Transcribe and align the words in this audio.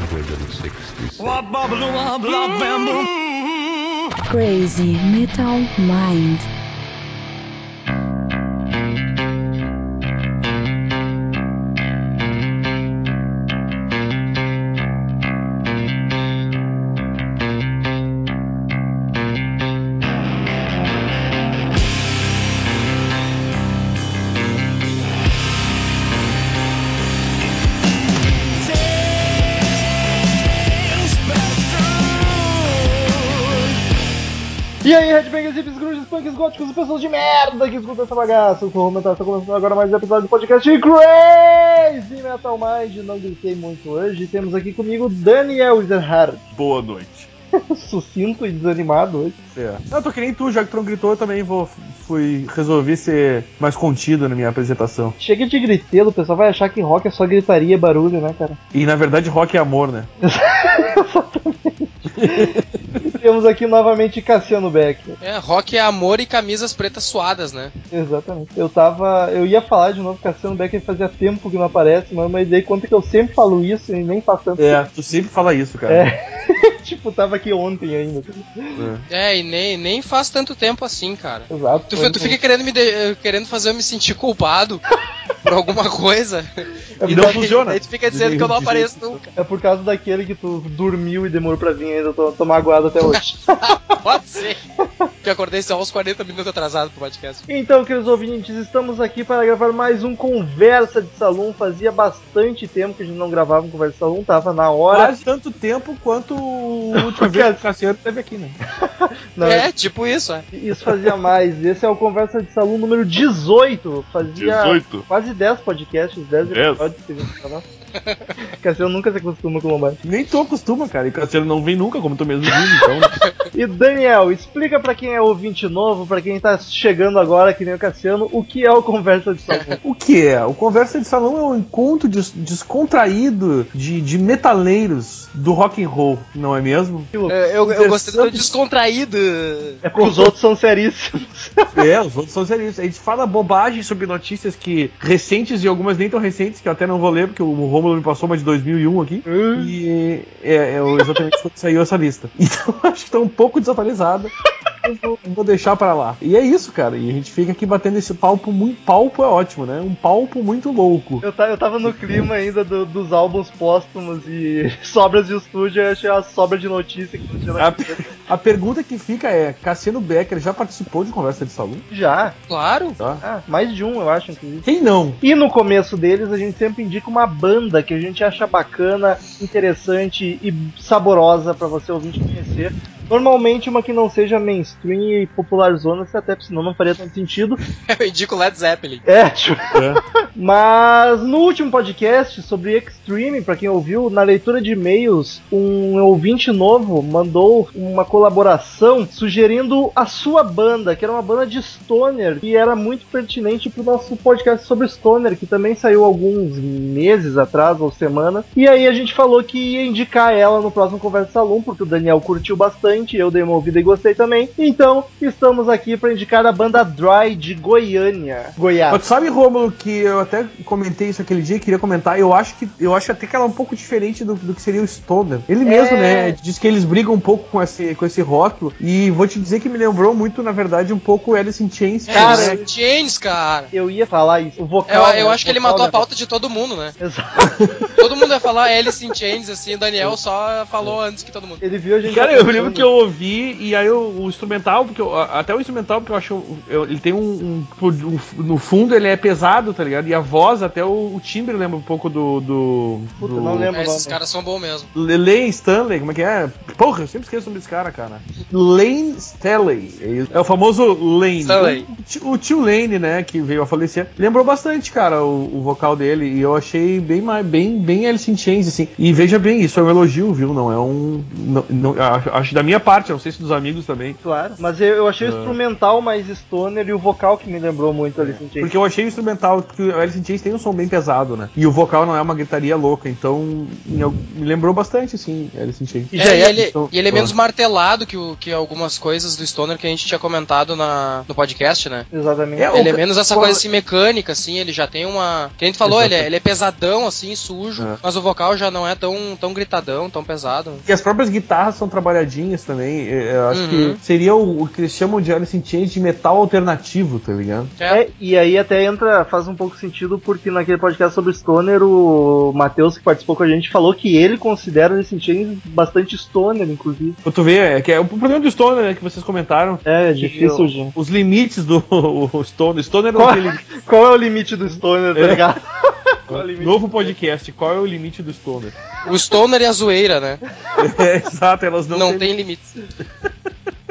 166. 0.00 1.20
Crazy 4.30 4.98
Metal 4.98 5.68
Mind. 5.76 6.61
E 34.92 34.94
aí, 34.94 35.10
Headbangers, 35.10 35.54
hippies, 35.56 35.78
grunges, 35.78 36.06
punks, 36.06 36.34
góticos 36.34 36.68
e 36.68 36.74
pessoas 36.74 37.00
de 37.00 37.08
merda 37.08 37.66
que 37.66 37.76
escutam 37.76 38.04
essa 38.04 38.14
bagaça. 38.14 38.66
Eu 38.66 38.70
sou 38.70 38.82
o 38.82 38.84
Romental, 38.84 39.14
está 39.14 39.24
começando 39.24 39.56
agora 39.56 39.74
mais 39.74 39.90
um 39.90 39.96
episódio 39.96 40.24
do 40.24 40.28
podcast 40.28 40.68
Crazy 40.80 42.22
Metal 42.22 42.58
Mind. 42.58 42.96
Não 42.96 43.18
gritei 43.18 43.54
muito 43.54 43.88
hoje. 43.88 44.26
Temos 44.26 44.54
aqui 44.54 44.70
comigo 44.70 45.08
Daniel 45.08 45.80
Ezerhard. 45.80 46.38
Boa 46.58 46.82
noite. 46.82 47.31
Sucinto 47.88 48.46
e 48.46 48.52
desanimado 48.52 49.18
hoje. 49.18 49.34
É. 49.56 49.74
Eu 49.90 50.02
tô 50.02 50.12
que 50.12 50.20
nem 50.20 50.32
tu, 50.32 50.50
já 50.50 50.64
que 50.64 50.70
tu 50.70 50.76
não 50.76 50.84
gritou, 50.84 51.10
eu 51.10 51.16
também 51.16 51.42
vou, 51.42 51.68
fui, 52.06 52.46
resolvi 52.54 52.96
ser 52.96 53.44
mais 53.60 53.76
contido 53.76 54.28
na 54.28 54.34
minha 54.34 54.48
apresentação. 54.48 55.12
Chega 55.18 55.46
de 55.46 55.58
gritelo, 55.60 56.10
o 56.10 56.12
pessoal 56.12 56.38
vai 56.38 56.48
achar 56.48 56.68
que 56.68 56.80
rock 56.80 57.08
é 57.08 57.10
só 57.10 57.26
gritaria 57.26 57.74
e 57.74 57.78
barulho, 57.78 58.20
né, 58.20 58.34
cara? 58.38 58.52
E 58.74 58.86
na 58.86 58.96
verdade 58.96 59.28
rock 59.28 59.56
é 59.56 59.60
amor, 59.60 59.92
né? 59.92 60.04
Temos 63.20 63.44
aqui 63.44 63.66
novamente 63.66 64.20
Cassiano 64.20 64.70
Becker. 64.70 65.14
É, 65.20 65.38
rock 65.38 65.76
é 65.76 65.80
amor 65.80 66.20
e 66.20 66.26
camisas 66.26 66.72
pretas 66.72 67.04
suadas, 67.04 67.52
né? 67.52 67.70
Exatamente. 67.92 68.50
Eu 68.56 68.68
tava. 68.68 69.30
Eu 69.32 69.46
ia 69.46 69.60
falar 69.62 69.92
de 69.92 70.00
novo 70.00 70.18
Cassiano 70.20 70.56
Becker 70.56 70.80
fazia 70.80 71.08
tempo 71.08 71.50
que 71.50 71.56
não 71.56 71.64
aparece, 71.64 72.14
mas 72.14 72.44
eu 72.44 72.46
dei 72.46 72.62
conta 72.62 72.86
que 72.86 72.94
eu 72.94 73.02
sempre 73.02 73.34
falo 73.34 73.64
isso 73.64 73.94
e 73.94 74.02
nem 74.02 74.20
faço 74.20 74.44
tanto. 74.44 74.62
É, 74.62 74.86
tu 74.94 75.02
sempre 75.02 75.30
fala 75.30 75.54
isso, 75.54 75.78
cara. 75.78 75.94
É. 75.94 76.42
tipo, 76.84 77.12
tava 77.12 77.36
aqui 77.36 77.52
ontem 77.52 77.94
ainda. 77.94 78.22
É, 79.10 79.38
e 79.38 79.42
nem, 79.42 79.76
nem 79.76 80.02
faz 80.02 80.28
tanto 80.30 80.54
tempo 80.54 80.84
assim, 80.84 81.14
cara. 81.16 81.44
Exato. 81.50 81.86
Tu, 81.96 82.12
tu 82.12 82.20
fica 82.20 82.38
querendo, 82.38 82.64
me 82.64 82.72
de- 82.72 83.16
querendo 83.22 83.46
fazer 83.46 83.70
eu 83.70 83.74
me 83.74 83.82
sentir 83.82 84.14
culpado 84.14 84.80
por 85.42 85.52
alguma 85.52 85.88
coisa. 85.90 86.44
E 87.08 87.14
não 87.14 87.24
daí- 87.24 87.32
funciona. 87.34 87.70
Daí 87.70 87.80
tu 87.80 87.88
fica 87.88 88.10
dizendo 88.10 88.36
que 88.36 88.42
eu 88.42 88.48
não 88.48 88.56
apareço 88.56 88.94
jeito 88.98 89.10
nunca. 89.10 89.32
É 89.36 89.44
por 89.44 89.60
causa 89.60 89.82
daquele 89.82 90.24
que 90.26 90.34
tu 90.34 90.60
dormiu 90.70 91.26
e 91.26 91.30
demorou 91.30 91.58
pra 91.58 91.72
vir 91.72 91.92
ainda, 91.96 92.08
eu 92.10 92.14
tô, 92.14 92.32
tô 92.32 92.44
magoado 92.44 92.88
até 92.88 93.02
hoje. 93.02 93.36
Pode 94.02 94.26
ser. 94.28 94.56
Que 95.22 95.30
acordei 95.30 95.62
só 95.62 95.80
uns 95.80 95.90
40 95.90 96.24
minutos 96.24 96.46
atrasado 96.48 96.90
pro 96.90 97.00
podcast. 97.00 97.42
então, 97.48 97.84
queridos 97.84 98.08
ouvintes, 98.08 98.54
estamos 98.56 99.00
aqui 99.00 99.24
para 99.24 99.44
gravar 99.44 99.72
mais 99.72 100.02
um 100.04 100.14
Conversa 100.16 101.00
de 101.00 101.10
Salão. 101.16 101.52
Fazia 101.56 101.92
bastante 101.92 102.66
tempo 102.66 102.94
que 102.94 103.02
a 103.02 103.06
gente 103.06 103.16
não 103.18 103.30
gravava 103.30 103.66
um 103.66 103.70
Conversa 103.70 103.92
de 103.94 103.98
Salão, 103.98 104.24
tava 104.24 104.52
na 104.52 104.70
hora. 104.70 105.06
Quase 105.06 105.24
tanto 105.24 105.50
tempo 105.50 105.96
quanto 106.02 106.34
o 106.34 106.92
último 107.04 107.28
vez 107.30 107.46
que 107.46 107.52
o 107.52 107.62
Cassiano 107.62 107.94
esteve 107.94 108.20
aqui, 108.20 108.36
né? 108.36 108.50
Não, 109.36 109.46
É, 109.46 109.72
tipo 109.72 110.06
isso, 110.06 110.32
é. 110.32 110.42
Isso 110.52 110.84
fazia 110.84 111.16
mais. 111.16 111.64
Esse 111.64 111.84
é 111.84 111.88
o 111.88 111.96
Conversa 111.96 112.42
de 112.42 112.52
Salão 112.52 112.78
número 112.78 113.04
18. 113.04 114.04
Fazia 114.12 114.62
18. 114.62 115.04
quase 115.08 115.32
10 115.34 115.60
podcasts, 115.60 116.26
10 116.26 116.48
10. 116.48 116.66
episódios 116.68 117.02
que 117.06 117.12
a 117.12 117.16
gente 117.16 117.38
falava. 117.40 117.62
Cassiano 118.62 118.90
nunca 118.90 119.10
se 119.12 119.18
acostuma 119.18 119.60
com 119.60 119.74
o 119.74 119.78
mais. 119.78 119.96
Nem 120.04 120.24
tu 120.24 120.40
acostuma, 120.40 120.88
cara. 120.88 121.06
E 121.06 121.10
o 121.10 121.12
Cassiano 121.12 121.44
não 121.46 121.62
vem 121.62 121.76
nunca, 121.76 122.00
como 122.00 122.16
tu 122.16 122.24
mesmo 122.24 122.42
diz, 122.42 122.52
então. 122.76 123.00
E 123.54 123.66
Daniel, 123.66 124.32
explica 124.32 124.80
pra 124.80 124.91
quem 124.94 125.12
é 125.14 125.20
ouvinte 125.20 125.68
novo, 125.68 126.06
pra 126.06 126.20
quem 126.20 126.38
tá 126.40 126.58
chegando 126.58 127.18
agora, 127.18 127.52
que 127.54 127.64
nem 127.64 127.74
o 127.74 127.78
Cassiano, 127.78 128.28
o 128.32 128.42
que 128.44 128.64
é 128.64 128.70
o 128.72 128.82
Conversa 128.82 129.34
de 129.34 129.42
Salão. 129.42 129.62
O 129.84 129.94
que 129.94 130.26
é? 130.26 130.44
O 130.44 130.54
Conversa 130.54 130.98
de 131.00 131.06
Salão 131.06 131.36
é 131.36 131.42
um 131.42 131.56
encontro 131.56 132.08
des- 132.08 132.32
descontraído 132.34 133.66
de, 133.74 134.00
de 134.00 134.18
metaleiros 134.18 135.28
do 135.34 135.52
rock 135.52 135.82
and 135.82 135.88
roll, 135.88 136.18
não 136.34 136.54
é 136.56 136.60
mesmo? 136.60 137.06
É, 137.30 137.56
Eu, 137.56 137.70
eu 137.72 137.88
gostei 137.88 138.12
do 138.14 138.30
descontraído. 138.30 139.16
É 139.82 139.88
porque 139.88 140.08
os 140.08 140.18
outros 140.18 140.40
são 140.40 140.54
seríssimos. 140.56 141.22
É, 141.74 141.98
os 142.00 142.14
outros 142.16 142.32
são 142.34 142.44
serios. 142.44 142.78
A 142.78 142.82
gente 142.82 142.98
fala 143.00 143.26
bobagem 143.26 143.82
sobre 143.82 144.06
notícias 144.06 144.54
que 144.54 144.90
recentes 145.00 145.64
e 145.64 145.68
algumas 145.68 145.96
nem 145.96 146.08
tão 146.08 146.20
recentes, 146.20 146.60
que 146.60 146.68
eu 146.68 146.72
até 146.72 146.86
não 146.86 146.98
vou 146.98 147.08
ler, 147.10 147.28
porque 147.28 147.42
o 147.42 147.50
Romulo 147.52 147.96
me 147.96 148.02
passou 148.02 148.26
uma 148.28 148.36
de 148.36 148.44
2001 148.44 149.00
aqui. 149.00 149.22
E 149.66 150.20
é, 150.42 150.54
é 150.76 150.80
exatamente 151.00 151.38
quando 151.40 151.56
saiu 151.56 151.80
essa 151.82 151.96
lista. 151.96 152.30
Então 152.38 152.74
acho 152.82 153.06
que 153.06 153.10
tá 153.10 153.18
um 153.18 153.28
pouco 153.28 153.58
desatualizada. 153.58 154.28
Eu 154.84 154.96
vou, 155.00 155.18
vou 155.24 155.44
deixar 155.44 155.76
pra 155.76 155.94
lá. 155.94 156.16
E 156.20 156.36
é 156.36 156.40
isso, 156.40 156.72
cara. 156.72 156.96
E 156.96 157.08
a 157.08 157.12
gente 157.12 157.30
fica 157.32 157.52
aqui 157.52 157.64
batendo 157.64 157.98
esse 157.98 158.14
palpo 158.14 158.50
muito. 158.52 158.82
Palpo 158.82 159.22
é 159.22 159.26
ótimo, 159.26 159.64
né? 159.66 159.80
Um 159.80 159.94
palpo 159.94 160.42
muito 160.42 160.70
louco. 160.72 161.20
Eu, 161.22 161.32
eu 161.46 161.58
tava 161.58 161.78
no 161.78 161.92
clima 161.92 162.34
ainda 162.34 162.64
do- 162.64 162.84
dos 162.86 163.12
álbuns 163.12 163.50
póstumos 163.50 164.26
e 164.26 164.70
sobras 164.82 165.26
de 165.28 165.36
estúdio, 165.36 165.82
eu 165.82 165.92
achei 165.92 166.10
uma 166.10 166.22
sobra 166.22 166.58
de 166.58 166.68
notícia 166.68 167.18
que 167.18 167.32
não 167.32 167.38
tinha 167.38 167.52
na 167.52 167.68
A, 167.68 167.74
a 168.34 168.38
pergunta 168.38 168.82
que 168.82 168.98
fica 168.98 169.28
é: 169.28 169.52
Cassiano 169.52 170.00
Becker 170.00 170.38
já 170.40 170.52
participou 170.52 171.04
de 171.04 171.12
conversa 171.12 171.44
de 171.44 171.52
salão? 171.52 171.76
Já. 171.90 172.34
Claro. 172.48 172.92
Tá? 172.96 173.18
Ah, 173.22 173.42
mais 173.46 173.74
de 173.74 173.84
um, 173.84 174.00
eu 174.00 174.10
acho, 174.10 174.32
inclusive. 174.32 174.62
Quem 174.62 174.80
não? 174.82 175.14
E 175.22 175.34
no 175.34 175.48
começo 175.48 175.96
deles 175.96 176.30
a 176.32 176.36
gente 176.36 176.58
sempre 176.58 176.82
indica 176.82 177.08
uma 177.08 177.26
banda 177.26 177.82
que 177.82 177.94
a 177.94 178.00
gente 178.00 178.22
acha 178.24 178.46
bacana, 178.46 179.16
interessante 179.40 180.38
e 180.42 180.52
saborosa 180.80 181.54
pra 181.54 181.68
você 181.68 181.92
ouvinte 181.92 182.18
conhecer. 182.20 182.72
Normalmente 183.12 183.68
uma 183.68 183.82
que 183.82 183.92
não 183.92 184.08
seja 184.08 184.40
mainstream 184.40 185.02
e 185.02 185.26
popular 185.26 185.76
zona, 185.76 186.08
até 186.14 186.34
senão 186.40 186.62
não 186.62 186.74
faria 186.74 186.94
tanto 186.94 187.12
sentido. 187.12 187.58
Eu 188.00 188.06
indico 188.06 188.34
Led 188.34 188.58
Zeppelin. 188.58 189.02
É, 189.04 189.28
tipo, 189.28 189.60
É. 189.60 189.94
mas 190.34 191.20
no 191.20 191.36
último 191.36 191.70
podcast 191.70 192.40
sobre 192.40 192.78
Extreme, 192.78 193.42
pra 193.42 193.54
quem 193.54 193.68
ouviu, 193.68 194.08
na 194.08 194.22
leitura 194.22 194.62
de 194.62 194.72
e-mails, 194.72 195.42
um 195.52 196.02
ouvinte 196.02 196.50
novo 196.50 197.02
mandou 197.02 197.68
uma 197.74 198.02
colaboração 198.02 199.06
sugerindo 199.06 199.92
a 199.94 200.06
sua 200.06 200.42
banda, 200.42 200.96
que 200.96 201.04
era 201.04 201.12
uma 201.12 201.20
banda 201.20 201.46
de 201.46 201.62
stoner, 201.62 202.38
e 202.42 202.56
era 202.56 202.74
muito 202.74 203.04
pertinente 203.12 203.68
pro 203.68 203.84
nosso 203.84 204.16
podcast 204.16 204.66
sobre 204.66 204.88
stoner, 204.88 205.36
que 205.36 205.46
também 205.46 205.74
saiu 205.74 206.02
alguns 206.02 206.56
meses 206.56 207.36
atrás 207.36 207.78
ou 207.78 207.92
semanas. 207.92 208.46
E 208.56 208.66
aí 208.66 208.86
a 208.86 208.92
gente 208.94 209.12
falou 209.12 209.44
que 209.44 209.58
ia 209.58 209.84
indicar 209.84 210.32
ela 210.32 210.62
no 210.62 210.70
próximo 210.70 210.98
Conversa 210.98 211.32
Salão, 211.32 211.60
porque 211.60 211.82
o 211.82 211.86
Daniel 211.86 212.20
curtiu 212.20 212.56
bastante, 212.56 213.01
eu 213.16 213.30
dei 213.30 213.42
uma 213.42 213.54
ouvida 213.54 213.78
e 213.78 213.82
gostei 213.82 214.14
também. 214.14 214.48
Então, 214.58 215.04
estamos 215.20 215.68
aqui 215.68 215.96
pra 215.96 216.12
indicar 216.12 216.44
a 216.46 216.52
banda 216.52 216.82
Dry 216.84 217.34
de 217.36 217.54
Goiânia. 217.54 218.46
Goiás. 218.56 218.92
Mas 218.92 219.04
sabe, 219.04 219.28
Romulo, 219.28 219.72
que 219.72 219.90
eu 219.90 220.20
até 220.20 220.44
comentei 220.64 221.08
isso 221.08 221.22
aquele 221.22 221.42
dia, 221.42 221.58
queria 221.58 221.78
comentar, 221.78 222.18
eu 222.18 222.32
acho 222.32 222.54
que 222.56 222.68
eu 222.78 222.94
acho 222.94 223.10
até 223.12 223.26
que 223.26 223.34
ela 223.34 223.44
é 223.44 223.48
um 223.48 223.52
pouco 223.52 223.74
diferente 223.76 224.24
do, 224.24 224.34
do 224.34 224.54
que 224.54 224.62
seria 224.62 224.82
o 224.82 224.86
Stoner. 224.86 225.40
Ele 225.48 225.64
mesmo, 225.64 225.96
né, 225.96 226.32
diz 226.32 226.58
que 226.58 226.66
eles 226.66 226.84
brigam 226.84 227.14
um 227.14 227.20
pouco 227.20 227.48
com 227.50 227.62
esse, 227.62 227.94
com 227.94 228.06
esse 228.06 228.20
rótulo, 228.20 228.72
e 228.80 229.10
vou 229.10 229.26
te 229.26 229.38
dizer 229.38 229.60
que 229.60 229.68
me 229.68 229.78
lembrou 229.78 230.14
muito, 230.14 230.42
na 230.42 230.52
verdade, 230.52 230.92
um 230.92 230.98
pouco 230.98 231.34
Alice 231.34 231.62
in 231.62 231.70
Chains. 231.70 232.06
Cara, 232.06 232.42
é, 232.42 232.54
o 232.54 232.66
James, 232.68 233.18
cara. 233.18 233.66
Eu 233.72 233.90
ia 233.90 234.06
falar 234.06 234.40
isso. 234.40 234.60
O 234.60 234.64
Eu, 234.64 234.66
vocal. 234.68 235.10
eu 235.14 235.26
né? 235.26 235.34
acho 235.34 235.44
que 235.44 235.50
ele 235.50 235.60
matou 235.60 235.82
a 235.82 235.86
da- 235.86 235.92
pauta 235.92 236.14
de 236.14 236.26
todo 236.26 236.48
mundo, 236.50 236.76
né? 236.76 236.92
Exato. 237.00 237.68
Todo 237.96 238.16
mundo 238.16 238.32
ia 238.32 238.40
falar 238.40 238.64
Alice 238.66 239.04
in 239.06 239.14
Chains, 239.14 239.48
assim, 239.48 239.74
o 239.74 239.78
Daniel 239.78 240.16
só 240.16 240.66
falou 240.70 241.00
antes 241.00 241.22
que 241.22 241.30
todo 241.32 241.46
mundo. 241.46 241.58
Ele 241.62 241.78
viu 241.78 241.96
a 241.96 242.00
gente. 242.00 242.14
Cara, 242.14 242.32
eu 242.32 242.44
lembro 242.44 242.72
que 242.72 242.81
eu 242.82 242.90
ouvi, 242.90 243.56
e 243.60 243.74
aí 243.74 243.88
o, 243.90 244.22
o 244.22 244.28
instrumental, 244.28 244.84
porque 244.84 245.00
eu- 245.00 245.16
até 245.16 245.54
o 245.54 245.60
instrumental, 245.60 246.00
porque 246.00 246.12
eu 246.12 246.16
acho. 246.16 246.42
eu- 246.68 246.84
ele 246.84 246.98
tem 247.00 247.12
um, 247.12 247.64
um- 247.80 247.86
um- 247.88 248.18
No 248.42 248.58
fundo 248.58 248.94
ele 248.94 249.08
é 249.08 249.16
pesado, 249.16 249.72
tá 249.74 249.82
ligado? 249.84 250.06
E 250.08 250.14
a 250.14 250.20
voz, 250.20 250.62
até 250.62 250.84
o, 250.84 250.88
o 251.14 251.20
timbre 251.22 251.56
lembra 251.56 251.76
um 251.76 251.82
pouco 251.82 252.08
do. 252.08 252.40
do, 252.40 253.00
Puta, 253.18 253.34
do 253.34 253.40
não 253.40 253.54
lembro. 253.56 253.80
É, 253.80 253.84
esses 253.84 254.06
caras 254.06 254.28
são 254.28 254.42
bons 254.42 254.60
mesmo. 254.60 254.88
Lane 254.94 255.48
Stanley, 255.48 255.98
como 256.00 256.10
é 256.12 256.14
que 256.14 256.22
é? 256.22 256.50
Porra, 256.76 257.02
eu 257.02 257.06
sempre 257.06 257.26
esqueço 257.26 257.46
o 257.46 257.50
nome 257.50 257.58
desse 257.58 257.68
cara, 257.68 257.90
cara. 257.90 258.20
Lane 258.50 259.14
Stanley. 259.18 260.26
É, 260.32 260.38
o 260.40 260.44
famoso 260.44 260.84
Lane. 261.18 261.40
Stanley. 261.40 261.86
O, 261.98 262.02
tio- 262.02 262.30
o 262.32 262.38
tio 262.38 262.60
Lane, 262.60 262.98
né, 262.98 263.22
que 263.22 263.40
veio 263.40 263.62
a 263.62 263.66
falecer. 263.66 264.08
Lembrou 264.18 264.44
bastante, 264.44 264.90
cara, 264.92 265.22
o, 265.24 265.58
o 265.58 265.62
vocal 265.62 265.96
dele. 265.96 266.26
E 266.26 266.40
eu 266.40 266.54
achei 266.56 267.00
bem, 267.00 267.20
mais- 267.20 267.44
bem, 267.46 267.78
bem 267.78 268.06
Alice 268.06 268.30
in 268.30 268.36
Chains, 268.36 268.68
assim. 268.68 268.88
E 268.98 269.12
veja 269.12 269.38
bem, 269.38 269.60
isso 269.62 269.78
é 269.78 269.82
um 269.82 269.90
elogio, 269.90 270.32
viu? 270.32 270.52
Não 270.52 270.70
é 270.72 270.78
um. 270.78 271.22
Não, 271.36 271.64
não- 271.70 271.94
acho, 272.02 272.30
acho 272.30 272.54
da 272.54 272.62
minha 272.62 272.71
minha 272.72 272.80
parte, 272.80 273.10
eu 273.10 273.14
não 273.14 273.20
sei 273.20 273.30
se 273.32 273.40
dos 273.42 273.52
amigos 273.52 273.84
também. 273.84 274.16
Claro. 274.22 274.54
Mas 274.58 274.80
eu, 274.80 274.86
eu 274.88 275.08
achei 275.08 275.28
o 275.28 275.34
Ah. 275.34 275.38
instrumental 275.38 276.00
mais 276.00 276.26
stoner 276.38 276.88
e 276.88 276.92
o 276.92 276.98
vocal 276.98 277.36
que 277.36 277.48
me 277.50 277.58
lembrou 277.58 277.92
muito 277.92 278.20
Alice 278.20 278.42
in 278.42 278.48
Chains. 278.50 278.60
Porque 278.64 278.76
eu 278.76 278.84
achei 278.84 279.04
o 279.04 279.08
instrumental, 279.08 279.62
porque 279.62 279.82
o 279.82 279.98
Alice 280.00 280.18
in 280.18 280.24
Chains 280.24 280.40
tem 280.42 280.54
um 280.54 280.58
som 280.58 280.72
bem 280.72 280.88
pesado, 280.88 281.36
né? 281.36 281.50
E 281.56 281.66
o 281.66 281.70
vocal 281.72 282.06
não 282.06 282.16
é 282.16 282.20
uma 282.22 282.34
gritaria 282.34 282.74
louca, 282.76 283.08
então 283.08 283.66
me 283.84 284.44
lembrou 284.44 284.72
bastante, 284.72 285.16
assim, 285.16 285.50
Alice 285.60 285.82
in 285.82 285.86
Chains. 285.86 286.06
E 286.12 286.18
É, 286.20 286.24
já 286.24 286.34
e 286.34 286.38
ia- 286.38 286.48
ele, 286.48 286.62
então- 286.68 286.88
e 286.90 286.98
ele 286.98 287.08
é 287.08 287.10
Ah. 287.10 287.14
menos 287.14 287.32
martelado 287.32 288.06
que, 288.06 288.16
o, 288.16 288.36
que 288.40 288.50
algumas 288.52 288.98
coisas 288.98 289.36
do 289.36 289.46
Stoner 289.46 289.76
que 289.76 289.86
a 289.86 289.90
gente 289.90 290.06
tinha 290.06 290.18
comentado 290.18 290.74
na, 290.74 291.24
no 291.28 291.34
podcast, 291.34 291.88
né? 291.90 292.06
Exatamente. 292.12 292.62
É, 292.62 292.78
Ele 292.78 292.88
é 292.88 292.92
menos 292.92 293.16
essa 293.18 293.34
qual- 293.34 293.44
coisa 293.44 293.58
assim 293.58 293.68
mecânica, 293.68 294.32
assim, 294.32 294.58
ele 294.58 294.72
já 294.72 294.86
tem 294.86 295.04
uma. 295.04 295.50
Que 295.58 295.64
a 295.64 295.68
gente 295.68 295.76
falou, 295.78 296.02
ele 296.02 296.14
é, 296.14 296.26
ele 296.26 296.36
é 296.36 296.40
pesadão, 296.40 297.06
assim, 297.06 297.34
sujo, 297.36 297.82
É. 297.82 297.96
mas 298.02 298.16
o 298.16 298.22
vocal 298.22 298.56
já 298.56 298.70
não 298.70 298.86
é 298.88 298.94
tão, 298.94 299.36
tão 299.40 299.52
gritadão, 299.52 300.08
tão 300.08 300.24
pesado. 300.24 300.72
E 300.88 300.92
as 300.92 301.00
próprias 301.00 301.28
guitarras 301.28 301.74
são 301.74 301.88
trabalhadinhas 301.88 302.61
também. 302.64 303.08
é, 303.08 303.32
Eu 303.34 303.48
acho 303.48 303.60
Uhum. 303.62 303.94
que 303.94 304.04
seria 304.04 304.34
o, 304.34 304.62
o 304.62 304.68
que 304.68 304.80
eles 304.80 304.92
chamam 304.92 305.20
de 305.20 305.32
Alice 305.32 305.56
in 305.56 305.62
Chains 305.64 305.92
de 305.92 306.00
metal 306.00 306.36
alternativo, 306.36 307.18
tá 307.18 307.32
ligado? 307.32 307.68
É, 307.78 308.00
É, 308.02 308.08
e 308.20 308.36
aí 308.36 308.56
até 308.58 308.84
entra, 308.84 309.24
faz 309.24 309.46
um 309.48 309.54
pouco 309.54 309.76
sentido, 309.76 310.18
porque 310.18 310.50
naquele 310.50 310.78
podcast 310.78 311.14
sobre 311.14 311.32
Stoner, 311.34 311.82
o 311.82 312.52
Matheus, 312.54 312.96
que 312.98 313.04
participou 313.04 313.36
com 313.36 313.42
a 313.42 313.48
gente, 313.48 313.70
falou 313.70 313.92
que 313.94 314.16
ele 314.16 314.36
considera 314.38 314.94
Alice 314.94 315.14
in 315.14 315.20
Chains 315.20 315.58
bastante 315.66 316.16
Stoner, 316.16 316.68
inclusive. 316.68 317.14
Tu 317.32 317.42
ver, 317.42 317.78
é, 317.78 317.80
que 317.80 317.92
é 317.92 317.98
o 318.00 318.04
problema 318.04 318.40
do 318.40 318.50
Stoner, 318.50 318.84
né, 318.84 318.94
que 318.94 319.02
vocês 319.02 319.24
comentaram. 319.24 319.78
É, 319.84 320.10
é 320.10 320.12
difícil, 320.12 320.66
gente. 320.68 320.92
Os 320.96 321.08
limites 321.08 321.64
do 321.64 321.82
o 321.90 322.42
Stoner. 322.44 322.82
Stoner 322.82 323.12
não 323.12 323.20
Qual, 323.20 323.32
tem 323.34 323.42
limite. 323.42 323.64
qual 323.86 324.06
é 324.06 324.10
o 324.10 324.16
limite 324.16 324.56
do 324.56 324.68
Stoner, 324.68 325.14
tá 325.14 325.20
É. 325.20 325.26
ligado? 325.26 325.60
É 326.30 326.46
limite? 326.46 326.64
Novo 326.64 326.88
podcast, 326.88 327.52
qual 327.52 327.74
é 327.74 327.78
o 327.78 327.84
limite 327.84 328.22
do 328.22 328.32
Stoner? 328.32 328.72
o 329.10 329.18
Stoner 329.18 329.60
e 329.60 329.66
a 329.66 329.72
zoeira, 329.72 330.18
né? 330.18 330.38
É, 330.98 331.16
exato, 331.16 331.66
elas 331.66 331.86
não, 331.86 331.98
Não, 331.98 332.08
têm 332.10 332.18
tem 332.20 332.30
limites. 332.52 332.74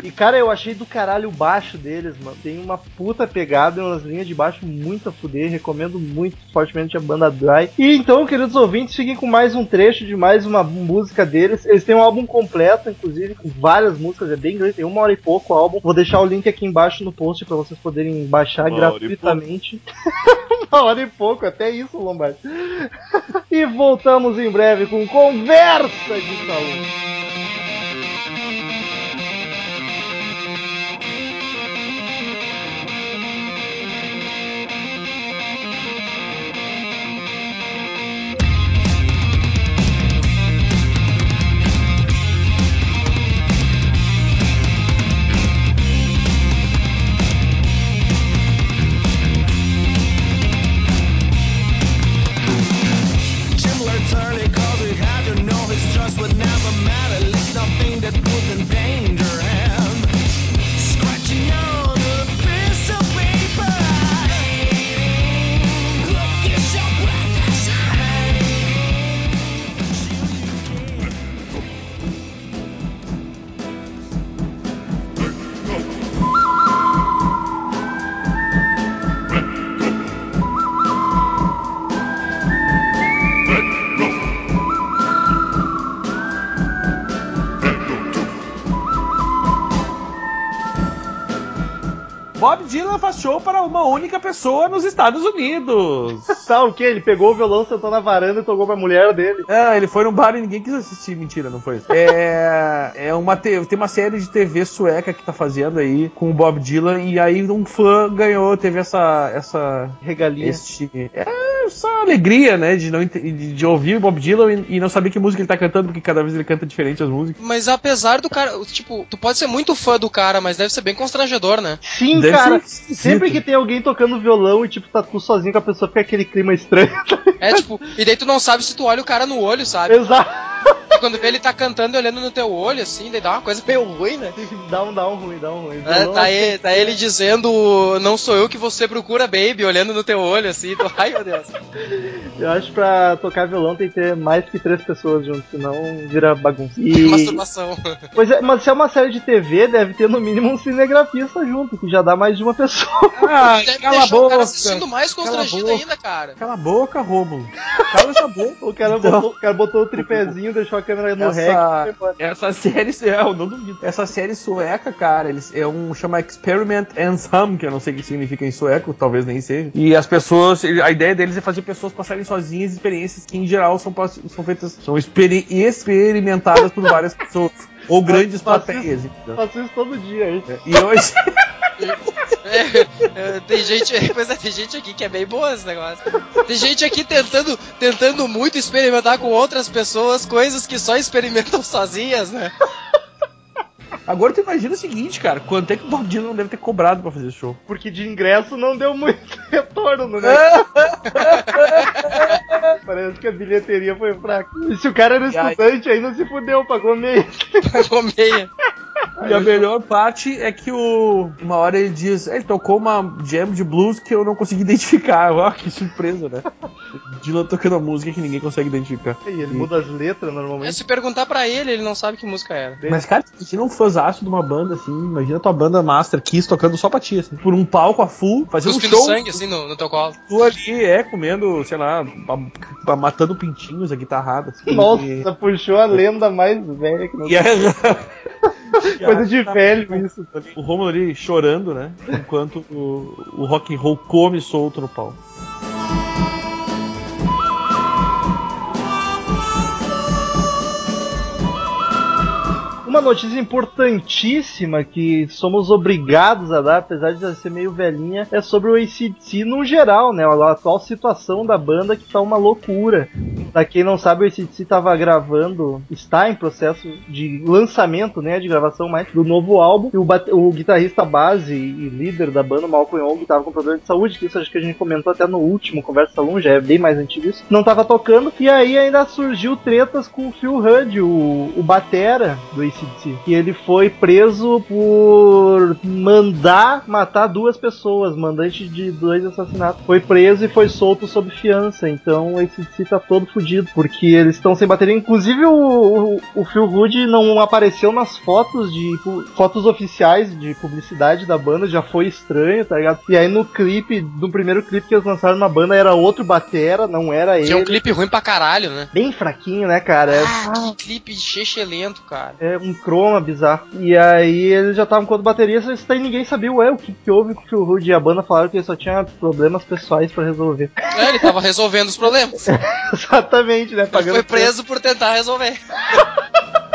E 0.04 0.10
cara, 0.10 0.36
eu 0.36 0.50
achei 0.50 0.74
do 0.74 0.86
caralho 0.86 1.30
o 1.30 1.32
baixo 1.32 1.78
deles, 1.78 2.16
mano. 2.20 2.36
Tem 2.42 2.60
uma 2.60 2.78
puta 2.78 3.28
pegada 3.28 3.80
e 3.80 3.84
umas 3.84 4.04
linhas 4.04 4.28
de 4.28 4.34
baixo 4.34 4.66
muito 4.66 5.10
a 5.10 5.12
fuder. 5.12 5.52
Recomendo 5.52 6.00
muito 6.00 6.38
fortemente 6.52 6.98
a 6.98 7.00
banda 7.00 7.30
Dry. 7.30 7.70
E 7.78 7.96
então, 7.96 8.26
queridos 8.26 8.56
ouvintes, 8.56 8.96
fiquem 8.96 9.16
com 9.16 9.28
mais 9.28 9.54
um 9.54 9.64
trecho 9.64 10.06
de 10.06 10.16
mais 10.16 10.46
uma 10.46 10.64
música 10.64 11.24
deles. 11.24 11.66
Eles 11.66 11.84
têm 11.84 11.94
um 11.94 12.02
álbum 12.02 12.26
completo, 12.26 12.90
inclusive, 12.90 13.36
com 13.36 13.50
várias 13.50 14.00
músicas, 14.00 14.32
é 14.32 14.36
bem 14.36 14.58
grande, 14.58 14.74
tem 14.74 14.86
uma 14.86 15.02
hora 15.02 15.14
e 15.14 15.18
pouco 15.18 15.54
o 15.54 15.58
álbum. 15.58 15.80
Vou 15.80 15.94
deixar 15.94 16.20
o 16.20 16.26
link 16.26 16.50
aqui 16.50 16.66
embaixo 16.66 17.04
no 17.04 17.12
post 17.12 17.46
pra 17.46 17.56
vocês 17.56 17.80
poderem 17.80 18.26
baixar 18.26 18.68
Uma 18.68 18.78
hora 18.78 18.90
gratuitamente. 19.00 19.80
uma 20.72 20.84
hora 20.84 21.02
e 21.02 21.08
pouco, 21.08 21.46
até 21.46 21.70
isso, 21.70 22.00
Lombardi. 22.00 22.40
e 23.52 23.66
voltamos 23.68 24.40
em 24.40 24.50
breve 24.50 24.88
com 24.88 25.08
Conversa 25.08 26.16
de 26.16 26.48
Saúde. 26.48 27.31
Show 93.32 93.40
para 93.42 93.62
uma 93.62 93.86
única 93.86 94.20
pessoa 94.20 94.68
nos 94.68 94.84
Estados 94.84 95.24
Unidos. 95.24 96.22
Tá, 96.52 96.64
o 96.66 96.74
que? 96.74 96.84
Ele 96.84 97.00
pegou 97.00 97.32
o 97.32 97.36
violão, 97.36 97.66
sentou 97.66 97.90
na 97.90 98.02
varanda 98.02 98.42
e 98.42 98.44
tocou 98.44 98.66
pra 98.66 98.76
mulher 98.76 99.14
dele. 99.14 99.46
É, 99.48 99.78
ele 99.78 99.88
foi 99.88 100.04
num 100.04 100.12
bar 100.12 100.36
e 100.36 100.42
ninguém 100.42 100.62
quis 100.62 100.74
assistir. 100.74 101.16
Mentira, 101.16 101.50
não 101.50 101.62
foi 101.62 101.78
isso. 101.78 101.86
É, 101.90 102.92
é 102.96 103.14
uma 103.16 103.38
te- 103.38 103.66
tem 103.68 103.78
uma 103.78 103.88
série 103.88 104.20
de 104.20 104.30
TV 104.30 104.66
sueca 104.66 105.14
que 105.14 105.24
tá 105.24 105.32
fazendo 105.32 105.80
aí 105.80 106.10
com 106.10 106.30
o 106.30 106.34
Bob 106.34 106.60
Dylan 106.60 107.00
e 107.04 107.18
aí 107.20 107.50
um 107.50 107.64
fã 107.66 108.14
ganhou, 108.14 108.58
teve 108.58 108.80
essa 108.80 109.32
essa 109.34 109.90
Regalia. 110.02 110.50
este 110.50 110.92
é 111.14 111.26
essa 111.72 111.88
alegria, 112.02 112.58
né, 112.58 112.76
de 112.76 112.92
não 112.92 113.04
de, 113.04 113.54
de 113.54 113.66
ouvir 113.66 113.98
o 113.98 114.00
Bob 114.00 114.20
Dylan 114.20 114.54
e, 114.54 114.76
e 114.76 114.80
não 114.80 114.90
saber 114.90 115.10
que 115.10 115.20
música 115.20 115.42
ele 115.42 115.48
tá 115.48 115.58
cantando 115.58 115.88
porque 115.88 116.02
cada 116.02 116.22
vez 116.22 116.36
ele 116.36 116.44
canta 116.44 116.66
diferente 116.66 117.02
as 117.02 117.10
músicas. 117.10 117.42
Mas 117.44 117.68
apesar 117.68 118.22
do 118.22 118.30
cara, 118.30 118.54
tipo, 118.66 119.06
tu 119.10 119.18
pode 119.18 119.38
ser 119.38 119.48
muito 119.48 119.76
fã 119.76 119.98
do 119.98 120.10
cara, 120.10 120.42
mas 120.42 120.58
deve 120.58 120.72
ser 120.72 120.82
bem 120.82 120.96
constrangedor, 120.96 121.62
né? 121.62 121.80
Sim, 121.82 122.20
Deve 122.20 122.38
cara. 122.38 122.62
Sempre 122.66 123.32
que 123.32 123.42
tem 123.42 123.56
alguém 123.56 123.82
tocando 123.82 124.20
violão 124.20 124.66
e, 124.66 124.70
tipo, 124.70 124.88
tá 124.88 125.02
tu 125.02 125.20
sozinho 125.20 125.52
com 125.52 125.60
a 125.60 125.62
pessoa, 125.62 125.88
fica 125.88 126.02
aquele 126.02 126.26
clima 126.26 126.54
estranho. 126.54 126.92
É 127.40 127.54
tipo, 127.54 127.80
e 127.98 128.06
daí 128.06 128.16
tu 128.16 128.26
não 128.26 128.40
sabe 128.40 128.64
se 128.64 128.76
tu 128.76 128.86
olha 128.86 129.02
o 129.02 129.06
cara 129.06 129.26
no 129.26 129.40
olho, 129.40 129.66
sabe? 129.66 129.96
Exato. 129.96 130.30
E 130.92 131.00
quando 131.00 131.18
vê 131.18 131.28
ele 131.28 131.40
tá 131.40 131.54
cantando 131.54 131.96
e 131.96 132.00
olhando 132.00 132.20
no 132.20 132.32
teu 132.32 132.52
olho, 132.52 132.84
assim, 132.84 133.10
daí 133.10 133.22
dá 133.22 133.32
uma 133.32 133.42
coisa 133.42 133.64
meio 133.66 133.84
ruim, 133.84 134.18
né? 134.18 134.34
Dá 134.70 134.84
um, 134.84 134.94
dá 134.94 135.08
um 135.08 135.16
ruim, 135.16 135.40
dá 135.40 135.52
um 135.52 135.62
ruim. 135.68 135.84
É, 135.86 136.06
tá, 136.08 136.30
ele, 136.30 136.58
tá 136.58 136.74
ele 136.74 136.94
dizendo, 136.94 138.00
não 138.02 138.18
sou 138.18 138.36
eu 138.36 138.50
que 138.50 138.58
você 138.58 138.88
procura, 138.88 139.26
baby, 139.26 139.64
olhando 139.66 139.94
no 139.94 140.04
teu 140.04 140.20
olho, 140.20 140.50
assim, 140.50 140.76
tu, 140.78 140.92
ai 140.98 141.12
meu 141.12 141.24
Deus. 141.24 141.48
Eu 142.40 142.50
acho 142.50 142.68
que 142.68 142.74
pra 142.74 143.16
tocar 143.18 143.48
violão 143.48 143.76
tem 143.76 143.88
que 143.88 143.96
ter 143.96 144.16
mais 144.16 144.46
que 144.46 144.58
três 144.60 144.82
pessoas 144.84 145.26
junto, 145.26 145.44
senão 145.52 145.74
vira 146.08 146.34
bagunça. 146.36 146.74
E... 146.78 147.06
Masturbação. 147.08 147.78
Pois 148.14 148.30
é, 148.30 148.42
mas 148.42 148.64
se 148.64 148.70
é 148.70 148.74
uma 148.74 148.90
série 148.90 149.12
de 149.12 149.20
TV, 149.22 149.68
deve 149.68 149.94
ter 149.94 150.10
no 150.10 150.20
mínimo 150.20 150.50
um 150.52 150.58
cinegrafista 150.58 151.46
junto, 151.46 151.78
que 151.78 151.90
já 151.90 152.02
dá 152.02 152.16
mais 152.16 152.38
de 152.38 152.44
uma 152.44 152.54
pessoa. 152.54 153.12
Ah, 153.28 153.62
Deve 153.66 153.80
cala 153.80 153.96
a 153.98 154.00
deixar 154.00 154.16
o 154.16 154.20
boca. 154.20 154.30
cara 154.30 154.44
assistindo 154.44 154.88
mais 154.88 155.14
Cala 155.14 155.28
a 155.28 155.30
constrangido 155.32 155.68
boca. 155.68 155.80
ainda, 155.82 155.98
cara. 155.98 156.34
Cala 156.34 156.54
a 156.54 156.58
boca, 156.58 157.02
Rômulo. 157.02 157.48
Cala 157.92 158.10
essa 158.12 158.28
boca. 158.28 158.52
O 158.62 158.74
cara, 158.74 158.98
Então- 158.98 159.12
botou, 159.12 159.30
o 159.32 159.40
cara 159.40 159.54
botou 159.54 159.82
o 159.84 159.86
tripézinho, 159.86 160.54
deixou 160.54 160.78
a 160.80 160.82
câmera 160.82 161.16
no. 161.16 161.26
Essa, 161.26 161.96
e 162.20 162.24
essa 162.24 162.54
série, 162.54 162.92
é, 163.04 163.22
eu 163.22 163.34
não 163.34 163.48
duvido. 163.48 163.78
Essa 163.82 164.06
série 164.06 164.36
sueca, 164.36 164.92
cara, 164.92 165.30
eles 165.30 165.52
é 165.56 165.66
um 165.68 165.94
chama 165.94 166.20
Experiment 166.20 166.88
Ensam, 166.98 167.58
que 167.58 167.66
eu 167.66 167.72
não 167.72 167.80
sei 167.80 167.94
o 167.94 167.98
que 167.98 168.04
significa 168.04 168.46
em 168.46 168.52
sueco, 168.52 168.94
talvez 168.94 169.26
nem 169.26 169.42
seja. 169.42 169.72
E 169.74 169.96
as 169.96 170.06
pessoas, 170.06 170.64
a 170.64 170.92
ideia 170.92 171.14
deles 171.16 171.38
é 171.38 171.42
fazer 171.42 171.51
pessoas 171.60 171.92
passarem 171.92 172.24
sozinhas 172.24 172.72
experiências 172.74 173.26
que 173.26 173.38
em 173.38 173.46
geral 173.46 173.78
são, 173.80 173.94
são 174.30 174.44
feitas, 174.44 174.78
são 174.84 174.98
experi- 174.98 175.46
experimentadas 175.50 176.72
por 176.72 176.84
várias 176.84 177.14
pessoas. 177.14 177.52
Ou 177.88 178.02
grandes 178.04 178.42
Faço 178.42 178.66
plateias? 178.66 179.02
Faço 179.36 179.60
isso 179.60 179.72
todo 179.74 179.98
dia 179.98 180.26
aí. 180.26 180.44
E 180.66 180.78
hoje. 180.78 181.12
É, 182.44 182.82
é, 183.38 183.40
tem 183.48 183.64
gente, 183.64 183.94
pois 184.14 184.30
é, 184.30 184.36
tem 184.36 184.52
gente 184.52 184.78
aqui 184.78 184.94
que 184.94 185.04
é 185.04 185.10
bem 185.10 185.26
boa 185.26 185.54
esse 185.54 185.66
negócio. 185.66 186.04
Tem 186.46 186.56
gente 186.58 186.84
aqui 186.84 187.04
tentando, 187.04 187.58
tentando 187.80 188.28
muito 188.28 188.58
experimentar 188.58 189.18
com 189.18 189.28
outras 189.28 189.70
pessoas 189.70 190.26
coisas 190.26 190.68
que 190.68 190.78
só 190.78 190.98
experimentam 190.98 191.62
sozinhas, 191.64 192.30
né? 192.32 192.52
Agora 194.08 194.34
tu 194.34 194.42
imagina 194.42 194.74
o 194.74 194.78
seguinte, 194.78 195.20
cara, 195.20 195.40
quanto 195.40 195.72
é 195.72 195.78
que 195.78 195.86
o 195.86 195.90
Bob 195.90 196.06
Dylan 196.06 196.36
deve 196.36 196.50
ter 196.50 196.58
cobrado 196.58 197.02
pra 197.02 197.12
fazer 197.12 197.28
esse 197.28 197.38
show? 197.38 197.56
Porque 197.68 197.92
de 197.92 198.08
ingresso 198.08 198.58
não 198.58 198.78
deu 198.78 198.96
muito 198.96 199.20
retorno, 199.52 200.20
né? 200.20 200.30
Parece 202.86 203.20
que 203.20 203.28
a 203.28 203.32
bilheteria 203.32 203.96
foi 203.96 204.14
fraca. 204.16 204.50
E 204.70 204.78
se 204.78 204.88
o 204.88 204.94
cara 204.94 205.16
era 205.16 205.28
estudante, 205.28 206.00
não 206.00 206.14
se 206.14 206.26
fudeu, 206.26 206.66
pagou 206.66 206.96
meio. 206.96 207.26
Pagou 207.72 208.04
meia. 208.04 208.50
E 209.30 209.34
a 209.36 209.40
melhor 209.40 209.80
parte 209.82 210.42
é 210.42 210.52
que 210.52 210.72
o. 210.72 211.30
Uma 211.42 211.56
hora 211.58 211.78
ele 211.78 211.90
diz, 211.90 212.26
ele 212.26 212.44
tocou 212.44 212.78
uma 212.78 213.18
jam 213.24 213.52
de 213.52 213.64
blues 213.64 214.00
que 214.00 214.16
eu 214.16 214.26
não 214.26 214.34
consegui 214.34 214.62
identificar. 214.64 215.32
Ó, 215.38 215.52
que 215.52 215.70
surpresa, 215.70 216.28
né? 216.28 216.42
Dylan 217.22 217.46
tocando 217.46 217.76
a 217.76 217.80
música 217.80 218.12
que 218.12 218.20
ninguém 218.20 218.40
consegue 218.40 218.68
identificar. 218.70 219.16
E 219.28 219.30
ele 219.30 219.54
muda 219.54 219.78
as 219.78 219.88
letras 219.88 220.32
É, 220.32 220.36
normalmente. 220.36 220.74
se 220.74 220.84
perguntar 220.84 221.28
pra 221.28 221.48
ele, 221.48 221.72
ele 221.72 221.84
não 221.84 221.94
sabe 221.94 222.18
que 222.18 222.26
música 222.26 222.56
era. 222.56 222.80
Mas, 222.90 223.06
cara, 223.06 223.24
imagina 223.38 223.62
um 223.62 223.70
fãzaço 223.70 224.24
de 224.24 224.28
uma 224.28 224.42
banda 224.42 224.74
assim, 224.74 224.92
imagina 224.92 225.40
tua 225.40 225.54
banda 225.54 225.84
Master 225.84 226.20
Kiss 226.20 226.48
tocando 226.50 226.76
só 226.76 226.90
pra 226.90 227.00
ti, 227.00 227.20
assim, 227.20 227.36
por 227.36 227.54
um 227.54 227.64
palco 227.64 228.02
a 228.02 228.08
full, 228.08 228.48
fazendo 228.50 228.72
um 228.72 228.74
Cuspindo 228.74 228.96
show. 228.98 229.06
sangue, 229.06 229.30
assim, 229.30 229.46
no, 229.46 229.68
no 229.68 229.78
teu 229.78 229.88
colo. 229.88 230.16
Tu 230.28 230.42
ali, 230.44 230.84
é, 230.84 231.04
comendo, 231.04 231.64
sei 231.64 231.78
lá, 231.78 232.04
matando 232.98 233.36
pintinhos, 233.36 233.92
a 233.92 233.96
guitarrada. 233.96 234.50
Assim, 234.50 234.74
Nossa, 234.76 235.04
E, 235.04 235.24
puxou 235.40 235.78
a 235.78 235.86
lenda 235.86 236.32
mais 236.32 236.60
velha 236.66 237.08
que 237.08 237.16
não 237.16 237.30
e, 237.30 237.36
Coisa 239.06 239.26
de 239.26 239.44
Tá 239.44 239.54
velho 239.54 240.06
isso. 240.06 240.28
O 240.56 240.62
Romulo 240.62 240.90
ali 240.90 241.16
chorando, 241.16 241.74
né? 241.74 241.92
Enquanto 242.08 242.66
o, 242.72 243.16
o 243.38 243.46
rock 243.46 243.74
and 243.74 243.80
roll 243.80 243.98
come 243.98 244.40
solto 244.40 244.80
no 244.82 244.88
pau. 244.88 245.14
Uma 252.92 253.00
notícia 253.00 253.40
importantíssima 253.40 254.84
que 254.84 255.26
somos 255.30 255.72
obrigados 255.72 256.52
a 256.52 256.62
dar, 256.62 256.78
apesar 256.80 257.14
de 257.14 257.36
ser 257.36 257.50
meio 257.50 257.72
velhinha, 257.72 258.28
é 258.30 258.42
sobre 258.42 258.70
o 258.70 258.76
ACDC 258.76 259.46
no 259.46 259.64
geral, 259.64 260.12
né? 260.12 260.26
A 260.26 260.52
atual 260.52 260.78
situação 260.78 261.46
da 261.46 261.58
banda 261.58 261.96
que 261.96 262.04
tá 262.04 262.20
uma 262.20 262.36
loucura. 262.36 263.08
Pra 263.52 263.66
quem 263.66 263.84
não 263.84 263.98
sabe, 263.98 264.24
o 264.24 264.28
ACDC 264.28 264.66
tava 264.66 264.96
gravando, 264.96 265.82
está 265.90 266.30
em 266.30 266.36
processo 266.36 266.88
de 267.08 267.44
lançamento, 267.46 268.22
né? 268.22 268.40
De 268.40 268.48
gravação 268.48 268.88
mais 268.88 269.08
do 269.14 269.24
novo 269.24 269.62
álbum. 269.62 269.90
E 269.94 269.98
o, 269.98 270.08
o 270.32 270.52
guitarrista 270.52 271.04
base 271.04 271.54
e 271.54 271.90
líder 271.90 272.32
da 272.32 272.44
banda, 272.44 272.68
Malcolm 272.68 273.06
Young, 273.06 273.26
tava 273.26 273.44
com 273.44 273.52
problema 273.52 273.80
de 273.80 273.86
saúde, 273.86 274.18
que 274.18 274.26
isso 274.26 274.40
acho 274.40 274.52
que 274.52 274.58
a 274.58 274.62
gente 274.62 274.78
comentou 274.78 275.12
até 275.12 275.28
no 275.28 275.38
último 275.38 275.82
Conversa 275.82 276.22
já 276.40 276.52
é 276.52 276.62
bem 276.62 276.78
mais 276.78 276.98
antigo 276.98 277.28
isso. 277.28 277.44
Não 277.50 277.64
tava 277.64 277.84
tocando. 277.84 278.32
E 278.40 278.50
aí 278.50 278.78
ainda 278.78 279.06
surgiu 279.06 279.58
tretas 279.58 280.08
com 280.08 280.30
o 280.30 280.32
Phil 280.32 280.60
Rudd, 280.60 281.00
o, 281.00 281.52
o 281.56 281.64
batera 281.64 282.38
do 282.54 282.62
ACDC. 282.62 283.16
Que 283.26 283.34
ele 283.34 283.54
foi 283.54 283.90
preso 283.90 284.64
por 284.68 285.78
mandar 285.84 286.84
matar 286.88 287.28
duas 287.28 287.58
pessoas, 287.58 288.16
mandante 288.16 288.68
de 288.68 288.92
dois 288.92 289.26
assassinatos. 289.26 289.86
Foi 289.86 290.00
preso 290.00 290.46
e 290.46 290.48
foi 290.48 290.70
solto 290.70 291.08
sob 291.08 291.30
fiança. 291.32 291.90
Então 291.90 292.34
o 292.34 292.40
ACDC 292.40 292.86
tá 292.86 293.00
todo 293.00 293.26
fudido, 293.26 293.41
porque 293.74 294.06
eles 294.08 294.36
estão 294.36 294.56
sem 294.56 294.68
bateria. 294.68 294.94
Inclusive 294.96 295.46
o, 295.46 295.52
o, 295.56 296.22
o 296.42 296.46
Phil 296.46 296.66
Rudd 296.66 296.96
não 297.08 297.40
apareceu 297.40 297.92
nas 297.92 298.18
fotos 298.18 298.72
de 298.74 298.92
fotos 299.36 299.66
oficiais 299.66 300.38
de 300.40 300.54
publicidade 300.56 301.26
da 301.26 301.38
banda, 301.38 301.68
já 301.68 301.82
foi 301.82 302.08
estranho, 302.08 302.64
tá 302.66 302.78
ligado? 302.78 303.00
E 303.10 303.18
aí 303.18 303.28
no 303.28 303.44
clipe, 303.46 304.02
no 304.02 304.32
primeiro 304.32 304.64
clipe 304.64 304.88
que 304.88 304.96
eles 304.96 305.06
lançaram 305.06 305.38
na 305.38 305.50
banda 305.50 305.76
era 305.76 305.94
outro 305.94 306.24
batera, 306.24 306.88
não 306.88 307.12
era 307.14 307.40
Que 307.42 307.52
é 307.52 307.56
um 307.56 307.60
ele. 307.60 307.66
clipe 307.66 307.92
ruim 307.92 308.08
pra 308.08 308.22
caralho, 308.22 308.70
né? 308.72 308.88
Bem 308.94 309.12
fraquinho, 309.12 309.68
né, 309.68 309.80
cara? 309.80 310.14
É- 310.16 310.24
Ah, 310.24 310.54
que 310.78 310.86
clipe 310.86 311.14
chechelento, 311.16 312.02
cara. 312.04 312.36
é 312.40 312.58
um 312.58 312.74
croma 312.74 313.20
bizarro. 313.20 313.68
E 313.80 313.96
aí 313.98 314.42
eles 314.54 314.76
já 314.76 314.84
estavam 314.84 315.06
com 315.06 315.14
outra 315.14 315.24
bateria, 315.26 315.58
isso 315.58 315.86
daí 315.88 316.00
ninguém 316.00 316.24
sabia, 316.26 316.52
ué, 316.52 316.72
o 316.72 316.78
que, 316.78 316.92
que 316.94 317.12
houve 317.12 317.34
com 317.34 317.42
o 317.44 317.48
Phil 317.48 317.62
Hood 317.64 317.90
e 317.90 317.94
a 317.94 318.00
banda 318.00 318.24
falaram 318.24 318.50
que 318.50 318.58
ele 318.58 318.64
só 318.64 318.76
tinha 318.76 319.04
problemas 319.20 319.64
pessoais 319.64 320.12
pra 320.12 320.24
resolver. 320.26 320.72
É, 320.78 321.10
ele 321.10 321.20
tava 321.20 321.40
resolvendo 321.42 321.88
os 321.90 321.98
problemas. 321.98 322.48
Exatamente, 322.94 323.31
né? 323.76 323.84
Ele 323.84 323.92
Pagando 323.92 324.16
foi 324.16 324.24
preso 324.24 324.64
por 324.64 324.80
tentar 324.80 325.14
resolver. 325.14 325.58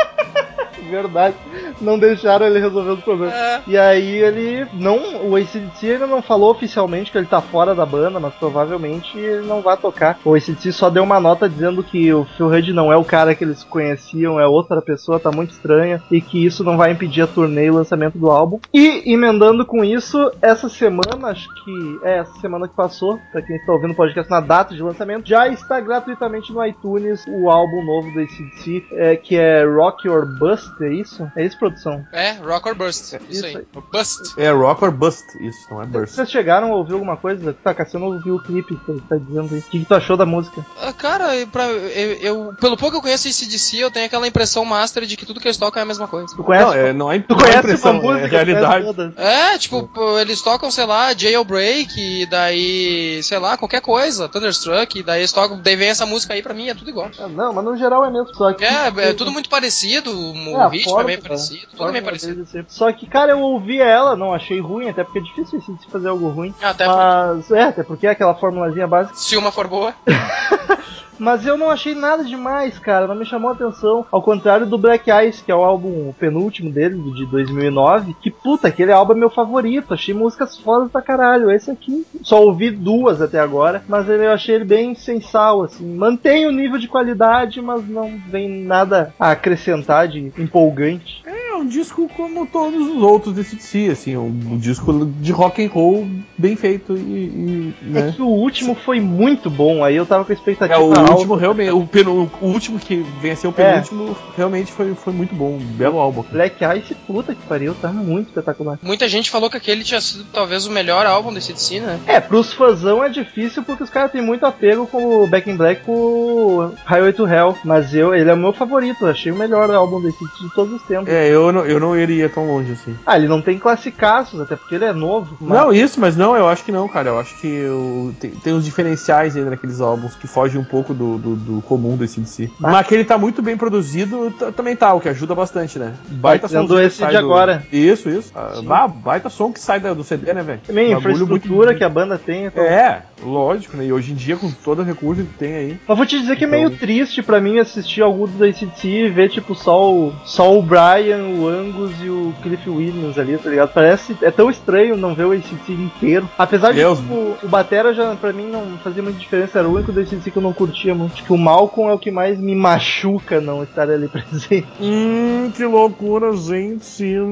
Verdade. 0.89 1.35
Não 1.81 1.99
deixaram 1.99 2.45
ele 2.45 2.59
resolver 2.59 2.91
os 2.91 3.03
problemas. 3.03 3.35
É. 3.35 3.61
E 3.67 3.77
aí 3.77 4.17
ele 4.17 4.67
não. 4.73 5.27
O 5.27 5.35
ACDC 5.35 5.91
ainda 5.91 6.07
não 6.07 6.21
falou 6.21 6.51
oficialmente 6.51 7.11
que 7.11 7.17
ele 7.17 7.27
tá 7.27 7.41
fora 7.41 7.75
da 7.75 7.85
banda, 7.85 8.19
mas 8.19 8.33
provavelmente 8.35 9.17
ele 9.17 9.45
não 9.45 9.61
vai 9.61 9.77
tocar. 9.77 10.19
O 10.23 10.35
ACDC 10.35 10.71
só 10.71 10.89
deu 10.89 11.03
uma 11.03 11.19
nota 11.19 11.49
dizendo 11.49 11.83
que 11.83 12.13
o 12.13 12.25
Phil 12.35 12.49
Rudd 12.49 12.69
não 12.73 12.91
é 12.91 12.97
o 12.97 13.03
cara 13.03 13.35
que 13.35 13.43
eles 13.43 13.63
conheciam, 13.63 14.39
é 14.39 14.47
outra 14.47 14.81
pessoa, 14.81 15.19
tá 15.19 15.31
muito 15.31 15.51
estranha, 15.51 16.01
e 16.11 16.21
que 16.21 16.45
isso 16.45 16.63
não 16.63 16.77
vai 16.77 16.91
impedir 16.91 17.21
a 17.21 17.27
turnê 17.27 17.65
e 17.65 17.69
o 17.69 17.75
lançamento 17.75 18.17
do 18.17 18.29
álbum. 18.29 18.59
E 18.73 19.11
emendando 19.11 19.65
com 19.65 19.83
isso, 19.83 20.31
essa 20.41 20.69
semana, 20.69 21.27
acho 21.27 21.47
que 21.63 21.99
é 22.03 22.19
essa 22.19 22.33
semana 22.39 22.67
que 22.67 22.75
passou, 22.75 23.19
pra 23.31 23.41
quem 23.41 23.55
está 23.55 23.73
ouvindo 23.73 23.91
o 23.91 23.95
podcast 23.95 24.29
na 24.29 24.39
data 24.39 24.73
de 24.73 24.81
lançamento, 24.81 25.27
já 25.27 25.47
está 25.47 25.79
gratuitamente 25.79 26.51
no 26.51 26.65
iTunes 26.65 27.25
o 27.27 27.49
álbum 27.49 27.83
novo 27.83 28.11
do 28.11 28.19
ACDC, 28.19 28.85
é, 28.91 29.15
que 29.15 29.35
é 29.35 29.63
Rock 29.65 30.07
or 30.07 30.25
Bust, 30.39 30.76
é 30.85 30.93
isso? 30.93 31.27
É 31.35 31.45
isso, 31.45 31.57
produção? 31.57 32.05
É, 32.11 32.31
Rock 32.33 32.69
or 32.69 32.75
Burst. 32.75 33.13
Isso, 33.13 33.17
Isso 33.29 33.45
aí. 33.45 33.55
aí. 33.57 33.65
Bust. 33.91 34.33
É 34.37 34.51
rock 34.51 34.83
or 34.83 34.91
bust, 34.91 35.25
isso, 35.39 35.67
não 35.71 35.81
é 35.81 35.85
burst. 35.85 36.13
Vocês 36.15 36.29
chegaram 36.29 36.71
a 36.71 36.75
ouvir 36.75 36.93
alguma 36.93 37.15
coisa? 37.17 37.53
Tá, 37.63 37.73
Cassiano 37.73 38.07
ouviu 38.07 38.35
o 38.35 38.39
clipe 38.41 38.75
que 38.75 38.91
ele 38.91 39.01
tá 39.07 39.15
dizendo 39.17 39.53
aí. 39.53 39.59
O 39.59 39.63
que, 39.63 39.79
que 39.79 39.85
tu 39.85 39.95
achou 39.95 40.17
da 40.17 40.25
música? 40.25 40.65
Ah, 40.81 40.93
Cara, 40.93 41.35
eu, 41.35 41.47
pra- 41.47 41.65
eu- 41.67 42.13
eu- 42.47 42.53
pelo 42.59 42.75
pouco 42.77 42.91
que 42.91 42.97
eu 42.97 43.01
conheço 43.01 43.27
esse 43.27 43.45
DC, 43.47 43.77
eu 43.77 43.91
tenho 43.91 44.05
aquela 44.07 44.27
impressão 44.27 44.65
master 44.65 45.05
de 45.05 45.15
que 45.15 45.25
tudo 45.25 45.39
que 45.39 45.47
eles 45.47 45.57
tocam 45.57 45.79
é 45.79 45.83
a 45.83 45.85
mesma 45.85 46.07
coisa. 46.07 46.35
Tu 46.35 46.43
conhece? 46.43 46.65
Não, 46.65 46.73
é, 46.73 46.93
não 46.93 47.11
é, 47.11 47.19
Tu 47.19 47.29
não 47.33 47.37
é 47.37 47.41
conhece 47.41 47.59
impressão, 47.59 47.91
uma 47.99 48.01
música? 48.01 48.25
é 48.25 48.29
realidade. 48.29 49.13
É, 49.15 49.57
tipo, 49.57 49.89
eles 50.19 50.41
tocam, 50.41 50.69
sei 50.71 50.85
lá, 50.85 51.13
Jailbreak, 51.15 51.93
e 51.99 52.25
daí, 52.25 53.21
sei 53.23 53.39
lá, 53.39 53.57
qualquer 53.57 53.81
coisa, 53.81 54.27
Thunderstruck, 54.29 54.97
e 54.99 55.03
daí 55.03 55.21
eles 55.21 55.31
tocam, 55.31 55.59
daí 55.61 55.75
vem 55.75 55.89
essa 55.89 56.05
música 56.05 56.33
aí 56.33 56.41
pra 56.41 56.53
mim, 56.53 56.67
é 56.69 56.73
tudo 56.73 56.89
igual. 56.89 57.09
Ah, 57.19 57.27
não, 57.27 57.53
mas 57.53 57.63
no 57.65 57.77
geral 57.77 58.05
é 58.05 58.09
mesmo. 58.11 58.33
Só 58.35 58.53
que, 58.53 58.63
É, 58.63 58.87
é 59.09 59.13
tudo 59.13 59.31
muito 59.31 59.49
parecido, 59.49 60.11
É, 60.11 60.66
a 60.67 60.69
ritmo 60.69 61.09
é 61.09 61.17
parecido, 61.17 61.61
tudo 61.67 61.77
Forma 61.77 61.91
meio 61.93 62.03
parecido. 62.03 62.47
Só 62.67 62.91
que, 62.91 63.07
cara, 63.07 63.31
eu 63.31 63.41
ouvi 63.41 63.79
ela, 63.79 64.15
não 64.15 64.33
achei 64.33 64.59
ruim, 64.59 64.89
até 64.89 65.03
porque 65.03 65.19
é 65.19 65.21
difícil 65.21 65.59
de 65.59 65.87
fazer 65.91 66.09
algo 66.09 66.29
ruim. 66.29 66.53
Até 66.61 66.87
Mas, 66.87 67.51
é, 67.51 67.63
até 67.63 67.83
porque 67.83 68.07
é 68.07 68.11
aquela 68.11 68.35
formulazinha 68.35 68.87
básica. 68.87 69.17
se 69.17 69.35
uma 69.37 69.51
for 69.51 69.67
boa. 69.67 69.93
Mas 71.19 71.45
eu 71.45 71.57
não 71.57 71.69
achei 71.69 71.95
nada 71.95 72.23
demais, 72.23 72.77
cara. 72.79 73.07
Não 73.07 73.15
me 73.15 73.25
chamou 73.25 73.49
a 73.49 73.53
atenção. 73.53 74.05
Ao 74.11 74.21
contrário 74.21 74.65
do 74.65 74.77
Black 74.77 75.09
Ice, 75.27 75.43
que 75.43 75.51
é 75.51 75.55
o 75.55 75.63
álbum 75.63 76.13
penúltimo 76.19 76.71
dele, 76.71 76.97
de 77.13 77.25
2009. 77.25 78.15
Que 78.21 78.31
puta, 78.31 78.67
aquele 78.67 78.91
álbum 78.91 79.13
é 79.13 79.17
meu 79.17 79.29
favorito. 79.29 79.93
Achei 79.93 80.13
músicas 80.13 80.57
fodas 80.57 80.91
pra 80.91 81.01
caralho. 81.01 81.51
Esse 81.51 81.71
aqui, 81.71 82.05
só 82.21 82.41
ouvi 82.43 82.71
duas 82.71 83.21
até 83.21 83.39
agora. 83.39 83.83
Mas 83.87 84.07
eu 84.09 84.31
achei 84.31 84.55
ele 84.55 84.65
bem 84.65 84.95
sem 84.95 85.21
sal, 85.21 85.63
assim. 85.63 85.95
Mantém 85.95 86.47
o 86.47 86.51
nível 86.51 86.77
de 86.77 86.87
qualidade, 86.87 87.61
mas 87.61 87.87
não 87.87 88.17
vem 88.27 88.63
nada 88.63 89.13
a 89.19 89.31
acrescentar 89.31 90.07
de 90.07 90.31
empolgante. 90.37 91.21
É 91.25 91.46
um 91.57 91.67
disco 91.67 92.09
como 92.15 92.45
todos 92.47 92.79
os 92.95 93.01
outros 93.01 93.33
desse 93.35 93.55
DC, 93.55 93.89
assim, 93.91 94.15
um, 94.17 94.25
um 94.25 94.57
disco 94.57 95.05
de 95.19 95.31
rock 95.31 95.63
and 95.63 95.69
roll 95.69 96.07
bem 96.37 96.55
feito 96.55 96.95
e, 96.95 96.99
e, 97.01 97.73
É 97.83 97.89
né? 97.89 98.13
que 98.15 98.21
o 98.21 98.27
último 98.27 98.75
foi 98.75 98.99
muito 98.99 99.49
bom. 99.49 99.83
Aí 99.83 99.95
eu 99.95 100.05
tava 100.05 100.23
com 100.25 100.31
a 100.31 100.35
expectativa 100.35 100.79
É, 100.79 100.83
o 100.83 100.89
alta. 100.89 101.11
último 101.13 101.35
realmente, 101.35 101.71
o, 101.71 101.85
penu- 101.85 102.29
o 102.41 102.45
último 102.47 102.79
que 102.79 102.97
venceu 103.21 103.49
o 103.49 103.53
penúltimo 103.53 104.15
realmente 104.35 104.71
foi, 104.71 104.93
foi 104.95 105.13
muito 105.13 105.33
bom, 105.35 105.53
um 105.55 105.57
belo 105.59 105.97
álbum. 105.99 106.23
Black 106.31 106.57
Ice, 106.77 106.93
puta 107.07 107.33
que 107.33 107.41
pariu, 107.47 107.73
tá 107.75 107.89
muito 107.89 108.27
espetacular. 108.27 108.79
Muita 108.81 109.07
gente 109.07 109.29
falou 109.29 109.49
que 109.49 109.57
aquele 109.57 109.83
tinha 109.83 109.99
sido 110.01 110.25
talvez 110.31 110.65
o 110.67 110.71
melhor 110.71 111.05
álbum 111.05 111.33
desse 111.33 111.53
DC, 111.53 111.79
né? 111.79 111.99
É, 112.05 112.19
pros 112.19 112.53
fãzão 112.53 113.03
é 113.03 113.09
difícil 113.09 113.63
porque 113.63 113.83
os 113.83 113.89
caras 113.89 114.11
têm 114.11 114.21
muito 114.21 114.45
apego 114.45 114.85
com 114.87 115.23
o 115.23 115.27
Back 115.27 115.49
in 115.49 115.55
Black 115.57 115.83
com 115.83 115.91
o 115.91 116.73
Highway 116.85 117.13
to 117.13 117.27
Hell. 117.27 117.55
Mas 117.63 117.93
eu, 117.93 118.13
ele 118.13 118.29
é 118.29 118.33
o 118.33 118.37
meu 118.37 118.53
favorito, 118.53 118.97
eu 119.05 119.09
achei 119.09 119.31
o 119.31 119.35
melhor 119.35 119.69
álbum 119.71 120.01
desse 120.01 120.17
de 120.39 120.49
todos 120.53 120.73
os 120.75 120.81
tempos. 120.83 121.07
É, 121.07 121.29
eu 121.29 121.46
não, 121.51 121.65
eu 121.65 121.79
não 121.79 121.97
iria 121.97 122.29
tão 122.29 122.47
longe 122.47 122.71
assim. 122.73 122.95
Ah, 123.05 123.17
ele 123.17 123.27
não 123.27 123.41
tem 123.41 123.57
classicaços, 123.59 124.39
até 124.39 124.55
porque 124.55 124.75
ele 124.75 124.85
é 124.85 124.93
novo. 124.93 125.37
mas- 125.39 125.57
Não, 125.59 125.73
isso, 125.73 125.99
mas 125.99 126.15
não, 126.15 126.35
eu 126.35 126.47
acho 126.47 126.63
que 126.63 126.71
não, 126.71 126.87
cara. 126.87 127.09
Eu 127.09 127.19
acho 127.19 127.35
que 127.39 127.65
o- 127.65 128.13
tem, 128.19 128.31
tem 128.31 128.53
uns 128.53 128.65
diferenciais 128.65 129.35
ainda 129.35 129.49
naqueles 129.51 129.81
álbuns 129.81 130.15
que 130.15 130.27
fogem 130.27 130.59
um 130.59 130.63
pouco 130.63 130.93
do, 130.93 131.17
do, 131.17 131.35
do 131.35 131.61
comum 131.63 131.95
desse 131.97 132.19
DC. 132.19 132.49
Mas- 132.59 132.71
Mas 132.71 132.81
aquele 132.81 133.03
tá 133.03 133.17
muito 133.17 133.41
bem 133.41 133.57
produzido, 133.57 134.31
também 134.55 134.75
tá, 134.75 134.93
o 134.93 134.99
que 134.99 135.09
ajuda 135.09 135.33
bastante, 135.35 135.77
né? 135.79 135.93
Baita 136.09 136.47
que 136.47 136.55
esse 136.81 136.97
sai 136.97 137.11
de 137.11 137.17
do- 137.19 137.25
agora. 137.25 137.63
Isso, 137.71 138.09
isso. 138.09 138.31
Ah, 138.35 138.53
Sim. 138.55 138.65
baita 139.03 139.29
som 139.29 139.51
que 139.51 139.59
sai 139.59 139.79
do 139.79 140.03
CD, 140.03 140.33
né, 140.33 140.41
velho? 140.43 140.59
Também 140.65 140.91
infraestrutura 140.91 141.65
muito- 141.67 141.77
que 141.77 141.83
a 141.83 141.89
banda 141.89 142.17
tem. 142.17 142.45
então- 142.45 142.63
É, 142.63 143.03
lógico, 143.23 143.75
né? 143.77 143.85
E 143.85 143.93
hoje 143.93 144.11
em 144.11 144.15
dia, 144.15 144.35
com 144.35 144.51
todo 144.51 144.81
o 144.81 144.83
recurso 144.85 145.23
que 145.23 145.33
tem 145.37 145.55
aí. 145.55 145.79
Mas 145.87 145.97
vou 145.97 146.05
te 146.05 146.19
dizer 146.19 146.35
que 146.35 146.43
é 146.45 146.47
Então- 146.47 146.59
meio 146.59 146.71
triste 146.77 147.21
pra 147.23 147.39
mim 147.39 147.57
assistir 147.59 148.01
algum 148.01 148.25
do 148.27 148.43
ACDC 148.43 148.87
e 148.87 149.09
ver, 149.09 149.29
tipo, 149.29 149.55
só 149.55 149.91
o, 149.93 150.13
só 150.25 150.57
o 150.57 150.61
Brian, 150.61 151.36
o 151.37 151.47
Angus 151.47 151.91
e 152.01 152.09
o 152.09 152.33
Cliff 152.41 152.69
Williams 152.69 153.17
ali, 153.17 153.37
tá 153.37 153.49
ligado? 153.49 153.71
Parece. 153.73 154.17
É 154.21 154.31
tão 154.31 154.49
estranho 154.49 154.97
não 154.97 155.13
ver 155.13 155.25
o 155.25 155.31
ACDC 155.31 155.71
inteiro. 155.71 156.29
Apesar 156.37 156.71
de, 156.71 156.77
Deus. 156.77 156.99
tipo, 156.99 157.37
o 157.43 157.47
Batera 157.47 157.93
já, 157.93 158.15
pra 158.15 158.33
mim, 158.33 158.49
não 158.49 158.77
fazia 158.83 159.03
muita 159.03 159.19
diferença, 159.19 159.59
era 159.59 159.67
o 159.67 159.73
único 159.73 159.91
do 159.91 159.99
ACDC 159.99 160.31
que 160.31 160.37
eu 160.37 160.43
não 160.43 160.53
curtia 160.53 160.93
muito. 160.93 161.13
Acho 161.13 161.23
que 161.23 161.33
o 161.33 161.37
Malcolm 161.37 161.91
é 161.91 161.93
o 161.93 161.99
que 161.99 162.11
mais 162.11 162.39
me 162.39 162.55
machuca 162.55 163.39
não 163.39 163.63
estar 163.63 163.89
ali 163.89 164.07
presente. 164.09 164.67
Hum, 164.79 165.51
que 165.55 165.63
loucura, 165.65 166.35
gente. 166.35 167.25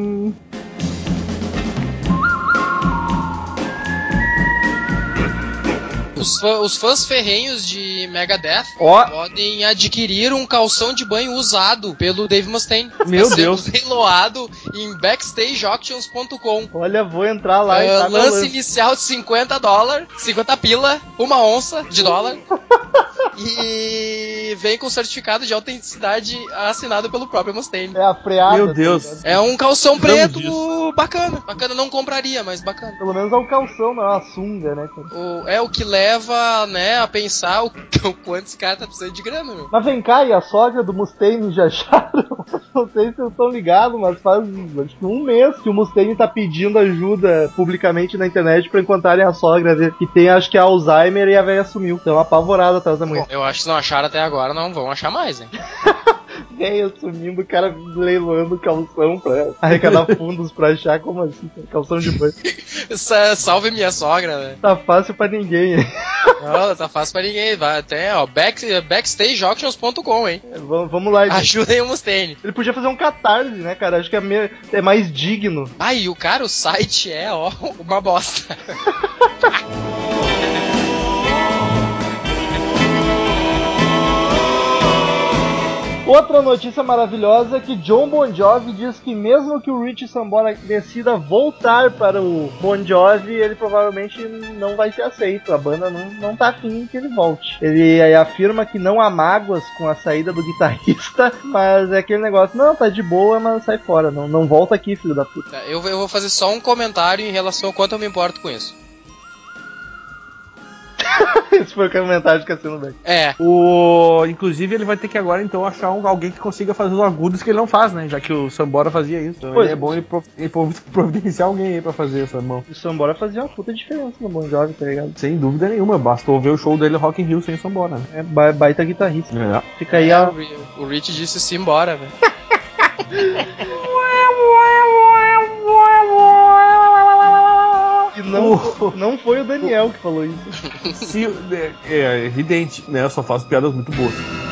Os, 6.26 6.40
fã- 6.40 6.58
os 6.60 6.76
fãs 6.78 7.06
ferrenhos 7.06 7.68
de 7.68 8.08
Megadeth 8.12 8.66
Ó, 8.80 9.06
podem 9.06 9.64
adquirir 9.64 10.34
um 10.34 10.46
calção 10.46 10.92
de 10.94 11.06
banho 11.06 11.34
usado 11.34 11.94
pelo 11.96 12.28
Dave 12.28 12.48
Mustaine. 12.50 12.92
Meu 13.06 13.30
Tá 13.30 13.36
Deus. 13.36 13.68
leiloado 13.68 14.50
em 14.74 14.98
backstageauctions.com. 14.98 16.70
olha, 16.74 17.04
vou 17.04 17.26
entrar 17.26 17.62
lá 17.62 17.84
e 17.84 17.88
tá 17.88 18.10
meu 18.10 18.20
lance 18.20 18.32
lance. 18.38 18.48
inicial 18.48 18.96
de 18.96 19.02
50 19.02 19.60
dólares, 19.60 20.08
50 20.18 20.58
pila, 20.58 21.00
uma 21.20 21.44
onça 21.44 21.84
de 21.84 22.02
dólar. 22.04 22.36
E 23.38 24.56
vem 24.56 24.78
com 24.78 24.90
certificado 24.90 25.46
de 25.46 25.54
autenticidade 25.54 26.38
assinado 26.54 27.10
pelo 27.10 27.28
próprio 27.28 27.54
Mustaine. 27.54 27.96
É 27.96 28.04
a 28.06 28.16
freada. 28.16 28.56
Meu 28.58 28.68
tá 28.68 28.74
Deus. 28.74 29.24
É 29.24 29.40
um 29.40 29.56
calção 29.58 30.00
preto 30.00 30.40
bacana. 30.96 31.42
Bacana, 31.46 31.74
não 31.76 31.90
compraria, 31.90 32.44
mas 32.44 32.62
bacana. 32.62 32.94
Pelo 32.98 33.14
menos 33.14 33.32
é 33.32 33.36
um 33.36 33.46
calção, 33.48 33.94
não 33.94 34.04
é 34.04 34.08
uma 34.08 34.22
sunga, 34.34 34.76
né? 34.76 34.88
cara? 34.96 35.08
O- 35.20 35.48
é 35.48 35.62
o 35.62 35.70
que 35.70 35.84
leva, 35.84 36.66
né, 36.68 37.00
a 37.00 37.08
pensar 37.08 37.64
o, 37.64 37.68
o 38.04 38.14
quanto 38.14 38.46
esse 38.48 38.58
cara 38.58 38.78
tá 38.78 38.86
precisando 38.86 39.14
de 39.14 39.22
grana, 39.22 39.54
meu. 39.54 39.68
Mas 39.72 39.86
vem 39.86 40.02
cá, 40.02 40.24
e 40.26 40.34
a 40.34 40.42
sogra 40.42 40.84
do 40.84 40.94
Mustaine 40.94 41.52
já 41.54 41.66
acharam? 41.68 42.46
Não 42.74 42.90
sei 42.90 43.10
se 43.10 43.16
vocês 43.18 43.30
estão 43.32 43.50
ligados, 43.50 44.00
mas 44.00 44.20
faz 44.22 44.44
acho 44.44 44.98
que 44.98 45.06
um 45.06 45.24
mês 45.24 45.56
que 45.58 45.70
o 45.70 45.74
Mustaine 45.74 46.16
tá 46.16 46.28
pedindo 46.28 46.78
ajuda 46.80 47.52
publicamente 47.56 48.18
na 48.18 48.28
internet 48.28 48.70
pra 48.70 48.80
encontrarem 48.82 49.26
a 49.26 49.34
sogra 49.34 49.76
que 49.98 50.08
tem 50.08 50.30
acho 50.30 50.50
que 50.50 50.58
Alzheimer 50.58 51.28
e 51.28 51.36
a 51.36 51.42
velha 51.42 51.64
sumiu. 51.64 51.98
Então 52.02 52.20
apavorada 52.20 52.78
atrás 52.78 53.00
da 53.00 53.06
mulher. 53.06 53.25
Eu 53.30 53.44
acho 53.44 53.60
que 53.60 53.64
se 53.64 53.70
não 53.70 53.76
acharam 53.76 54.08
até 54.08 54.20
agora, 54.22 54.54
não 54.54 54.74
vão 54.74 54.90
achar 54.92 55.10
mais, 55.12 55.42
hein? 55.42 55.50
Velha 56.58 56.92
sumindo, 57.00 57.42
o 57.42 57.46
cara 57.46 57.74
leiloando 57.96 58.58
calção 58.58 59.20
pra 59.20 59.48
arrecadar 59.62 60.06
fundos 60.18 60.52
pra 60.52 60.70
achar 60.70 61.00
como 61.00 61.24
assim, 61.24 61.50
calção 61.72 61.98
de 62.00 62.12
banho. 62.12 62.34
Sa- 62.96 63.36
Salve 63.36 63.72
minha 63.72 63.92
sogra, 63.92 64.38
né? 64.38 64.56
Tá 64.62 64.76
fácil 64.76 65.14
pra 65.14 65.28
ninguém, 65.28 65.76
hein? 65.76 65.88
Não, 66.42 66.76
tá 66.76 66.88
fácil 66.88 67.14
pra 67.14 67.22
ninguém. 67.24 67.56
Vai 67.56 67.80
até, 67.80 68.14
ó, 68.16 68.26
back, 68.26 68.66
backstageauctions.com, 68.82 70.28
hein? 70.30 70.42
Vamos 70.68 70.92
vamos 70.92 71.14
lá. 71.14 71.26
gente. 71.28 71.38
Ajudem 71.40 71.82
o 71.82 71.88
Mustaine. 71.88 72.38
Ele 72.44 72.54
podia 72.54 72.74
fazer 72.74 72.88
um 72.88 72.96
catarse, 72.96 73.50
né, 73.52 73.76
cara? 73.76 73.98
Acho 73.98 74.10
que 74.10 74.16
é, 74.16 74.50
é 74.74 74.82
mais 74.82 75.12
digno. 75.12 75.70
Ah, 75.80 75.94
e 75.94 76.08
o 76.10 76.16
cara, 76.16 76.44
o 76.44 76.50
site 76.50 77.12
é, 77.12 77.32
ó, 77.34 77.52
uma 77.80 78.00
bosta. 78.02 78.56
Outra 86.08 86.40
notícia 86.40 86.84
maravilhosa 86.84 87.58
é 87.58 87.60
que 87.60 87.76
John 87.78 88.08
Bon 88.08 88.32
Jovi 88.32 88.72
diz 88.74 89.00
que 89.00 89.16
mesmo 89.16 89.60
que 89.60 89.72
o 89.72 89.84
Rich 89.84 90.08
Sambora 90.08 90.54
decida 90.54 91.18
voltar 91.18 91.90
para 91.90 92.22
o 92.22 92.54
Bon 92.62 92.78
Jovi, 92.84 93.34
ele 93.34 93.56
provavelmente 93.56 94.22
não 94.56 94.76
vai 94.76 94.92
ser 94.92 95.02
aceito. 95.02 95.52
A 95.52 95.58
banda 95.58 95.90
não, 95.90 96.12
não 96.12 96.36
tá 96.36 96.50
afim 96.50 96.86
que 96.86 96.96
ele 96.96 97.08
volte. 97.08 97.58
Ele 97.60 98.14
afirma 98.14 98.68
que 98.68 98.78
não 98.78 99.02
há 99.02 99.10
mágoas 99.10 99.64
com 99.80 99.90
a 99.90 99.96
saída 99.96 100.32
do 100.32 100.44
guitarrista, 100.44 101.34
mas 101.44 101.92
é 101.92 101.98
aquele 101.98 102.22
negócio, 102.22 102.56
não, 102.56 102.76
tá 102.76 102.88
de 102.88 103.02
boa, 103.02 103.40
mas 103.40 103.64
sai 103.64 103.80
fora. 103.80 104.12
Não, 104.12 104.28
não 104.28 104.46
volta 104.48 104.76
aqui, 104.76 104.96
filho 104.96 105.16
da 105.16 105.26
puta. 105.26 105.50
Tá, 105.50 105.64
Eu, 105.66 105.82
eu 105.88 105.98
vou 105.98 106.08
fazer 106.08 106.30
só 106.30 106.54
um 106.54 106.62
comentário 106.62 107.26
em 107.26 107.32
relação 107.32 107.70
ao 107.70 107.74
quanto 107.74 107.94
eu 107.94 108.00
me 108.00 108.06
importo 108.06 108.40
com 108.42 108.50
isso. 108.50 108.76
Esse 111.52 111.74
foi 111.74 111.88
o 111.88 111.92
comentário 111.92 112.40
de 112.42 112.46
Cassino 112.46 112.78
Beck. 112.80 112.96
É, 113.04 113.34
O... 113.40 114.26
Inclusive, 114.28 114.76
ele 114.76 114.86
vai 114.86 114.98
ter 114.98 115.08
que 115.08 115.18
agora, 115.18 115.42
então, 115.42 115.66
achar 115.66 115.92
um- 115.92 116.06
alguém 116.08 116.32
que 116.32 116.40
consiga 116.40 116.74
fazer 116.74 116.94
os 116.94 117.02
agudos 117.02 117.42
que 117.42 117.50
ele 117.50 117.58
não 117.58 117.68
faz, 117.68 117.94
né? 117.94 118.08
Já 118.10 118.20
que 118.20 118.34
o 118.34 118.50
Sambora 118.50 118.92
fazia 118.92 119.20
isso. 119.22 119.38
Então, 119.40 119.54
Pois 119.54 119.66
ele 119.66 119.74
é 119.74 119.76
bom 119.76 119.94
ele, 119.94 120.02
pro- 120.02 120.24
ele 120.38 120.50
pro- 120.50 120.70
providenciar 120.92 121.48
alguém 121.48 121.68
aí 121.76 121.82
pra 121.82 121.94
fazer 121.94 122.22
essa 122.24 122.42
mão. 122.42 122.64
O 122.70 122.76
Sambora 122.76 123.16
fazia 123.16 123.42
uma 123.42 123.50
puta 123.50 123.74
diferença 123.74 124.14
no 124.20 124.30
Bon 124.30 124.48
Jovi, 124.50 124.74
tá 124.74 124.86
ligado? 124.86 125.14
Sem 125.16 125.38
dúvida 125.38 125.70
nenhuma. 125.70 125.98
Bastou 125.98 126.40
ver 126.42 126.50
o 126.50 126.58
show 126.58 126.78
dele 126.78 126.98
Rock 126.98 127.22
in 127.22 127.26
Rio 127.26 127.42
sem 127.42 127.56
o 127.56 127.60
Sambora. 127.60 127.96
né? 127.98 128.04
É 128.16 128.24
ba- 128.24 128.52
baita 128.54 128.84
guitarrista. 128.84 129.34
É. 129.38 129.62
Fica 129.78 129.98
aí 129.98 130.10
é, 130.10 130.14
a, 130.14 130.30
o 130.30 130.34
Ri- 130.38 130.58
o 130.80 130.86
Rich 130.86 131.14
disse 131.14 131.40
sim, 131.40 131.60
bora, 131.64 131.96
velho. 131.96 132.12
E 138.18 138.22
não, 138.22 138.92
não 138.96 139.18
foi 139.18 139.42
o 139.42 139.44
Daniel 139.44 139.90
que 139.90 139.98
falou 140.00 140.26
isso. 140.26 140.65
Se, 140.94 141.26
é, 141.26 141.74
é 141.90 142.26
evidente, 142.26 142.84
né? 142.88 143.04
Eu 143.04 143.10
só 143.10 143.24
faço 143.24 143.46
piadas 143.46 143.74
muito 143.74 143.92
boas. 143.92 144.45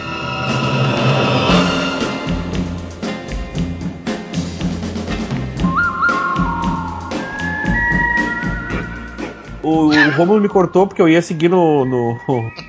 O, 9.74 9.88
o 9.90 10.12
Romulo 10.12 10.42
me 10.42 10.50
cortou 10.50 10.86
porque 10.88 11.02
eu 11.02 11.10
ia 11.10 11.22
seguir 11.22 11.50
no, 11.50 11.86
no, 11.86 12.18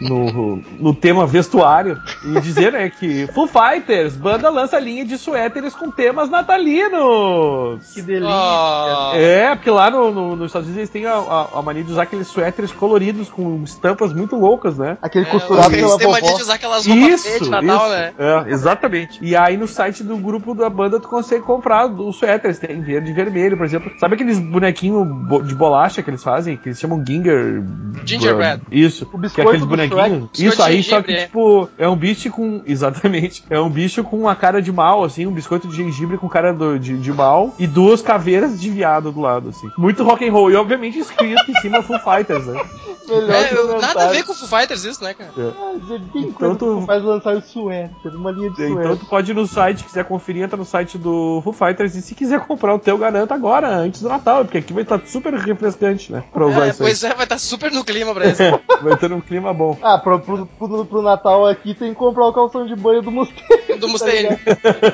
no, 0.01 0.63
no 0.79 0.95
tema 0.95 1.27
vestuário 1.27 2.01
e 2.25 2.41
dizer 2.41 2.73
né, 2.73 2.89
que 2.91 3.27
Foo 3.29 3.47
Fighters, 3.47 4.17
banda 4.17 4.49
lança 4.51 4.79
linha 4.79 5.05
de 5.05 5.19
suéteres 5.19 5.75
com 5.75 5.91
temas 5.91 6.31
natalinos. 6.31 7.93
Que 7.93 8.03
delícia. 8.03 8.29
Ah, 8.35 9.13
É, 9.15 9.55
porque 9.55 9.71
lá 9.71 9.91
no, 9.91 10.11
no- 10.13 10.37
nos 10.37 10.47
Estados 10.47 10.67
Unidos 10.69 10.79
eles 10.79 10.91
têm 10.91 11.07
a, 11.07 11.15
a- 11.15 11.49
a 11.59 11.63
mania 11.63 11.83
de 11.85 11.93
usar 11.93 12.03
aqueles 12.03 12.27
suéteres 12.29 12.73
coloridos 12.73 13.29
com 13.29 13.63
estampas 13.65 14.13
muito 14.13 14.37
loucas, 14.37 14.77
né? 14.79 14.97
Aquele 15.03 15.27
é, 15.27 15.31
costurado 15.31 15.73
eles 15.75 15.85
pela 15.85 15.99
têm 15.99 16.09
mania 16.11 16.21
vovó. 16.29 16.37
de 16.37 16.43
usar 16.43 16.55
aquelas 16.55 16.87
roupas 16.87 17.23
feias 17.23 17.41
de 17.41 17.51
Natal, 17.51 17.87
isso. 17.87 17.89
né? 17.97 18.13
É, 18.19 18.51
exatamente. 18.53 19.19
E 19.23 19.37
aí 19.37 19.57
no 19.57 19.67
site 19.69 20.03
do 20.03 20.17
grupo 20.17 20.55
da 20.55 20.69
banda 20.71 21.01
tu 21.01 21.09
consegue 21.09 21.43
comprar 21.43 21.87
os 21.87 22.17
suéteres, 22.17 22.59
tem 22.59 22.81
verde 22.81 23.11
e 23.11 23.15
vermelho, 23.15 23.57
por 23.57 23.67
exemplo. 23.67 23.91
Sabe 23.99 24.15
aqueles 24.15 24.39
bonequinhos 24.39 25.07
bo- 25.07 25.43
de 25.43 25.55
bolacha 25.55 26.03
que 26.03 26.11
eles 26.11 26.23
fazem, 26.23 26.57
que 26.57 26.69
eles 26.69 26.79
chamam 26.79 26.94
Ginger... 27.05 27.63
Gingerbread. 28.05 28.63
Isso. 28.71 29.05
O 29.05 29.09
que 29.11 29.17
é 29.17 29.21
biscoito 29.21 29.49
aqueles 29.51 29.65
bonequinhos. 29.67 30.29
Isso 30.39 30.63
aí, 30.63 30.83
só 30.83 31.01
Biscoito 31.01 31.05
que 31.07 31.13
gengibre, 31.13 31.27
tipo, 31.27 31.71
é 31.79 31.89
um 31.89 31.97
bicho 31.97 32.31
com... 32.31 32.63
Exatamente. 32.67 33.45
É 33.49 33.59
um 33.59 33.71
bicho 33.71 34.05
com 34.05 34.19
uma 34.19 34.35
cara 34.37 34.61
de 34.61 34.71
mal, 34.73 35.03
assim, 35.05 35.27
um 35.27 35.33
biscoito 35.33 35.69
de 35.69 35.77
gengibre 35.77 36.19
com 36.19 36.29
cara 36.29 36.53
do- 36.53 36.79
de, 36.79 36.97
de 36.99 37.13
mal 37.13 37.55
e 37.59 37.67
duas 37.67 38.03
caveiras 38.03 38.61
de 38.61 38.69
viado 38.71 39.11
do 39.13 39.21
lado, 39.21 39.49
assim. 39.51 39.71
Muito 39.79 40.03
rock 40.05 40.27
and 40.29 40.33
roll. 40.33 40.51
E 40.51 40.57
obviamente 40.57 40.99
escrito 40.99 41.51
em 41.51 41.55
cima 41.61 41.83
Full 41.83 41.99
Fighters, 42.01 42.47
né? 42.47 42.61
Melhor 43.07 43.35
É, 43.35 43.81
nada 43.83 44.05
a 44.05 44.09
ver 44.09 44.23
com 44.25 44.33
o 44.33 44.35
Foo 44.35 44.49
Fighters 44.49 44.83
isso, 44.85 45.05
né, 45.05 45.13
cara? 45.13 45.31
Ah, 45.37 45.75
Tem 46.11 46.23
Então 46.23 46.55
coisa 46.57 46.81
tu- 46.81 46.87
faz 46.87 47.03
lançar 47.05 47.37
o 47.37 47.43
suéter, 47.43 48.17
uma 48.17 48.31
linha 48.31 48.49
de 48.51 48.63
Então 48.63 48.77
suéter. 48.77 48.97
tu 48.97 49.05
pode 49.07 49.31
ir 49.31 49.35
no 49.35 49.47
site, 49.47 49.85
quiser 49.85 50.05
conferir, 50.07 50.43
entra 50.43 50.57
no 50.57 50.65
site 50.65 50.97
do 50.97 51.41
Foo 51.45 51.53
Fighters 51.53 51.95
e 51.97 52.01
se 52.03 52.15
quiser 52.15 52.41
comprar 52.41 52.75
o 52.75 52.79
teu, 52.79 52.97
garanta 52.97 53.35
agora, 53.35 53.69
antes 53.69 54.01
do 54.01 54.09
Natal, 54.09 54.45
porque 54.47 54.57
aqui 54.57 54.73
vai 54.73 54.85
estar 54.85 54.99
super 55.05 55.35
refrescante, 55.35 56.11
né? 56.11 56.25
Pra 56.33 56.47
usar 56.47 56.67
É, 56.67 56.73
pois 56.77 57.05
é, 57.05 57.15
vai 57.15 57.25
estar 57.25 57.39
super 57.39 57.71
no 57.71 57.85
clima 57.85 58.15
pra 58.15 58.27
isso. 58.29 58.43
Vai 58.83 58.97
ter 58.97 59.13
um 59.13 59.21
clima 59.21 59.53
bom. 59.53 59.77
Ah, 59.83 59.99
pro, 59.99 60.19
pro, 60.21 60.47
pro, 60.47 60.85
pro 60.85 61.03
Natal 61.03 61.47
aqui 61.47 61.75
tem 61.75 61.91
que 61.91 61.95
comprar 61.99 62.27
o 62.27 62.33
calção 62.33 62.67
de 62.67 62.75
banho 62.77 63.03
do 63.03 63.11
Mustang. 63.11 63.79
Do 63.79 63.89
Mustaine. 63.89 64.29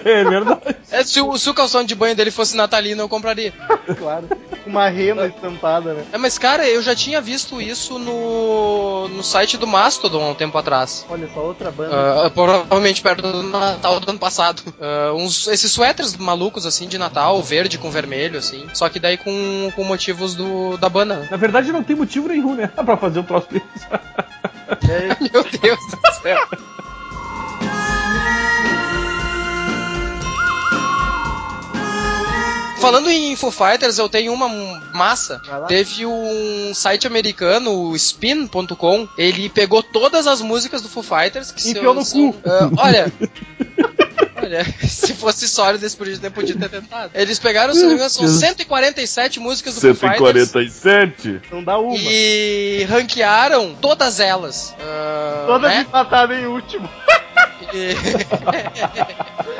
é 0.05 0.25
verdade. 0.25 0.77
É, 0.91 1.03
se, 1.05 1.21
o, 1.21 1.37
se 1.39 1.49
o 1.51 1.55
calção 1.55 1.85
de 1.85 1.95
banho 1.95 2.17
dele 2.17 2.31
fosse 2.31 2.57
natalino, 2.57 3.03
eu 3.03 3.09
compraria. 3.09 3.53
claro. 3.99 4.29
Com 4.65 4.71
uma 4.71 4.89
rena 4.89 5.27
estampada, 5.27 5.95
né? 5.95 6.05
É, 6.13 6.19
mas 6.19 6.39
cara, 6.39 6.69
eu 6.69 6.83
já 6.83 6.95
tinha 6.95 7.21
visto 7.21 7.61
isso 7.61 7.99
no, 7.99 9.09
no 9.09 9.23
site 9.23 9.57
do 9.57 9.67
Mastodon 9.67 10.23
há 10.23 10.29
um 10.31 10.35
tempo 10.35 10.57
atrás. 10.59 11.05
Olha 11.09 11.29
só, 11.33 11.41
outra 11.41 11.71
banda. 11.71 12.25
Ah, 12.27 12.31
provavelmente 12.31 13.01
perto 13.03 13.23
do 13.23 13.43
Natal 13.43 14.01
do 14.01 14.11
ano 14.11 14.19
passado. 14.19 14.63
Ah, 14.81 15.13
uns, 15.15 15.47
esses 15.47 15.71
suéteres 15.73 16.17
malucos, 16.17 16.67
assim, 16.67 16.87
de 16.89 16.99
Natal, 16.99 17.41
verde 17.43 17.79
com 17.79 17.91
vermelho, 17.91 18.39
assim. 18.39 18.67
Só 18.75 18.89
que 18.89 18.99
daí 18.99 19.17
com, 19.17 19.71
com 19.75 19.85
motivos 19.85 20.35
do, 20.35 20.77
da 20.77 20.89
banda. 20.89 21.17
né? 21.17 21.29
Na 21.31 21.37
verdade, 21.37 21.70
não 21.73 21.83
tem 21.83 21.97
motivo 21.97 22.29
nenhum, 22.29 22.55
né? 22.55 22.67
Pra 22.85 22.97
fazer 22.97 23.21
um 23.21 23.25
troço 23.25 23.49
desse. 23.51 23.87
É, 24.91 25.17
Meu 25.33 25.43
Deus 25.45 25.79
do 25.87 26.23
céu. 26.23 26.49
Falando 32.81 33.11
em 33.11 33.37
Foo 33.37 33.51
Fighters, 33.51 33.99
eu 33.99 34.09
tenho 34.09 34.33
uma 34.33 34.49
massa. 34.95 35.39
Teve 35.69 36.07
um 36.07 36.73
site 36.75 37.07
americano, 37.07 37.71
o 37.91 37.95
spin.com, 37.95 39.07
ele 39.19 39.51
pegou 39.51 39.83
todas 39.83 40.27
as 40.27 40.41
músicas 40.41 40.81
do 40.81 40.89
Foo 40.89 41.03
Fighters 41.03 41.53
que 41.53 41.71
Enfiou 41.73 41.93
no 41.93 42.03
são, 42.03 42.33
cu. 42.33 42.41
ah, 42.49 42.71
olha, 42.79 43.13
Olha, 44.51 44.65
se 44.83 45.15
fosse 45.15 45.49
sólido, 45.49 45.85
eles 45.85 45.95
podiam 45.95 46.19
ter, 46.19 46.31
podiam 46.31 46.59
ter 46.59 46.69
tentado. 46.69 47.13
Eles 47.15 47.39
pegaram, 47.39 47.73
se 47.73 47.83
não 47.83 47.89
me 47.91 47.95
engano, 47.95 48.11
são 48.11 48.27
147 48.27 49.39
músicas 49.39 49.77
do 49.77 49.81
Foo 49.95 49.95
Fighters 49.95 50.49
147? 50.51 51.41
não 51.53 51.63
dá 51.63 51.79
uma. 51.79 51.95
e 51.97 52.85
ranquearam 52.91 53.77
todas 53.81 54.19
elas. 54.19 54.75
Ah, 54.81 55.45
Todas 55.47 55.71
né? 55.71 55.81
empatadas 55.83 56.37
em 56.37 56.47
último. 56.47 56.91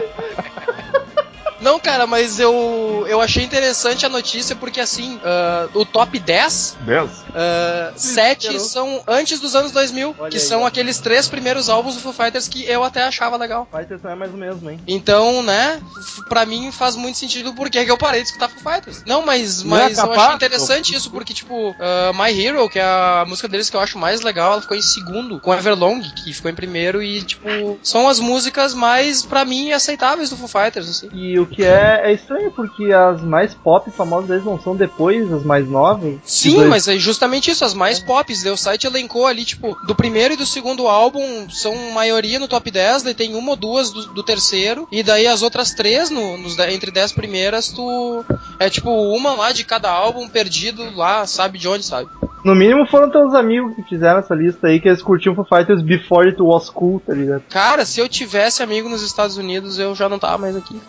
Não, 1.61 1.79
cara, 1.79 2.07
mas 2.07 2.41
eu, 2.41 3.05
eu 3.09 3.21
achei 3.21 3.45
interessante 3.45 4.07
a 4.07 4.09
notícia 4.09 4.57
porque, 4.57 4.81
assim, 4.81 5.21
ah, 5.25 5.69
o 5.75 5.85
top 5.85 6.19
10, 6.19 6.79
10? 6.81 7.11
ah, 7.35 7.93
7 7.97 8.47
esperou. 8.47 8.61
são 8.61 9.03
antes 9.07 9.41
dos 9.41 9.55
anos 9.55 9.73
2000, 9.73 10.15
Olha 10.19 10.31
que 10.31 10.37
aí, 10.37 10.43
são 10.43 10.63
ó. 10.63 10.67
aqueles 10.67 10.99
três 10.99 11.29
primeiros 11.29 11.69
álbuns 11.69 11.95
do 11.95 12.01
Foo 12.01 12.13
Fighters 12.13 12.49
que 12.49 12.65
eu 12.65 12.83
até 12.83 13.03
achava 13.05 13.37
legal. 13.37 13.69
Fighters 13.71 14.03
não 14.03 14.11
é 14.11 14.15
mais 14.15 14.33
o 14.33 14.37
mesmo, 14.37 14.71
hein? 14.71 14.81
Então, 14.87 15.43
né, 15.43 15.81
pra 16.29 16.45
mim 16.47 16.71
faz 16.73 16.97
muito 16.97 17.19
sentido 17.19 17.53
porque 17.55 17.85
que 17.85 17.91
eu 17.91 17.99
parei 17.99 18.23
de 18.23 18.29
escutar 18.29 18.49
Foo 18.49 18.73
Fighters. 18.73 19.03
Não, 19.07 19.25
mas, 19.25 19.63
Não 19.63 19.77
é 19.77 19.85
mas 19.85 19.99
eu 19.99 20.13
achei 20.13 20.35
interessante 20.35 20.95
isso, 20.95 21.11
porque, 21.11 21.35
tipo, 21.35 21.75
ah, 21.79 22.13
My 22.15 22.31
Hero, 22.39 22.69
que 22.69 22.79
é 22.79 22.83
a 22.83 23.25
música 23.27 23.49
deles 23.49 23.69
que 23.69 23.77
eu 23.77 23.81
acho 23.81 23.99
mais 23.99 24.21
legal, 24.23 24.53
ela 24.53 24.63
ficou 24.63 24.77
em 24.77 24.83
segundo, 24.83 25.39
com 25.41 25.55
Everlong, 25.55 26.01
que 26.01 26.33
ficou 26.33 26.51
em 26.51 26.55
primeiro, 26.55 27.03
e, 27.03 27.23
tipo, 27.23 27.79
são 27.83 28.09
as 28.09 28.19
músicas 28.19 28.75
mais, 28.75 29.23
pra 29.23 29.45
mim, 29.45 29.73
aceitáveis 29.73 30.31
do 30.31 30.37
Foo 30.37 30.49
Fighters, 30.49 30.89
assim. 30.89 31.09
E 31.13 31.39
o 31.39 31.47
que 31.51 31.65
é, 31.65 32.03
é 32.05 32.13
estranho, 32.13 32.51
porque 32.53 32.93
as 32.93 33.23
mais 33.23 33.55
pop 33.55 33.91
famosas 33.91 34.29
deles 34.29 34.45
não 34.45 34.61
são 34.61 34.75
depois, 34.77 35.33
as 35.33 35.43
mais 35.43 35.69
novas. 35.69 36.15
Sim, 36.25 36.55
Dois- 36.57 36.69
mas 36.69 36.89
é 36.89 36.99
justamente 36.99 37.51
isso, 37.51 37.65
as 37.65 37.75
mais 37.75 37.99
pops. 37.99 38.43
Daí 38.43 38.53
o 38.53 38.57
site 38.57 38.87
elencou 38.87 39.27
ali, 39.27 39.45
tipo, 39.45 39.77
do 39.87 39.95
primeiro 39.95 40.35
e 40.35 40.37
do 40.37 40.47
segundo 40.47 40.87
álbum 40.87 41.49
são 41.51 41.75
maioria 41.93 42.39
no 42.39 42.49
top 42.49 42.71
10, 42.71 43.03
daí 43.03 43.15
tem 43.15 43.35
uma 43.35 43.51
ou 43.51 43.57
duas 43.57 43.91
do, 43.91 44.07
do 44.07 44.23
terceiro, 44.23 44.87
e 44.91 45.03
daí 45.03 45.27
as 45.27 45.43
outras 45.43 45.73
três, 45.73 46.11
no, 46.11 46.37
nos, 46.39 46.59
entre 46.59 46.91
10 46.91 47.13
primeiras, 47.13 47.69
tu. 47.69 48.25
É 48.59 48.69
tipo 48.69 48.91
uma 48.91 49.33
lá 49.35 49.53
de 49.53 49.65
cada 49.65 49.91
álbum 49.91 50.29
perdido 50.29 50.95
lá, 50.95 51.27
sabe 51.27 51.59
de 51.59 51.67
onde, 51.67 51.85
sabe? 51.85 52.09
No 52.45 52.55
mínimo 52.55 52.87
foram 52.87 53.11
teus 53.11 53.35
amigos 53.35 53.75
que 53.75 53.83
fizeram 53.83 54.21
essa 54.21 54.35
lista 54.35 54.67
aí, 54.69 54.81
que 54.81 54.89
eles 54.89 55.03
curtiam 55.03 55.35
Foo 55.35 55.45
Fighters 55.45 55.83
before 55.83 56.27
it 56.29 56.41
was 56.41 56.71
cool, 56.71 56.99
tá 57.01 57.13
ligado? 57.13 57.43
Cara, 57.51 57.85
se 57.85 58.01
eu 58.01 58.09
tivesse 58.09 58.63
amigo 58.63 58.89
nos 58.89 59.03
Estados 59.03 59.37
Unidos, 59.37 59.79
eu 59.79 59.95
já 59.95 60.09
não 60.09 60.19
tava 60.19 60.39
mais 60.39 60.57
aqui. 60.57 60.81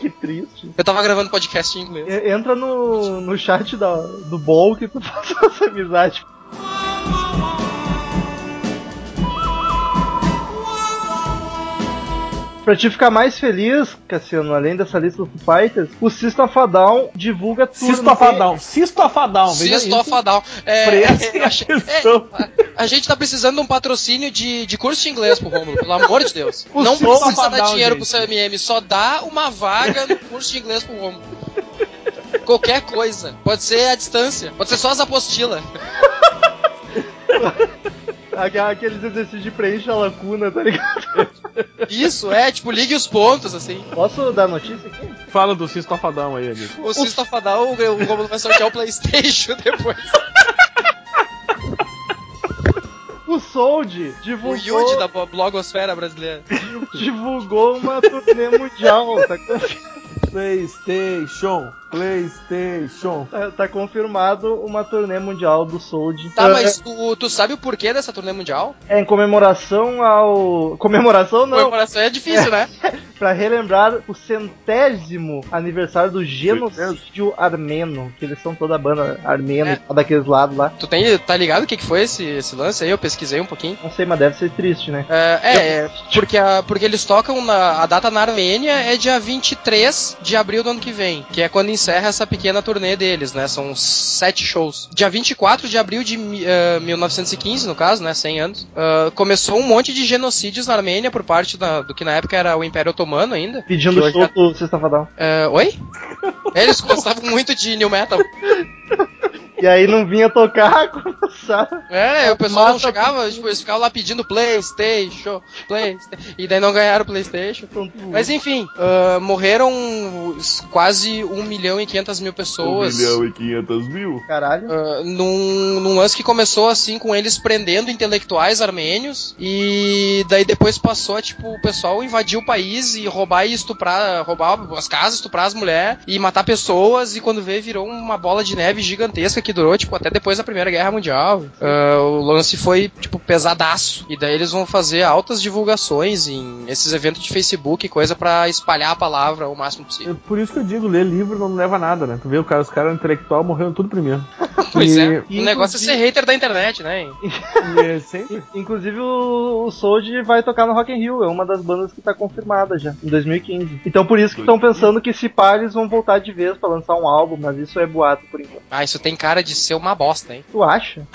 que 0.00 0.10
triste. 0.10 0.70
Eu 0.76 0.84
tava 0.84 1.02
gravando 1.02 1.30
podcast 1.30 1.78
em 1.78 1.82
inglês. 1.82 2.06
E- 2.08 2.30
Entra 2.30 2.54
no, 2.54 3.20
no 3.22 3.38
chat 3.38 3.76
da, 3.76 3.96
do 3.96 4.38
Bol 4.38 4.76
que 4.76 4.86
tu 4.86 5.00
faz 5.02 5.34
essa 5.42 5.64
amizade. 5.66 6.24
Pra 12.64 12.74
te 12.74 12.88
ficar 12.88 13.10
mais 13.10 13.38
feliz, 13.38 13.94
Cassiano, 14.08 14.54
além 14.54 14.74
dessa 14.74 14.98
lista 14.98 15.18
do 15.22 15.26
Foo 15.26 15.54
Fighters, 15.54 15.90
o 16.00 16.08
System 16.08 16.44
of 16.46 16.58
a 16.58 16.64
Down 16.64 17.10
divulga 17.14 17.66
tudo. 17.66 17.84
Sistofadão, 17.94 18.58
sistofadão, 18.58 19.52
veja 19.52 19.76
isso. 19.76 19.84
Sistofadal. 19.86 20.42
É, 20.64 20.84
Prestem 20.86 21.40
é, 21.42 21.44
achei- 21.44 21.66
atenção. 21.76 22.26
é, 22.32 22.42
a, 22.76 22.84
a 22.84 22.86
gente 22.86 23.06
tá 23.06 23.14
precisando 23.14 23.56
de 23.56 23.60
um 23.60 23.66
patrocínio 23.66 24.30
de, 24.30 24.64
de 24.64 24.78
curso 24.78 25.02
de 25.02 25.10
inglês 25.10 25.38
pro 25.38 25.50
Romulo, 25.50 25.76
pelo 25.76 25.92
amor 25.92 26.24
de 26.24 26.32
Deus. 26.32 26.66
O 26.72 26.82
Não 26.82 26.96
precisa 26.96 27.48
dar 27.50 27.60
dinheiro 27.66 27.90
gente. 27.90 27.96
pro 27.98 28.04
seu 28.06 28.22
MM, 28.22 28.58
só 28.58 28.80
dá 28.80 29.20
uma 29.24 29.50
vaga 29.50 30.06
no 30.06 30.16
curso 30.16 30.50
de 30.52 30.58
inglês 30.60 30.82
pro 30.82 30.96
Romulo. 30.98 31.22
Qualquer 32.46 32.80
coisa. 32.80 33.34
Pode 33.44 33.62
ser 33.62 33.88
a 33.88 33.94
distância, 33.94 34.52
pode 34.56 34.70
ser 34.70 34.78
só 34.78 34.88
as 34.90 35.00
apostilas. 35.00 35.62
Aque- 38.36 38.58
Aqueles 38.58 39.02
exercícios 39.02 39.42
de 39.42 39.50
preenche 39.50 39.90
a 39.90 39.94
lacuna, 39.94 40.50
tá 40.50 40.62
ligado? 40.62 41.28
Isso, 41.88 42.32
é, 42.32 42.50
tipo, 42.50 42.70
ligue 42.70 42.94
os 42.94 43.06
pontos, 43.06 43.54
assim. 43.54 43.82
Posso 43.94 44.32
dar 44.32 44.48
notícia 44.48 44.88
aqui? 44.88 45.08
Fala 45.28 45.54
do 45.54 45.68
sistofadão 45.68 46.36
aí, 46.36 46.50
amigo. 46.50 46.82
O 46.86 46.92
Sistofadal, 46.92 47.68
o 47.68 47.72
o 47.74 48.04
Romulo 48.04 48.28
vai 48.28 48.38
sortear 48.38 48.68
o 48.68 48.72
Playstation 48.72 49.54
depois. 49.62 49.96
O 53.26 53.40
Sold 53.40 54.00
O 54.18 54.22
divulgou, 54.22 54.56
Yuji 54.82 54.98
da 54.98 55.08
bo- 55.08 55.26
blogosfera 55.26 55.94
brasileira. 55.96 56.42
divulgou 56.94 57.76
uma 57.78 58.00
turnê 58.00 58.48
mundial, 58.56 59.16
tá, 59.26 59.36
PlayStation, 60.30 61.72
PlayStation. 61.94 63.26
tá- 63.30 63.50
tá 63.50 63.68
confirmado 63.68 64.54
uma 64.64 64.84
turnê 64.84 65.18
mundial 65.18 65.64
do 65.64 65.78
Sold. 65.80 66.30
Tá, 66.30 66.48
É- 66.48 66.52
mas 66.52 66.78
tu, 66.78 67.16
tu 67.16 67.28
sabe 67.30 67.54
o 67.54 67.58
porquê 67.58 67.92
dessa 67.92 68.12
turnê 68.12 68.32
mundial? 68.32 68.74
É 68.88 69.00
em 69.00 69.04
comemoração 69.04 70.02
ao. 70.02 70.76
Comemoração 70.78 71.46
não, 71.46 71.58
Comemoração 71.58 72.02
é 72.02 72.10
difícil, 72.10 72.50
né? 72.50 72.68
pra 73.18 73.32
relembrar 73.32 74.00
o 74.08 74.14
centésimo 74.14 75.40
aniversário 75.50 76.10
do 76.10 76.24
genocídio 76.24 77.32
armeno, 77.36 78.12
que 78.18 78.24
eles 78.24 78.42
são 78.42 78.54
toda 78.54 78.74
a 78.74 78.78
banda 78.78 79.20
armena 79.24 79.80
É. 79.88 79.94
daqueles 79.94 80.26
lados 80.26 80.56
lá. 80.56 80.70
Tu 80.78 80.86
tem, 80.86 81.16
tá 81.18 81.36
ligado 81.36 81.62
o 81.62 81.66
que, 81.66 81.76
que 81.76 81.84
foi 81.86 82.02
esse, 82.02 82.24
esse 82.24 82.54
lance 82.56 82.82
aí? 82.84 82.90
Eu 82.90 82.98
pesquisei 82.98 83.40
um 83.40 83.46
pouquinho. 83.46 83.78
Não 83.82 83.90
sei, 83.90 84.04
mas 84.04 84.18
deve 84.18 84.36
ser 84.36 84.50
triste, 84.50 84.90
né? 84.90 85.06
É, 85.08 85.40
é, 85.42 85.56
é, 85.56 85.90
porque, 86.12 86.36
a, 86.36 86.62
porque 86.62 86.84
eles 86.84 87.04
tocam 87.04 87.40
na. 87.44 87.82
A 87.82 87.86
data 87.86 88.10
na 88.10 88.20
Armênia 88.20 88.72
é 88.72 88.96
dia 88.96 89.18
23 89.20 90.16
de 90.20 90.36
abril 90.36 90.62
do 90.62 90.70
ano 90.70 90.80
que 90.80 90.92
vem, 90.92 91.24
que 91.32 91.40
é 91.42 91.48
quando 91.48 91.68
encerra 91.84 92.08
essa 92.08 92.26
pequena 92.26 92.62
turnê 92.62 92.96
deles, 92.96 93.34
né? 93.34 93.46
São 93.46 93.74
sete 93.76 94.42
shows. 94.44 94.88
Dia 94.94 95.10
24 95.10 95.68
de 95.68 95.76
abril 95.76 96.02
de 96.02 96.16
mi- 96.16 96.42
eh, 96.44 96.80
1915, 96.80 97.66
no 97.66 97.74
caso, 97.74 98.02
né? 98.02 98.14
100 98.14 98.40
anos. 98.40 98.66
ah, 98.74 99.10
começou 99.14 99.58
um 99.58 99.62
monte 99.62 99.92
de 99.92 100.04
genocídios 100.04 100.66
na 100.66 100.74
Armênia 100.74 101.10
por 101.10 101.22
parte 101.22 101.56
da- 101.58 101.82
do 101.82 101.94
que 101.94 102.04
na 102.04 102.12
época 102.12 102.36
era 102.36 102.56
o 102.56 102.64
Império 102.64 102.90
Otomano 102.90 103.34
ainda. 103.34 103.62
Pedindo 103.62 104.00
show 104.10 104.28
do 104.34 104.54
Sexta-feira. 104.54 105.08
É, 105.16 105.46
oi? 105.48 105.74
Eles 106.54 106.80
gostavam 106.80 107.24
muito 107.30 107.54
de 107.54 107.76
New 107.76 107.90
Metal. 107.90 108.18
E 109.60 109.66
aí 109.66 109.86
não 109.86 110.06
vinha 110.06 110.28
tocar, 110.28 110.90
começaram. 110.90 111.82
É, 111.90 112.32
o 112.32 112.36
pessoal 112.36 112.70
não 112.70 112.78
chegava, 112.78 113.30
tipo, 113.30 113.46
eles 113.46 113.60
ficavam 113.60 113.80
lá 113.80 113.90
pedindo 113.90 114.24
Playstation, 114.24 115.40
Playstation, 115.68 116.34
e 116.36 116.46
daí 116.48 116.60
não 116.60 116.72
ganharam 116.72 117.02
o 117.02 117.06
Playstation. 117.06 117.66
Mas 118.10 118.28
enfim, 118.28 118.66
ah, 118.76 119.18
morreram 119.20 119.70
quase 120.70 121.22
1 121.24 121.42
milhão 121.44 121.80
e 121.80 121.86
500 121.86 122.20
mil 122.20 122.32
pessoas. 122.32 122.98
e 123.24 123.32
500 123.32 123.88
mil. 123.88 124.20
Caralho. 124.26 124.66
ah, 124.70 125.02
num, 125.04 125.80
num 125.80 125.96
lance 125.96 126.16
que 126.16 126.22
começou 126.22 126.68
assim 126.68 126.98
com 126.98 127.14
eles 127.14 127.38
prendendo 127.38 127.90
intelectuais 127.90 128.60
armênios 128.60 129.34
e 129.38 130.24
daí 130.28 130.44
depois 130.44 130.78
passou 130.78 131.16
a 131.16 131.22
tipo 131.22 131.48
o 131.48 131.60
pessoal 131.60 132.02
invadir 132.02 132.38
o 132.38 132.44
país 132.44 132.94
e 132.96 133.06
roubar 133.06 133.46
e 133.46 133.52
estuprar, 133.52 134.24
roubar 134.24 134.58
as 134.76 134.88
casas, 134.88 135.14
estuprar 135.14 135.46
as 135.46 135.54
mulheres 135.54 135.98
e 136.06 136.18
matar 136.18 136.44
pessoas 136.44 137.16
e 137.16 137.20
quando 137.20 137.42
vê 137.42 137.60
virou 137.60 137.86
uma 137.86 138.18
bola 138.18 138.42
de 138.42 138.56
neve 138.56 138.82
gigantesca 138.82 139.43
que 139.44 139.52
durou 139.52 139.76
tipo 139.78 139.94
até 139.94 140.10
depois 140.10 140.38
da 140.38 140.44
Primeira 140.44 140.70
Guerra 140.70 140.90
Mundial. 140.90 141.44
Ah, 141.60 141.98
o 142.00 142.20
lance 142.22 142.56
foi 142.56 142.88
tipo 143.00 143.18
pesadaço 143.18 144.06
e 144.08 144.16
daí 144.18 144.34
eles 144.34 144.50
vão 144.50 144.66
fazer 144.66 145.02
altas 145.02 145.40
divulgações 145.40 146.26
em 146.26 146.64
esses 146.66 146.92
eventos 146.92 147.22
de 147.22 147.28
Facebook 147.32 147.86
e 147.86 147.88
coisa 147.88 148.16
pra 148.16 148.48
espalhar 148.48 148.90
a 148.92 148.96
palavra 148.96 149.48
o 149.48 149.54
máximo 149.56 149.84
possível. 149.84 150.12
É 150.14 150.28
por 150.28 150.38
isso 150.38 150.52
que 150.52 150.58
eu 150.58 150.64
digo, 150.64 150.88
ler 150.88 151.04
livro 151.04 151.38
não 151.38 151.54
leva 151.54 151.76
a 151.76 151.78
nada, 151.78 152.06
né? 152.06 152.18
Tu 152.20 152.28
vê 152.28 152.38
o 152.38 152.44
cara, 152.44 152.62
os 152.62 152.70
caras 152.70 152.94
intelectual 152.94 153.44
morreram 153.44 153.72
tudo 153.72 153.88
primeiro. 153.88 154.24
Pois 154.72 154.96
E- 154.96 155.00
é, 155.00 155.22
e 155.30 155.40
o 155.40 155.44
negócio 155.44 155.76
é 155.76 155.78
ser 155.78 155.94
hater 155.94 156.26
da 156.26 156.34
internet, 156.34 156.82
né? 156.82 157.06
E 157.76 157.80
é 157.80 158.00
sempre. 158.00 158.42
Inclusive 158.54 158.98
o, 158.98 159.68
o 159.68 160.24
vai 160.24 160.42
tocar 160.42 160.66
no 160.66 160.72
Rock 160.72 160.92
in 160.92 160.98
Rio, 160.98 161.22
é 161.22 161.28
uma 161.28 161.46
das 161.46 161.62
bandas 161.62 161.92
que 161.92 162.00
tá 162.00 162.12
confirmada 162.12 162.78
já, 162.78 162.94
em 163.02 163.08
2015. 163.08 163.80
Então 163.86 164.04
por 164.04 164.18
isso 164.18 164.34
que 164.34 164.40
estão 164.40 164.58
pensando 164.58 165.00
que 165.00 165.12
se 165.12 165.28
pá, 165.28 165.56
eles 165.56 165.74
vão 165.74 165.88
voltar 165.88 166.18
de 166.18 166.32
vez 166.32 166.56
pra 166.56 166.68
lançar 166.68 166.94
um 166.94 167.06
álbum, 167.06 167.36
mas 167.40 167.56
isso 167.58 167.78
é 167.78 167.86
boato 167.86 168.24
por 168.30 168.40
enquanto. 168.40 168.62
Ah, 168.70 168.82
isso 168.82 168.98
tem 168.98 169.14
cara 169.14 169.33
de 169.42 169.54
ser 169.54 169.74
uma 169.74 169.94
bosta, 169.94 170.34
hein? 170.34 170.44
Tu 170.50 170.62
acha? 170.62 171.06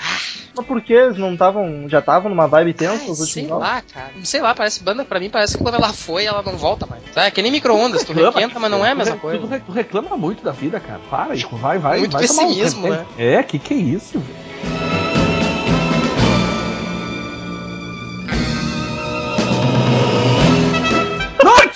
Mas 0.56 0.66
por 0.66 0.80
que 0.82 0.92
eles 0.92 1.16
não 1.16 1.32
estavam, 1.32 1.88
já 1.88 2.00
estavam 2.00 2.28
numa 2.28 2.46
vibe 2.46 2.74
tensa 2.74 3.04
Ai, 3.08 3.14
sei 3.14 3.46
lá, 3.46 3.82
cara. 3.82 4.12
Sei 4.24 4.40
lá, 4.40 4.54
parece 4.54 4.82
banda, 4.82 5.04
pra 5.04 5.20
mim 5.20 5.30
parece 5.30 5.56
que 5.56 5.62
quando 5.62 5.76
ela 5.76 5.92
foi, 5.92 6.24
ela 6.24 6.42
não 6.42 6.56
volta 6.56 6.86
mais. 6.86 7.02
É 7.16 7.30
que 7.30 7.40
nem 7.40 7.52
micro-ondas, 7.52 8.04
tu 8.04 8.12
Reclama, 8.12 8.38
requenta, 8.40 8.58
mas 8.58 8.70
não 8.70 8.84
é 8.84 8.90
a 8.90 8.94
mesma 8.94 9.16
tu, 9.16 9.20
coisa. 9.20 9.46
Tu, 9.46 9.60
tu 9.66 9.72
reclama 9.72 10.16
muito 10.16 10.42
da 10.42 10.52
vida, 10.52 10.80
cara. 10.80 11.00
Para, 11.08 11.34
Ico. 11.34 11.56
vai, 11.56 11.78
vai. 11.78 12.00
Muito 12.00 12.12
vai 12.12 12.26
tomar 12.26 12.42
um 12.42 12.46
pessimismo, 12.48 12.82
remédio. 12.82 13.06
É, 13.16 13.42
que 13.42 13.58
que 13.58 13.74
é 13.74 13.76
isso, 13.76 14.18
velho? 14.18 14.49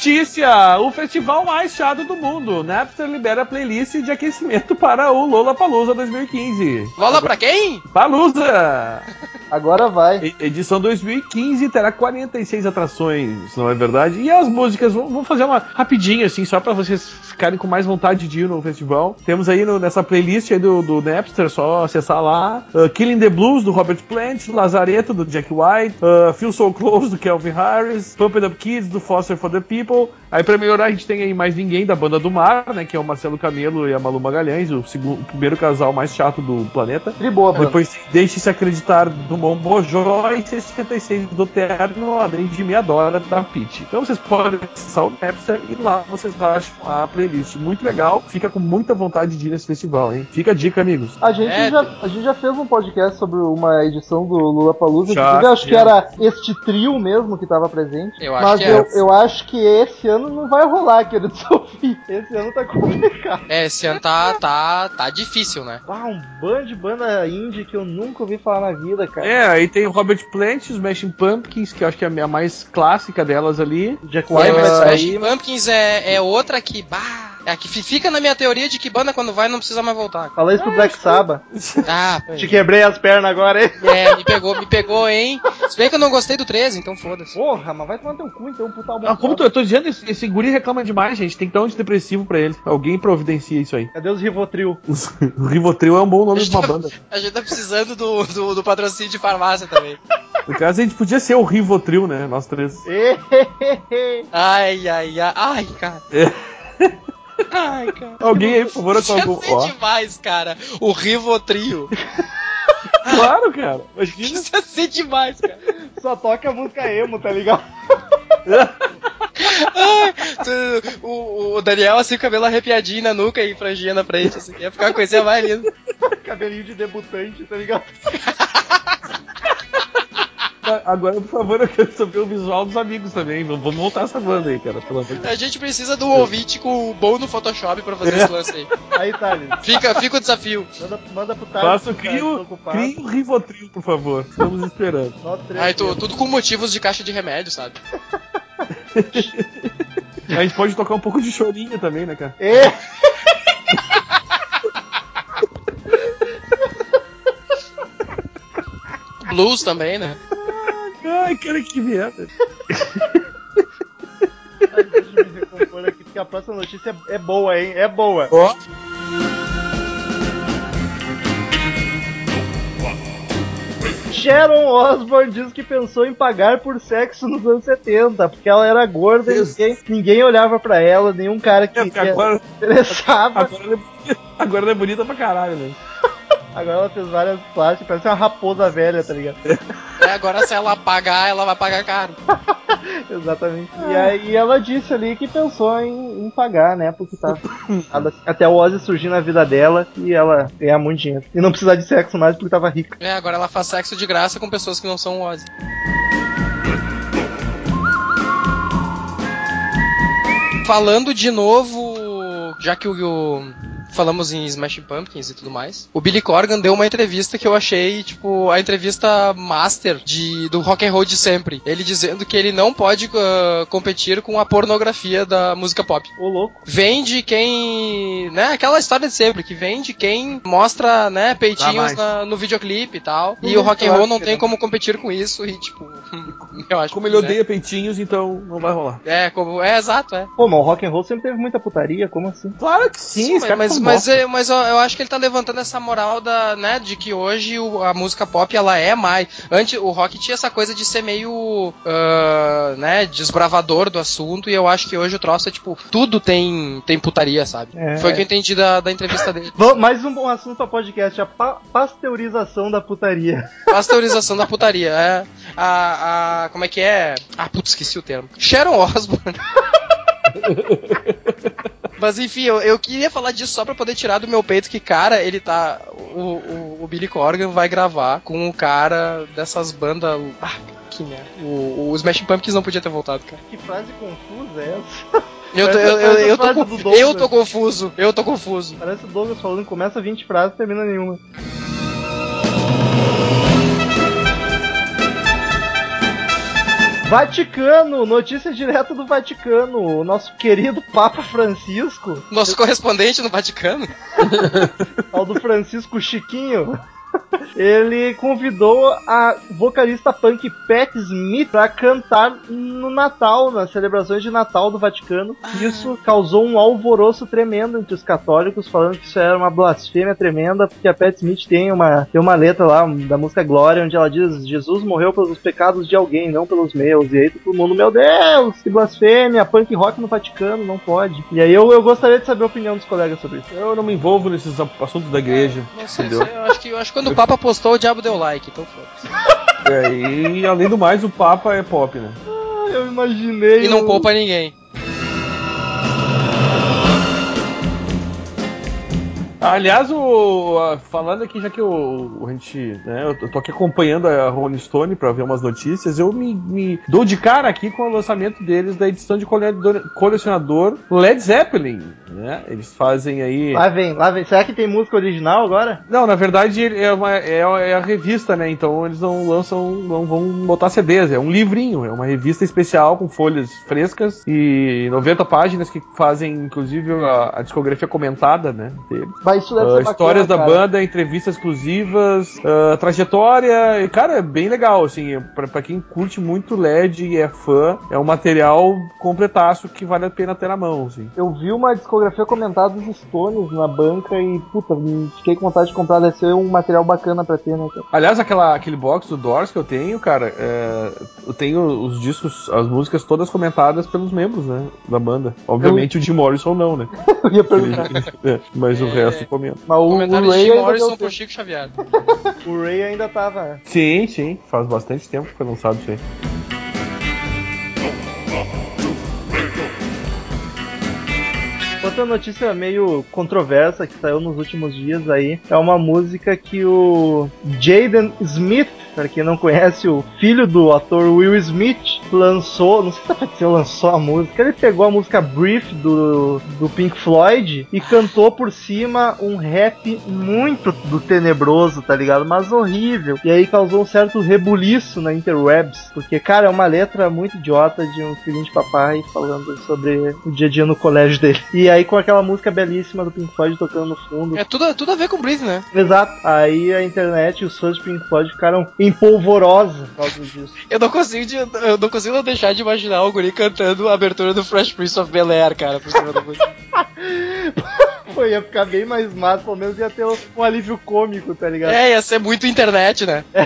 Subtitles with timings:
[0.08, 0.78] Notícia!
[0.80, 2.62] O festival mais chato do mundo.
[2.62, 6.92] Napster libera playlist de aquecimento para o Lollapalooza 2015.
[6.98, 7.80] Lola pra quem?
[7.90, 9.00] Palusa!
[9.50, 10.34] Agora vai.
[10.40, 14.20] Edição 2015 terá 46 atrações, não é verdade?
[14.20, 18.26] E as músicas, vamos fazer uma rapidinho assim, só pra vocês ficarem com mais vontade
[18.26, 19.16] de ir no festival.
[19.24, 22.64] Temos aí no- nessa playlist aí do, do Napster, só acessar lá.
[22.74, 27.10] uh, Killing the Blues, do Robert Plant, Lazareto, do Jack White, uh, Feel So Close,
[27.10, 29.93] do Kelvin Harris, Pump It Up Kids, do Foster for the People.
[30.34, 32.96] Aí pra melhorar a gente tem aí mais ninguém da Banda do Mar, né, que
[32.96, 36.42] é o Marcelo Camelo e a Malu Magalhães, o, segundo, o primeiro casal mais chato
[36.42, 37.12] do planeta.
[37.12, 37.66] De boa, banda.
[37.66, 43.84] Depois deixe-se acreditar do Mombojó e 66 do Terno, além de Me Adora da Pitty.
[43.84, 47.54] Então vocês podem acessar o Napster e lá vocês acham a playlist.
[47.54, 50.26] Muito legal, fica com muita vontade de ir nesse festival, hein?
[50.32, 51.16] Fica a dica, amigos.
[51.22, 54.74] A gente, É, já, a gente já fez um podcast sobre uma edição do Lula
[54.74, 55.14] Palusa.
[55.14, 58.16] Já, Inclusive, eu acho que era este trio mesmo que tava presente.
[58.20, 59.00] Eu acho mas que eu, é.
[59.00, 61.96] eu acho que esse ano não vai rolar, querido Sofia.
[62.08, 63.44] Esse ano tá complicado.
[63.48, 65.80] É, esse ano tá, tá, tá difícil, né?
[65.88, 69.26] Ah, um bando de banda indie que eu nunca ouvi falar na vida, cara.
[69.26, 72.28] É, aí tem o Robert Plant, os Smashing Pumpkins, que eu acho que é a
[72.28, 73.98] mais clássica delas ali.
[74.04, 75.20] Jack É, White mas vai Smashing sair.
[75.20, 78.88] Pumpkins é, é outra que, bah, é que fi- fica na minha teoria de que
[78.90, 80.30] banda quando vai não precisa mais voltar.
[80.30, 81.42] Fala isso pro Black Sabbath.
[81.88, 83.70] Ah, Te quebrei as pernas agora, hein?
[83.82, 85.40] é, me pegou, me pegou, hein?
[85.68, 87.34] Se bem que eu não gostei do 13, então foda-se.
[87.34, 89.06] Porra, mas vai tomar teu cu então, puta álbum.
[89.08, 91.36] Ah, como tu, eu tô dizendo, esse, esse guri reclama demais, gente.
[91.36, 92.54] Tem que dar um antidepressivo pra ele.
[92.64, 93.86] Alguém providencia isso aí.
[93.88, 94.78] Cadê os Rivotril?
[95.38, 96.88] O Rivotril é um bom nome de uma banda.
[97.10, 99.96] A gente tá precisando do, do, do patrocínio de farmácia também.
[100.46, 102.26] No caso, a gente podia ser o Rivotril, né?
[102.26, 102.76] Nós três.
[104.32, 106.02] Ai, ai, ai, ai, cara.
[106.12, 106.32] É.
[107.50, 108.16] Ai, cara.
[108.20, 109.40] Alguém aí, por favor, com algum.
[109.54, 110.56] Ó, demais, cara.
[110.80, 111.88] O Rivotrio.
[113.14, 113.80] claro, cara.
[113.96, 114.40] Imagina.
[114.40, 115.58] Isso ia ser demais, cara.
[116.00, 117.64] Só toca música emo, tá ligado?
[119.74, 120.12] Ai,
[120.44, 124.54] tu- o, o Daniel, assim, o cabelo arrepiadinho na nuca e franjinha na frente, assim.
[124.58, 125.72] Ia ficar uma coisinha mais linda.
[126.24, 127.82] Cabelinho de debutante, tá ligado?
[130.84, 133.44] Agora, por favor, eu quero saber o visual dos amigos também.
[133.44, 134.80] Vamos montar essa banda aí, cara.
[134.80, 135.26] Pelo amor.
[135.26, 138.52] A gente precisa de um ouvinte com o bom no Photoshop pra fazer esse lance
[138.52, 138.66] aí.
[138.94, 140.66] Aí, Thales, Fica, fica o desafio.
[140.80, 141.68] manda, manda pro Thales.
[141.68, 142.46] Faça o tô crio,
[142.98, 144.24] um Rivotril, por favor.
[144.28, 145.12] Estamos esperando.
[145.58, 147.74] Aí, tu, tudo com motivos de caixa de remédio, sabe?
[150.28, 152.34] A gente pode tocar um pouco de chorinho também, né, cara?
[152.38, 152.72] É.
[159.28, 160.16] Blues também, né?
[161.04, 162.26] Ai, cara, que merda.
[164.72, 167.72] Ai, deixa eu me recompor aqui, porque a próxima notícia é, é boa, hein?
[167.74, 168.28] É boa.
[168.30, 168.54] Ó,
[174.24, 178.86] Sharon Osbourne diz que pensou em pagar por sexo nos anos 70, porque ela era
[178.86, 183.40] gorda e ninguém, ninguém olhava pra ela, nenhum cara que, é, agora, interessava.
[183.40, 185.74] agora, ela é bonita, agora ela é bonita pra caralho, né?
[186.54, 189.36] Agora ela fez várias plásticas, parece uma raposa velha, tá ligado?
[190.00, 192.14] É, agora se ela pagar, ela vai pagar caro.
[193.10, 193.70] Exatamente.
[193.88, 196.92] E aí ela disse ali que pensou em, em pagar, né?
[196.92, 197.34] Porque tá.
[198.26, 201.24] até o Ozzy surgir na vida dela e ela ganhar muito dinheiro.
[201.34, 202.96] E não precisar de sexo mais porque tava rica.
[203.00, 205.46] É, agora ela faz sexo de graça com pessoas que não são o Ozzy.
[210.66, 212.94] Falando de novo, já que o-
[213.94, 217.54] falamos em Smashing Pumpkins e tudo mais, o Billy Corgan deu uma entrevista que eu
[217.54, 221.62] achei, tipo, a entrevista master de, do rock and roll de sempre.
[221.64, 226.08] Ele dizendo que ele não pode ah, competir com a pornografia da música pop.
[226.18, 226.60] Ô louco.
[226.64, 228.30] Vende quem.
[228.30, 228.52] né?
[228.52, 233.36] Aquela história de sempre, que vende quem mostra, né, peitinhos na- no videoclipe e tal.
[233.42, 235.84] Uhum, e o rock and roll não tem como competir com isso e, tipo,
[236.68, 239.00] eu acho Como que, ele né, odeia peitinhos, então não vai rolar.
[239.04, 239.62] É, como.
[239.62, 240.26] É, exato, é.
[240.36, 242.50] Pô, mas o rock and roll sempre teve muita putaria, como assim?
[242.58, 245.02] Claro que sim, Sim, esse cara mas, são mas, é- mas eu, eu acho que
[245.02, 248.76] ele tá levantando essa moral da, né, de que hoje o- a música pop ela
[248.78, 249.28] é mais.
[249.50, 254.54] Antes o rock tinha essa coisa de ser meio, ah, né, desbravador do assunto e
[254.54, 257.72] eu acho que hoje o troço é tipo tudo tem tem putaria, sabe?
[257.76, 257.96] É.
[257.98, 259.52] Foi o que eu entendi da, da entrevista dele.
[259.76, 263.48] Mais um bom assunto pra podcast, a pa- pasteurização da putaria.
[263.66, 265.24] Pasteurização da putaria, é.
[265.56, 266.48] A, a.
[266.50, 267.14] Como é que é?
[267.36, 268.28] Ah, putz, esqueci o termo.
[268.38, 269.34] Sharon Osbourne.
[272.04, 274.78] Mas enfim, eu, eu queria falar disso só pra poder tirar do meu peito que,
[274.78, 275.80] cara, ele tá.
[276.14, 280.20] O, o, o Billy Corgan vai gravar com o cara dessas bandas.
[280.42, 280.52] Ah,
[280.90, 281.24] que merda.
[281.40, 283.40] O, o Smashing Pumpkins não podia ter voltado, cara.
[283.48, 285.24] Que frase confusa é essa?
[285.54, 288.74] Eu tô, eu, eu, eu, tô, eu tô confuso, eu tô confuso.
[288.76, 291.16] Parece o Douglas falando, começa 20 frases e termina nenhuma.
[297.14, 299.78] Vaticano, notícia direta do Vaticano.
[299.78, 303.86] O nosso querido Papa Francisco, Nosso correspondente no Vaticano.
[305.12, 306.76] ao do Francisco Chiquinho,
[307.56, 314.70] ele convidou a vocalista punk Pat Smith para cantar no Natal, nas celebrações de Natal
[314.70, 315.36] do Vaticano.
[315.60, 320.66] Isso causou um alvoroço tremendo entre os católicos, falando que isso era uma blasfêmia tremenda,
[320.66, 324.10] porque a Pat Smith tem uma, tem uma letra lá da música Glória, onde ela
[324.10, 327.12] diz: Jesus morreu pelos pecados de alguém, não pelos meus.
[327.12, 331.24] E aí todo mundo, meu Deus, que blasfêmia, punk rock no Vaticano, não pode.
[331.30, 333.54] E aí eu, eu gostaria de saber a opinião dos colegas sobre isso.
[333.54, 335.62] Eu não me envolvo nesses assuntos da igreja.
[335.78, 336.26] Não sei, entendeu?
[336.26, 338.64] eu acho que, eu acho que quando o Papa postou, o diabo deu like, então
[338.66, 339.44] foda-se.
[339.66, 342.12] É, e além do mais, o Papa é pop, né?
[342.28, 343.64] Ah, Eu imaginei.
[343.64, 344.52] E não o- poupa ninguém.
[349.44, 354.30] Aliás, o, falando aqui, já que o, a gente, né, eu tô aqui acompanhando a
[354.30, 357.92] Rolling Stone pra ver umas notícias, eu me, me dou de cara aqui com o
[357.92, 359.26] lançamento deles da edição de
[359.94, 362.44] colecionador, Led Zeppelin, né?
[362.48, 363.52] Eles fazem aí...
[363.52, 364.24] Lá vem, lá vem.
[364.24, 365.84] Será que tem música original agora?
[365.90, 368.48] Não, na verdade é, uma, é, é a revista, né?
[368.48, 372.96] Então eles não lançam, não vão botar CDs, é um livrinho, é uma revista especial
[372.96, 378.72] com folhas frescas e 90 páginas que fazem, inclusive, a, a discografia comentada, né?
[378.90, 379.08] Deles.
[379.24, 380.66] Mas isso deve Ah, ser histórias da bacana, cara.
[380.68, 386.20] banda, entrevistas exclusivas, ah, trajetória, e, cara, é bem legal, assim, pra, pra quem curte
[386.20, 390.56] muito LED e é fã, é um material completaço que vale a pena ter na
[390.56, 391.08] mão, assim.
[391.16, 394.74] Eu vi uma discografia comentada dos Stones na banca e, puta,
[395.18, 396.00] fiquei com vontade de comprar.
[396.00, 397.86] Deve ser um material bacana pra ter, né, cara?
[397.92, 400.90] Aliás, aquela, aquele box do Doors que eu tenho, cara, é,
[401.26, 405.34] eu tenho os discos, as músicas todas comentadas pelos membros, né, da banda.
[405.46, 406.88] Obviamente o Jim Morrison não, né?
[407.24, 407.86] Eu ia perguntar.
[408.24, 408.90] É, mas o É.
[408.90, 409.58] resto comenta.
[409.66, 411.10] Mas o, o Comentário de Ray Morrison.
[411.10, 411.70] Chico Xavier.
[412.46, 413.60] O Ray ainda tava.
[413.64, 415.98] Sim, sim, faz bastante tempo que foi lançado isso aí.
[421.84, 427.28] Outra notícia meio controversa que saiu nos últimos dias aí é uma música que o
[427.60, 432.82] Jaden Smith, para quem não conhece, o filho do ator Will Smith, lançou.
[432.82, 434.42] Não sei se tá se lançou a música.
[434.42, 440.00] Ele pegou a música Brief do, do Pink Floyd e cantou por cima um rap
[440.06, 442.24] muito do tenebroso, tá ligado?
[442.24, 443.18] Mas horrível.
[443.22, 447.86] E aí causou um certo rebuliço na interwebs, porque, cara, é uma letra muito idiota
[447.86, 451.40] de um filhinho de papai falando sobre o dia a dia no colégio dele.
[451.52, 454.38] E aí com aquela música belíssima do Pink Floyd tocando no fundo.
[454.38, 455.62] É tudo, tudo a ver com Breathe, né?
[455.74, 456.12] Exato.
[456.26, 460.52] Aí a internet e os fãs de Pink Floyd ficaram em polvorosa por causa disso.
[460.70, 464.32] Eu não consigo, de- eu não consigo deixar de imaginar o guri cantando a abertura
[464.34, 466.44] do Fresh Prince of Bel Air, cara, por cima da música.
[468.14, 471.72] Pô, ia ficar bem mais massa, pelo menos ia ter um alívio cômico, tá ligado?
[471.72, 473.24] É, ia ser muito internet, né?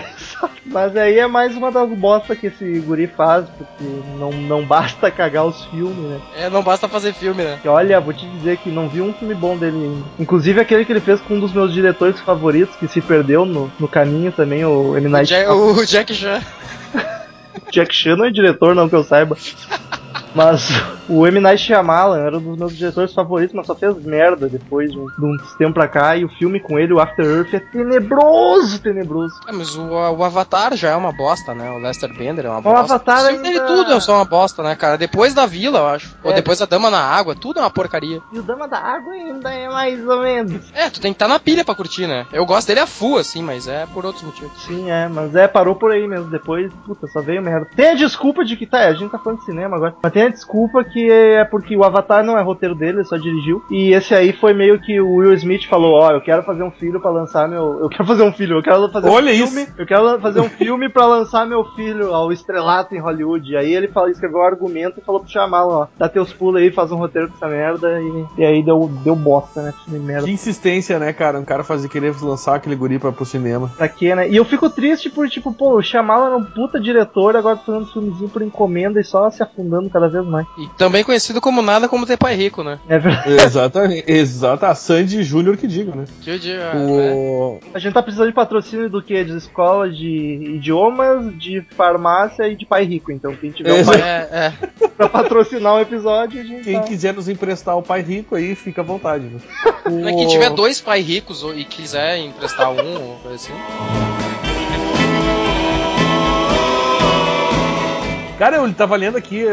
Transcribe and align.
Mas 0.67 0.95
aí 0.95 1.19
é 1.19 1.27
mais 1.27 1.57
uma 1.57 1.73
das 1.73 1.89
bostas 1.89 2.39
que 2.39 2.49
esse 2.49 2.79
guri 2.81 3.07
faz, 3.07 3.47
porque 3.57 3.85
não, 4.19 4.31
não 4.31 4.67
basta 4.67 5.11
cagar 5.11 5.47
os 5.47 5.65
filmes, 5.67 5.97
né? 5.97 6.21
É, 6.37 6.51
não 6.51 6.63
basta 6.63 6.87
fazer 6.87 7.15
filme, 7.15 7.43
né? 7.43 7.59
E 7.65 7.69
olha, 7.69 7.99
vou 7.99 8.13
te 8.13 8.27
dizer 8.27 8.59
que 8.59 8.69
não 8.71 8.89
vi 8.89 9.01
um 9.01 9.15
filme 9.15 9.35
bom 9.35 9.57
dele 9.57 9.77
ainda. 9.77 10.05
Inclusive 10.19 10.61
aquele 10.61 10.85
que 10.85 10.93
ele 10.93 11.01
fez 11.01 11.21
com 11.23 11.35
um 11.35 11.41
dos 11.41 11.53
meus 11.55 11.73
diretores 11.73 12.21
favoritos, 12.21 12.77
que 12.77 12.87
se 12.87 13.01
perdeu 13.01 13.47
no, 13.47 13.73
no 13.81 13.89
caminho 13.89 14.31
também, 14.31 14.65
o 14.65 14.97
M. 14.97 15.09
Night 15.09 15.33
o 15.49 15.87
Jack 15.87 16.15
Chan. 16.15 16.43
Jack 17.73 17.95
Chan 17.95 18.17
não 18.17 18.27
é 18.27 18.31
diretor, 18.31 18.75
não 18.75 18.89
que 18.89 18.95
eu 18.95 19.05
saiba. 19.05 19.37
Mas 20.39 20.69
o 21.11 21.27
M. 21.27 21.41
Night 21.41 21.61
Shyamalan 21.63 22.19
era 22.21 22.39
um 22.39 22.41
dos 22.41 22.57
meus 22.59 22.77
diretores 22.77 23.13
favoritos, 23.13 23.55
mas 23.57 23.67
só 23.67 23.75
fez 23.75 23.97
merda 24.05 24.49
depois 24.49 24.93
de 24.93 24.97
um, 24.99 25.07
de 25.07 25.25
um 25.25 25.37
tempo 25.59 25.75
pra 25.75 25.89
cá. 25.89 26.17
E 26.17 26.25
o 26.25 26.29
filme 26.29 26.61
com 26.61 26.79
ele, 26.79 26.93
o 26.93 27.01
After 27.01 27.25
Earth, 27.27 27.53
é 27.55 27.59
tenebroso, 27.61 28.81
tenebroso. 28.81 29.35
É, 29.49 29.53
mas 29.53 29.75
o, 29.77 29.83
o 29.89 30.23
Avatar 30.25 30.77
já 30.77 30.91
é 30.91 30.97
uma 30.97 31.13
bosta, 31.13 31.55
né? 31.55 31.69
O 31.71 31.79
Lester 31.79 32.13
Bender 32.17 32.47
é 32.47 32.49
uma 32.51 32.59
O 32.59 32.63
bosta. 32.63 32.95
Avatar 32.95 33.19
Os 33.19 33.27
filmes 33.29 33.43
dele 33.43 33.59
ainda- 33.61 33.67
tudo 33.75 33.93
é 33.93 34.01
só 34.01 34.15
uma 34.17 34.25
bosta, 34.25 34.63
né, 34.63 34.77
cara? 34.77 34.97
Depois 34.97 35.35
da 35.35 35.45
Vila, 35.47 35.79
eu 35.81 35.87
acho. 35.89 36.17
Ou 36.23 36.31
É. 36.31 36.35
depois 36.35 36.59
da 36.59 36.67
Dama 36.67 36.91
na 36.91 37.01
Água, 37.01 37.35
tudo 37.35 37.59
é 37.59 37.63
uma 37.63 37.71
porcaria. 37.71 38.21
E 38.33 38.39
o 38.39 38.43
Dama 38.43 38.69
da 38.69 38.79
Água 38.79 39.13
ainda 39.13 39.51
é 39.53 39.69
mais 39.69 40.07
ou 40.07 40.23
menos. 40.23 40.71
É, 40.75 40.89
tu 40.89 41.01
tem 41.01 41.13
que 41.13 41.17
estar 41.17 41.29
na 41.29 41.39
pilha 41.41 41.65
pra 41.65 41.75
curtir, 41.75 42.07
né? 42.07 42.27
Eu 42.33 42.47
gosto 42.47 42.69
dele 42.69 42.81
a 42.81 42.87
full, 42.87 43.19
assim, 43.19 43.43
mas 43.43 43.67
é 43.67 43.87
por 43.87 44.05
outros 44.07 44.23
motivos. 44.25 44.53
Sim, 44.65 44.91
é, 44.91 45.09
mas 45.09 45.35
é, 45.35 45.49
parou 45.49 45.75
por 45.75 45.91
aí 45.91 46.07
mesmo. 46.07 46.31
Depois, 46.31 46.73
puta, 46.87 47.07
só 47.09 47.21
veio 47.21 47.43
merda. 47.43 47.67
Tem 47.75 47.91
a 47.91 47.95
desculpa 47.95 48.45
de 48.45 48.57
que, 48.57 48.67
tá, 48.67 48.81
a 48.87 48.93
gente 48.95 49.11
tá 49.11 49.19
falando 49.19 49.39
de 49.41 49.45
cinema 49.47 49.77
agora, 49.77 49.95
mas 50.03 50.13
tem 50.13 50.23
a 50.23 50.28
desculpa 50.31 50.85
que 50.85 51.11
é 51.11 51.45
porque 51.45 51.77
o 51.77 51.85
Avatar 51.85 52.25
não 52.25 52.39
é 52.39 52.43
roteiro 52.43 52.75
dele, 52.75 52.99
ele 52.99 53.05
só 53.05 53.17
dirigiu. 53.17 53.63
E 53.71 53.93
esse 53.93 54.15
aí 54.15 54.33
foi 54.33 54.53
meio 54.53 54.81
que 54.81 55.01
o 55.01 55.17
Will 55.17 55.35
Smith 55.35 55.67
falou: 55.69 55.95
Ó, 55.95 56.11
eu 56.11 56.21
quero 56.21 56.43
fazer 56.43 56.63
um 56.63 56.71
filho 56.71 57.01
pra 57.01 57.11
lançar 57.11 57.49
meu. 57.49 57.81
Eu 57.81 57.89
quero 57.89 58.07
fazer 58.07 58.23
um 58.23 58.33
filho, 58.33 58.59
eu 58.59 58.63
quero 58.63 58.91
fazer 58.91 59.09
Olha 59.09 59.33
um 59.33 59.35
isso. 59.35 59.55
filme. 59.55 59.69
Eu 59.79 59.87
quero 59.87 60.21
fazer 60.21 60.41
um 60.41 60.49
filme 60.49 60.89
pra 60.89 61.07
lançar 61.07 61.47
meu 61.47 61.65
filho 61.75 62.13
ao 62.13 62.33
estrelato 62.33 62.95
em 62.95 63.01
Hollywood. 63.01 63.53
E 63.53 63.57
aí 63.57 63.75
ele 63.75 63.89
falou, 63.89 64.09
escreveu 64.09 64.39
um 64.39 64.43
argumento 64.43 65.01
e 65.01 65.05
falou 65.05 65.21
pro 65.21 65.31
Shyamalan, 65.31 65.75
ó, 65.75 65.87
dá 65.99 66.09
teus 66.09 66.33
pulos 66.33 66.61
aí, 66.61 66.71
faz 66.71 66.91
um 66.91 66.97
roteiro 66.97 67.29
com 67.29 67.35
essa 67.37 67.49
merda. 67.49 68.01
E, 68.01 68.27
e 68.39 68.45
aí 68.45 68.63
deu, 68.63 68.91
deu 69.03 69.17
bosta, 69.17 69.63
né? 69.63 69.75
Filme 69.85 69.99
merda. 69.99 70.25
Que 70.27 70.33
insistência, 70.33 70.99
né, 70.99 71.13
cara? 71.13 71.39
Um 71.39 71.45
cara 71.45 71.65
fazer 71.65 71.89
querer 71.89 72.15
lançar 72.23 72.57
aquele 72.57 72.77
guri 72.77 72.99
pra, 72.99 73.13
pro 73.13 73.25
cinema. 73.25 73.71
Pra 73.77 73.89
quê, 73.89 74.15
né? 74.15 74.29
E 74.29 74.37
eu 74.37 74.45
fico 74.45 74.69
triste 74.71 75.11
por, 75.11 75.29
tipo, 75.29 75.53
pô, 75.53 75.77
o 75.77 75.83
Shyamalan 75.83 76.27
era 76.27 76.37
um 76.37 76.45
puta 76.45 76.81
diretor, 76.81 77.37
agora 77.37 77.57
fazendo 77.57 77.87
filmezinho 77.87 78.29
por 78.29 78.43
encomenda 78.43 79.01
e 79.01 79.05
só 79.05 79.31
se 79.31 79.43
afundando 79.43 79.91
cada 79.91 80.09
vez 80.09 80.18
mais. 80.23 80.47
E 80.59 80.69
também 80.77 81.05
conhecido 81.05 81.41
como 81.41 81.63
nada 81.63 81.89
como 81.89 82.07
ter 82.07 82.17
pai 82.17 82.35
rico, 82.35 82.63
né? 82.63 82.79
É 82.89 82.99
verdade. 82.99 83.33
Exatamente. 83.41 84.11
Exato. 84.11 84.67
A 84.67 84.75
Sandy 84.75 85.23
Júnior 85.23 85.57
que 85.57 85.67
diga, 85.67 85.95
né? 85.95 86.05
Que 86.23 86.31
o 86.33 86.39
dia, 86.39 86.75
né? 86.75 87.13
O... 87.15 87.61
A 87.75 87.79
gente 87.79 87.95
tá 87.95 88.03
precisando 88.03 88.29
de 88.29 88.35
patrocínio 88.35 88.89
do 88.89 89.03
quê? 89.03 89.25
De 89.25 89.37
escola 89.37 89.89
de 89.91 90.55
idiomas, 90.57 91.37
de 91.39 91.63
farmácia 91.77 92.49
e 92.49 92.57
de 92.57 92.67
pai 92.67 92.85
rico. 92.85 93.13
Então, 93.13 93.35
quem 93.35 93.51
tiver 93.51 93.73
um 93.73 93.77
Exato. 93.77 93.99
pai 93.99 94.09
É, 94.09 94.29
é. 94.31 94.89
pra 94.97 95.09
patrocinar 95.09 95.75
um 95.75 95.81
episódio, 95.81 96.41
a 96.41 96.45
gente 96.45 96.65
Quem 96.65 96.81
tá... 96.81 96.83
quiser 96.83 97.15
nos 97.15 97.29
emprestar 97.29 97.77
o 97.77 97.83
pai 97.83 98.03
rico 98.03 98.35
aí, 98.35 98.55
fica 98.55 98.81
à 98.81 98.85
vontade. 98.85 99.25
Né? 99.25 99.41
Mas 100.03 100.15
Quem 100.15 100.29
tiver 100.29 100.51
dois 100.51 100.81
pai 100.81 101.01
ricos 101.01 101.45
e 101.55 101.65
quiser 101.65 102.19
emprestar 102.19 102.71
um 102.71 103.11
ou 103.11 103.17
coisa 103.19 103.37
assim. 103.37 104.48
Cara, 108.39 108.57
eu 108.59 108.73
tava 108.73 108.95
lendo 108.95 109.17
aqui, 109.19 109.45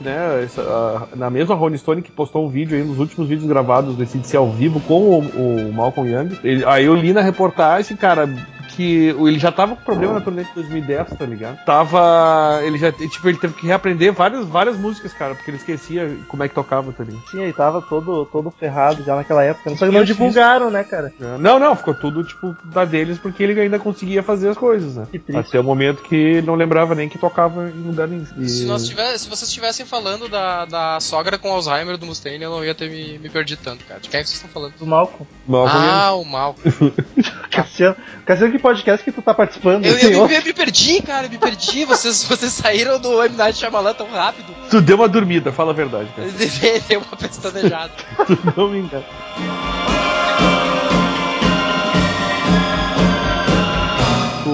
né, 0.00 0.42
essa, 0.42 1.06
na 1.14 1.30
mesma 1.30 1.54
Rolling 1.54 1.76
Stone 1.76 2.02
que 2.02 2.10
postou 2.10 2.44
um 2.44 2.48
vídeo 2.48 2.76
aí, 2.76 2.82
nos 2.82 2.98
últimos 2.98 3.28
vídeos 3.28 3.46
gravados 3.48 3.94
do 3.94 4.04
CDC 4.04 4.36
ao 4.36 4.50
vivo 4.50 4.80
com 4.80 5.02
o, 5.02 5.68
o 5.68 5.72
Malcolm 5.72 6.10
Young. 6.10 6.36
Ele- 6.42 6.64
aí 6.64 6.84
eu 6.84 6.96
li 6.96 7.12
na 7.12 7.20
reportagem, 7.20 7.96
cara, 7.96 8.28
que 8.74 9.08
ele 9.08 9.38
já 9.38 9.50
tava 9.52 9.76
com 9.76 9.82
problema 9.82 10.14
na 10.14 10.20
turnê 10.20 10.44
de 10.44 10.52
2010, 10.54 11.10
tá 11.16 11.24
ligado? 11.26 11.64
Tava. 11.64 12.60
Ele 12.62 12.78
já. 12.78 12.90
Tipo, 12.92 13.28
ele 13.28 13.38
teve 13.38 13.54
que 13.54 13.66
reaprender 13.66 14.12
várias, 14.12 14.46
várias 14.46 14.76
músicas, 14.76 15.12
cara, 15.12 15.34
porque 15.34 15.50
ele 15.50 15.58
esquecia 15.58 16.16
como 16.28 16.42
é 16.42 16.48
que 16.48 16.54
tocava, 16.54 16.92
tá 16.92 17.04
ligado? 17.04 17.22
Sim, 17.30 17.42
ele 17.42 17.52
tava 17.52 17.80
todo, 17.82 18.26
todo 18.26 18.50
ferrado 18.50 19.02
já 19.04 19.16
naquela 19.16 19.42
época. 19.44 19.74
Só 19.76 19.86
que 19.86 19.92
não 19.92 20.04
divulgaram, 20.04 20.70
né, 20.70 20.84
cara? 20.84 21.12
Não, 21.38 21.58
não, 21.58 21.74
ficou 21.76 21.94
tudo, 21.94 22.24
tipo, 22.24 22.54
da 22.64 22.84
deles, 22.84 23.18
porque 23.18 23.42
ele 23.42 23.58
ainda 23.60 23.78
conseguia 23.78 24.22
fazer 24.22 24.48
as 24.48 24.58
coisas, 24.58 24.96
né? 24.96 25.06
Que 25.10 25.18
triste. 25.18 25.48
Até 25.48 25.60
o 25.60 25.64
momento 25.64 26.02
que 26.02 26.14
ele 26.14 26.46
não 26.46 26.54
lembrava 26.54 26.94
nem 26.94 27.08
que 27.08 27.18
tocava 27.18 27.68
em 27.68 27.82
lugar 27.82 28.08
nenhum. 28.08 28.24
E- 28.38 28.48
Se, 28.48 28.64
nós 28.64 28.86
tivesse, 28.86 29.20
se 29.24 29.28
vocês 29.28 29.48
estivessem 29.48 29.86
falando 29.86 30.28
da, 30.28 30.64
da 30.64 30.98
sogra 31.00 31.38
com 31.38 31.52
Alzheimer 31.52 31.96
do 31.96 32.06
Mustaine, 32.06 32.42
eu 32.44 32.50
não 32.50 32.64
ia 32.64 32.74
ter 32.74 32.90
me, 32.90 33.18
me 33.18 33.28
perdido 33.28 33.60
tanto, 33.62 33.84
cara. 33.84 34.00
De 34.00 34.08
quem 34.08 34.20
é 34.20 34.22
que 34.22 34.28
vocês 34.28 34.38
estão 34.42 34.50
falando? 34.50 34.74
Do 34.78 34.86
Malcolm. 34.86 35.26
Malcolm. 35.46 35.86
Ah, 35.86 36.14
o 36.14 36.24
mal. 36.24 36.56
Cassiano, 37.50 37.96
Cassiano, 38.26 38.52
que 38.52 38.58
podcast 38.64 39.04
que 39.04 39.12
tu 39.12 39.20
tá 39.20 39.34
participando? 39.34 39.84
Eu, 39.84 39.98
eu 39.98 40.26
me, 40.26 40.40
me 40.40 40.52
perdi, 40.54 41.02
cara, 41.02 41.28
me 41.28 41.36
perdi. 41.36 41.84
Vocês, 41.84 42.24
vocês 42.24 42.50
saíram 42.50 42.98
do 42.98 43.22
M. 43.22 43.36
Night 43.36 43.58
Shyamalan 43.58 43.92
tão 43.92 44.10
rápido. 44.10 44.54
Tu 44.70 44.80
deu 44.80 44.96
uma 44.96 45.06
dormida, 45.06 45.52
fala 45.52 45.72
a 45.72 45.74
verdade, 45.74 46.08
cara. 46.16 46.28
Deu 46.88 47.00
uma 47.00 47.16
pestanejada. 47.16 47.92
tu 48.26 48.54
não 48.56 48.70
me 48.70 48.78
engana. 48.78 49.04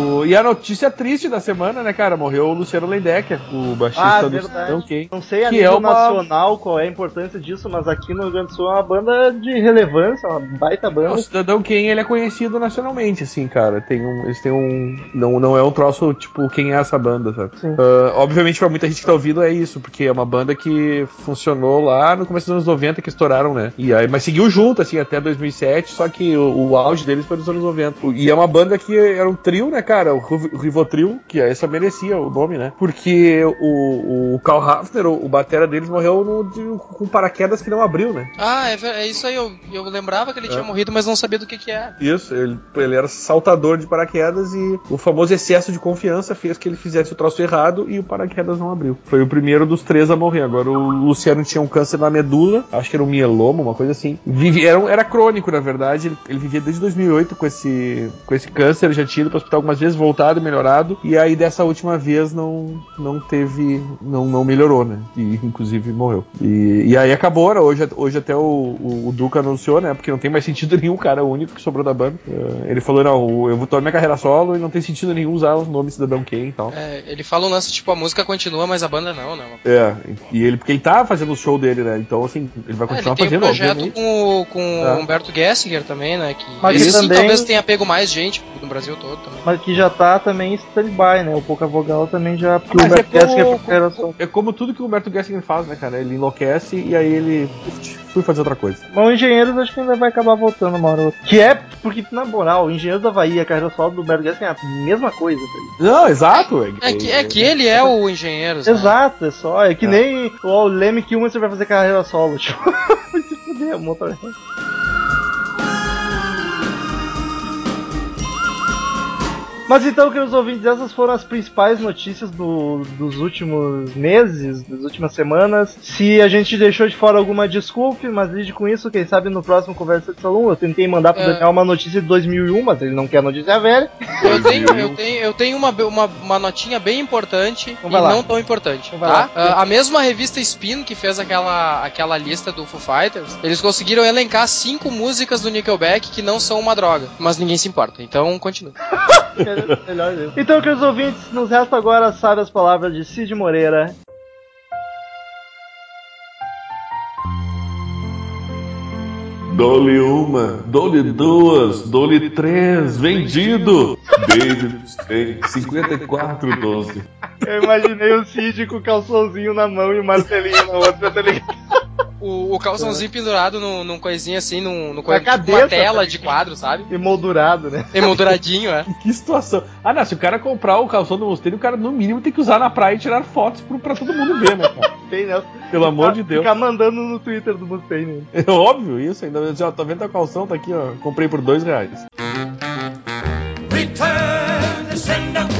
O- 0.00 0.18
o- 0.20 0.26
e 0.26 0.34
a 0.36 0.42
notícia 0.42 0.90
triste 0.90 1.28
da 1.28 1.40
semana, 1.40 1.82
né, 1.82 1.92
cara? 1.92 2.16
Morreu 2.16 2.48
o 2.48 2.54
Luciano 2.54 2.86
Lendecker, 2.86 3.38
o 3.52 3.74
baixista 3.76 4.06
Ah, 4.06 4.22
do. 4.22 4.40
Cidadão 4.42 4.82
Kane. 4.82 5.08
Não 5.10 5.22
sei 5.22 5.44
a 5.44 5.48
Que 5.50 5.56
nível 5.56 5.72
é 5.72 5.76
uma- 5.76 5.92
nacional 5.92 6.58
qual 6.58 6.78
é 6.78 6.84
a 6.84 6.86
importância 6.86 7.38
disso, 7.38 7.68
mas 7.68 7.86
aqui 7.88 8.14
no 8.14 8.22
Rio 8.24 8.32
Grande 8.32 8.48
do 8.48 8.54
Sul 8.54 8.68
é 8.70 8.74
uma 8.74 8.82
banda 8.82 9.32
de 9.32 9.52
relevância, 9.60 10.28
uma 10.28 10.40
baita 10.40 10.88
O 10.88 10.92
banda. 10.92 11.18
Cidadão 11.18 11.62
Kane, 11.62 11.86
ele 11.88 12.00
é 12.00 12.04
conhecido 12.04 12.58
nacionalmente, 12.58 13.22
assim, 13.24 13.46
cara. 13.48 13.80
Tem 13.80 14.00
um, 14.04 14.24
eles 14.24 14.40
têm 14.40 14.52
um... 14.52 14.96
Não, 15.14 15.38
não 15.40 15.56
é 15.56 15.62
um 15.62 15.70
troço, 15.70 16.12
tipo, 16.14 16.48
quem 16.48 16.72
é 16.72 16.76
essa 16.76 16.98
banda, 16.98 17.32
sabe? 17.34 17.58
Sim. 17.58 17.74
Ah, 17.78 18.12
obviamente, 18.16 18.58
pra 18.58 18.68
muita 18.68 18.86
gente 18.88 19.00
que 19.00 19.06
tá 19.06 19.12
ouvindo, 19.12 19.42
é 19.42 19.50
isso, 19.52 19.80
porque 19.80 20.04
é 20.04 20.12
uma 20.12 20.24
banda 20.26 20.54
que 20.54 21.06
funcionou 21.24 21.80
lá 21.84 22.16
no 22.16 22.26
começo 22.26 22.46
dos 22.46 22.52
anos 22.54 22.66
90, 22.66 23.02
que 23.02 23.08
estouraram, 23.08 23.54
né? 23.54 23.72
E 23.78 23.92
aí, 23.94 24.08
mas 24.08 24.22
seguiu 24.22 24.48
junto, 24.50 24.82
assim, 24.82 24.98
até 24.98 25.20
2007, 25.20 25.92
só 25.92 26.08
que 26.08 26.36
o, 26.36 26.70
o 26.70 26.76
auge 26.76 27.04
deles 27.04 27.26
foi 27.26 27.36
nos 27.36 27.48
anos 27.48 27.62
90. 27.62 28.06
E 28.14 28.28
é 28.30 28.34
uma 28.34 28.46
banda 28.46 28.78
que 28.78 28.96
era 28.96 29.28
um 29.28 29.34
trio, 29.34 29.70
né, 29.70 29.82
cara? 29.90 30.14
O 30.14 30.18
Riv- 30.20 30.50
Rivotril, 30.57 31.18
que 31.26 31.40
essa 31.40 31.66
merecia 31.66 32.16
o 32.16 32.31
nome, 32.31 32.57
né? 32.57 32.72
Porque 32.79 33.42
o, 33.61 34.35
o 34.37 34.38
Karl 34.40 34.61
Hafner, 34.62 35.07
o, 35.07 35.24
o 35.24 35.29
batera 35.29 35.66
deles, 35.66 35.88
morreu 35.88 36.24
no, 36.24 36.44
de- 36.44 36.79
com 36.94 37.07
paraquedas 37.07 37.61
que 37.61 37.68
não 37.70 37.83
abriu, 37.83 38.12
né? 38.12 38.31
Ah, 38.38 38.70
é, 38.70 38.74
é 39.03 39.07
isso 39.07 39.26
aí. 39.26 39.34
Eu, 39.34 39.51
eu 39.72 39.82
lembrava 39.84 40.32
que 40.32 40.38
ele 40.38 40.49
tinha 40.49 40.61
É. 40.61 40.64
morrido, 40.64 40.93
mas 40.93 41.07
não 41.07 41.16
sabia 41.16 41.38
do 41.38 41.47
que 41.47 41.59
que 41.59 41.70
é. 41.70 41.93
Isso, 42.01 42.34
ele, 42.34 42.59
ele 42.76 42.95
era 42.95 43.09
saltador 43.09 43.78
de 43.78 43.86
paraquedas 43.86 44.55
e 44.55 44.78
o 44.88 44.97
famoso 44.97 45.34
excesso 45.34 45.72
de 45.72 45.78
confiança 45.78 46.34
fez 46.34 46.57
que 46.57 46.68
ele 46.68 46.76
fizesse 46.76 47.12
o 47.12 47.16
troço 47.16 47.43
errado 47.43 47.86
e 47.88 47.99
o 47.99 48.03
paraquedas 48.05 48.59
não 48.61 48.70
abriu. 48.70 48.97
Foi 49.07 49.20
o 49.22 49.26
primeiro 49.26 49.66
dos 49.66 49.82
três 49.82 50.11
a 50.11 50.16
morrer. 50.16 50.43
Agora 50.43 50.70
o 50.70 50.78
Luciano 50.91 51.43
tinha 51.45 51.61
um 51.61 51.66
câncer 51.66 51.99
na 51.99 52.09
medula, 52.11 52.64
acho 52.72 52.88
que 52.91 52.97
era 52.97 53.03
um 53.03 53.07
mieloma, 53.09 53.62
uma 53.62 53.74
coisa 53.74 53.93
assim. 53.93 54.18
Vivi- 54.24 54.66
era, 54.66 54.78
era 54.91 55.05
crônico, 55.05 55.51
na 55.51 55.61
verdade. 55.61 56.09
Ele, 56.09 56.18
ele 56.28 56.38
vivia 56.38 56.61
desde 56.61 56.80
2008 56.80 57.34
com 57.34 57.47
esse, 57.47 58.11
com 58.26 58.34
esse 58.34 58.49
câncer, 58.49 58.86
ele 58.86 58.95
já 58.95 59.05
tinha 59.05 59.22
ido 59.22 59.30
para 59.30 59.38
hospital 59.38 59.62
algumas 59.71 59.79
vezes, 59.81 59.97
voltado 59.97 60.41
e 60.41 60.43
melhorado. 60.43 60.99
E 61.05 61.16
aí 61.16 61.37
dessa 61.37 61.64
última 61.64 61.97
vez 61.97 62.33
não, 62.33 62.81
não 62.99 63.21
teve, 63.21 63.83
não, 64.01 64.27
não 64.27 64.45
melhorou, 64.45 64.85
né? 64.85 64.99
E 65.16 65.39
inclusive 65.43 65.93
morreu. 65.93 66.25
E, 66.41 66.85
e 66.87 66.97
aí 66.97 67.12
acabou, 67.12 67.55
né? 67.55 67.61
Hoje, 67.61 67.89
hoje 67.97 68.18
até 68.18 68.35
o, 68.35 68.41
o, 68.41 69.09
o 69.09 69.12
Duca 69.12 69.41
anunciou, 69.41 69.81
né? 69.81 69.95
Porque 69.95 70.11
não 70.11 70.18
tem 70.18 70.31
mais 70.31 70.45
sentido 70.45 70.77
nenhum, 70.81 70.97
cara, 70.97 71.23
o 71.25 71.31
único 71.31 71.55
que 71.55 71.62
sobrou 71.62 71.85
da 71.85 71.95
banda. 71.95 72.16
Eh, 72.29 72.71
ele 72.71 72.81
falou, 72.81 73.05
não, 73.05 73.49
eu 73.49 73.57
vou 73.57 73.66
tomar 73.66 73.81
minha 73.83 73.93
carreira 73.93 74.16
solo 74.16 74.57
e 74.57 74.59
não 74.59 74.71
tem 74.71 74.83
sentido 74.83 75.14
nenhum 75.14 75.33
usar 75.33 75.55
os 75.57 75.68
nomes 75.68 75.95
Cidadão 75.95 76.25
Kane 76.25 76.49
e 76.49 76.53
tal. 76.53 76.73
É, 76.75 77.03
ele 77.07 77.23
fala 77.23 77.47
um 77.47 77.51
lance 77.51 77.73
tipo, 77.73 77.91
a 77.91 77.97
música 77.97 78.25
continua, 78.25 78.66
mas 78.66 78.83
a 78.83 78.89
banda 78.89 79.12
não, 79.12 79.37
né? 79.37 79.45
É, 79.64 79.95
e 80.33 80.43
ele, 80.43 80.57
porque 80.57 80.73
ele 80.73 80.81
tá 80.81 81.05
fazendo 81.05 81.33
o 81.33 81.37
show 81.37 81.59
dele, 81.59 81.83
né? 81.83 81.99
Então, 81.99 82.25
assim, 82.25 82.49
ele 82.66 82.77
vai 82.77 82.89
É, 82.89 82.91
ele 82.93 82.97
continuar 83.03 83.14
tem 83.16 83.25
um 83.27 83.29
fazendo, 83.29 83.41
projeto 83.41 83.71
obviamente. 83.71 83.95
com, 83.95 84.41
o- 84.41 84.47
com 84.47 84.61
É. 84.61 84.95
o 84.95 84.99
Humberto 85.01 85.33
Gessinger 85.33 85.83
também, 85.85 86.16
né? 86.18 86.35
Que 86.35 86.45
Mas 86.62 86.81
esse 86.81 86.93
também- 87.01 87.16
talvez 87.18 87.45
tenha 87.45 87.62
pego 87.62 87.85
mais 87.85 88.11
gente 88.11 88.43
no 88.62 88.68
Brasil 88.68 88.97
todo 88.97 89.16
também. 89.18 89.41
Mas 89.45 89.59
que 89.61 89.74
já 89.74 89.88
tá 89.88 90.18
também 90.18 90.52
em 90.52 90.56
stand-by, 90.56 91.24
né? 91.24 91.34
O 91.34 91.42
Pouca 91.42 91.66
Vogal 91.66 92.06
também 92.06 92.36
já. 92.36 92.58
Porque 92.58 92.76
o 92.76 92.80
Mas 92.80 92.86
é 92.86 92.94
Humberto 92.94 93.11
Gessinger 93.12 93.44
como, 93.44 93.58
foi 93.58 93.74
era 93.74 93.90
só. 93.90 94.11
é 94.18 94.26
como 94.26 94.52
tudo 94.52 94.74
que 94.74 94.82
o 94.82 94.86
Humberto 94.86 95.11
Gessinger 95.11 95.42
faz, 95.42 95.66
né, 95.66 95.76
cara? 95.76 95.98
Ele 95.98 96.14
enlouquece 96.14 96.76
e 96.76 96.96
aí 96.96 97.12
ele 97.12 97.50
fui 98.12 98.22
fazer 98.22 98.40
outra 98.40 98.56
coisa. 98.56 98.78
Mas 98.94 99.06
o 99.06 99.11
Engenheiros 99.12 99.56
acho 99.58 99.72
que 99.72 99.80
ainda 99.80 99.94
vai 99.96 100.08
acabar 100.08 100.34
voltando 100.34 100.76
uma 100.76 100.88
hora 100.90 101.00
ou 101.00 101.06
outra. 101.06 101.20
Que 101.24 101.38
é, 101.40 101.54
porque, 101.82 102.04
na 102.11 102.24
moral, 102.24 102.66
o 102.66 102.70
Engenheiros 102.70 103.02
da 103.02 103.11
Bahia, 103.11 103.42
a 103.42 103.44
carreira 103.44 103.70
solo 103.76 103.92
do 103.94 104.02
Humberto 104.02 104.24
Gessinger 104.24 104.48
é 104.48 104.56
a 104.66 104.84
mesma 104.84 105.11
coisa, 105.12 105.40
tá? 105.40 105.84
Não, 105.84 106.08
exato. 106.08 106.76
É 106.82 106.92
que, 106.92 107.11
é 107.11 107.24
que 107.24 107.40
ele 107.40 107.66
é 107.68 107.82
o 107.82 108.08
Engenheiros. 108.08 108.66
né? 108.66 108.72
Exato, 108.72 109.24
é 109.26 109.30
só. 109.30 109.64
É 109.64 109.74
que 109.74 109.86
É. 109.86 109.88
nem 109.88 110.32
o 110.42 110.64
Leme 110.66 111.02
que 111.02 111.14
uma 111.16 111.28
você 111.30 111.38
vai 111.38 111.48
fazer 111.50 111.66
carreira 111.66 112.02
solo. 112.04 112.36
Tipo, 112.40 112.70
se 113.28 113.36
fuder, 113.36 113.76
o 113.76 113.80
motor. 113.80 114.16
Mas 119.71 119.87
então, 119.87 120.11
queridos 120.11 120.35
ouvintes, 120.35 120.66
essas 120.66 120.93
foram 120.93 121.14
as 121.14 121.23
principais 121.23 121.79
notícias 121.79 122.29
do- 122.29 122.83
dos 122.99 123.18
últimos 123.18 123.95
meses, 123.95 124.64
das 124.64 124.81
últimas 124.81 125.12
semanas. 125.12 125.79
Se 125.81 126.21
a 126.21 126.27
gente 126.27 126.57
deixou 126.59 126.89
de 126.89 126.97
fora 126.97 127.18
alguma, 127.18 127.47
desculpe, 127.47 128.09
mas 128.09 128.33
lide 128.33 128.53
com 128.53 128.66
isso. 128.66 128.91
Quem 128.91 129.07
sabe 129.07 129.31
no 129.31 129.45
próximo 129.45 129.73
Conversa 129.73 130.12
de 130.12 130.21
Salão 130.21 130.49
eu 130.51 130.57
tentei 130.57 130.89
mandar 130.89 131.12
pro 131.12 131.23
É. 131.23 131.27
Daniel 131.27 131.51
uma 131.51 131.64
notícia 131.64 132.01
de 132.01 132.07
2001, 132.09 132.61
mas 132.62 132.83
ele 132.83 132.91
não 132.91 133.07
quer 133.07 133.23
notícia 133.23 133.61
velha. 133.61 133.89
Eu 134.25 134.43
tenho, 134.43 134.68
eu 134.77 134.89
tenho, 134.97 135.18
eu 135.21 135.33
tenho 135.35 135.57
uma, 135.57 135.71
uma, 135.71 136.07
uma 136.21 136.39
notinha 136.41 136.81
bem 136.81 136.99
importante 136.99 137.71
Então 137.79 137.89
e 137.91 137.93
lá. 137.93 138.11
não 138.11 138.25
tão 138.25 138.41
importante, 138.41 138.91
Então 138.93 139.09
tá? 139.09 139.31
Ah, 139.37 139.62
a 139.62 139.66
mesma 139.66 140.03
revista 140.03 140.41
Spin 140.41 140.83
que 140.83 140.97
fez 140.97 141.21
aquela, 141.21 141.85
aquela 141.85 142.18
lista 142.18 142.51
do 142.51 142.66
Foo 142.66 142.81
Fighters, 142.81 143.39
eles 143.45 143.61
conseguiram 143.61 144.05
elencar 144.05 144.49
cinco 144.49 144.91
músicas 144.91 145.43
do 145.43 145.49
Nickelback 145.49 146.11
que 146.11 146.23
não 146.23 146.41
são 146.41 146.59
uma 146.59 146.75
droga, 146.75 147.07
mas 147.21 147.39
ninguém 147.39 147.57
se 147.57 147.68
importa. 147.68 148.03
Então, 148.03 148.37
continua. 148.37 148.73
Melhor 149.87 150.12
mesmo. 150.16 150.33
Então, 150.37 150.61
queridos 150.61 150.83
ouvintes, 150.83 151.33
nos 151.33 151.51
resta 151.51 151.76
agora 151.76 152.12
sabe 152.12 152.41
as 152.41 152.51
palavras 152.51 152.93
de 152.93 153.05
Cid 153.05 153.35
Moreira. 153.35 153.95
Dole 159.55 160.01
uma, 160.01 160.62
dole 160.66 161.03
duas, 161.03 161.83
dole 161.91 162.31
três, 162.31 162.97
vendido! 162.97 163.99
David 164.26 164.81
tem 165.07 165.39
5412. 165.43 167.03
Eu 167.47 167.62
imaginei 167.62 168.12
o 168.14 168.24
Cid 168.24 168.66
com 168.66 168.76
o 168.76 168.83
calçãozinho 168.83 169.53
na 169.53 169.68
mão 169.68 169.93
e 169.93 170.01
o 170.01 170.05
martelinho 170.05 170.66
na 170.66 170.78
outra, 170.78 171.11
tá 171.11 171.20
ligado? 171.20 171.55
O, 172.21 172.55
o 172.55 172.59
calçãozinho 172.59 173.11
pendurado 173.11 173.59
num, 173.59 173.83
num 173.83 173.99
coisinha 173.99 174.39
assim, 174.39 174.61
num, 174.61 174.93
num 174.93 175.03
tipo 175.03 175.25
cabeça, 175.25 175.59
uma 175.59 175.68
tela 175.68 176.01
tá 176.01 176.05
de 176.05 176.18
quadro, 176.18 176.55
sabe? 176.55 176.85
Emoldurado, 176.95 177.71
né? 177.71 177.87
Emolduradinho, 177.95 178.71
é. 178.71 178.85
Que 179.03 179.12
situação. 179.12 179.64
Ah, 179.83 179.95
não, 179.95 180.05
se 180.05 180.14
o 180.14 180.18
cara 180.18 180.39
comprar 180.39 180.79
o 180.79 180.87
calção 180.87 181.16
do 181.16 181.27
Mosteiro, 181.27 181.57
o 181.57 181.61
cara 181.61 181.77
no 181.77 181.91
mínimo 181.91 182.21
tem 182.21 182.33
que 182.33 182.41
usar 182.41 182.59
na 182.59 182.68
praia 182.68 182.95
e 182.95 182.99
tirar 182.99 183.25
fotos 183.25 183.62
pro, 183.62 183.79
pra 183.79 183.95
todo 183.95 184.12
mundo 184.12 184.39
ver, 184.39 184.57
né, 184.57 184.68
cara? 184.68 185.01
Tem, 185.09 185.27
né? 185.27 185.43
Pelo 185.71 185.87
amor 185.87 186.12
de 186.12 186.23
Deus. 186.23 186.43
Ficar 186.43 186.55
mandando 186.55 187.01
no 187.01 187.18
Twitter 187.18 187.57
do 187.57 187.66
Mustaine. 187.66 188.27
É 188.33 188.51
óbvio 188.51 189.01
isso, 189.01 189.25
ainda 189.25 189.55
já 189.55 189.73
tá 189.73 189.83
vendo 189.83 190.05
a 190.05 190.09
calção, 190.09 190.47
tá 190.47 190.55
aqui, 190.55 190.73
ó. 190.73 190.93
Comprei 191.03 191.29
por 191.29 191.41
dois 191.41 191.62
reais. 191.62 192.07
Return 193.73 194.89
to 194.91 194.97
sender. 194.97 195.59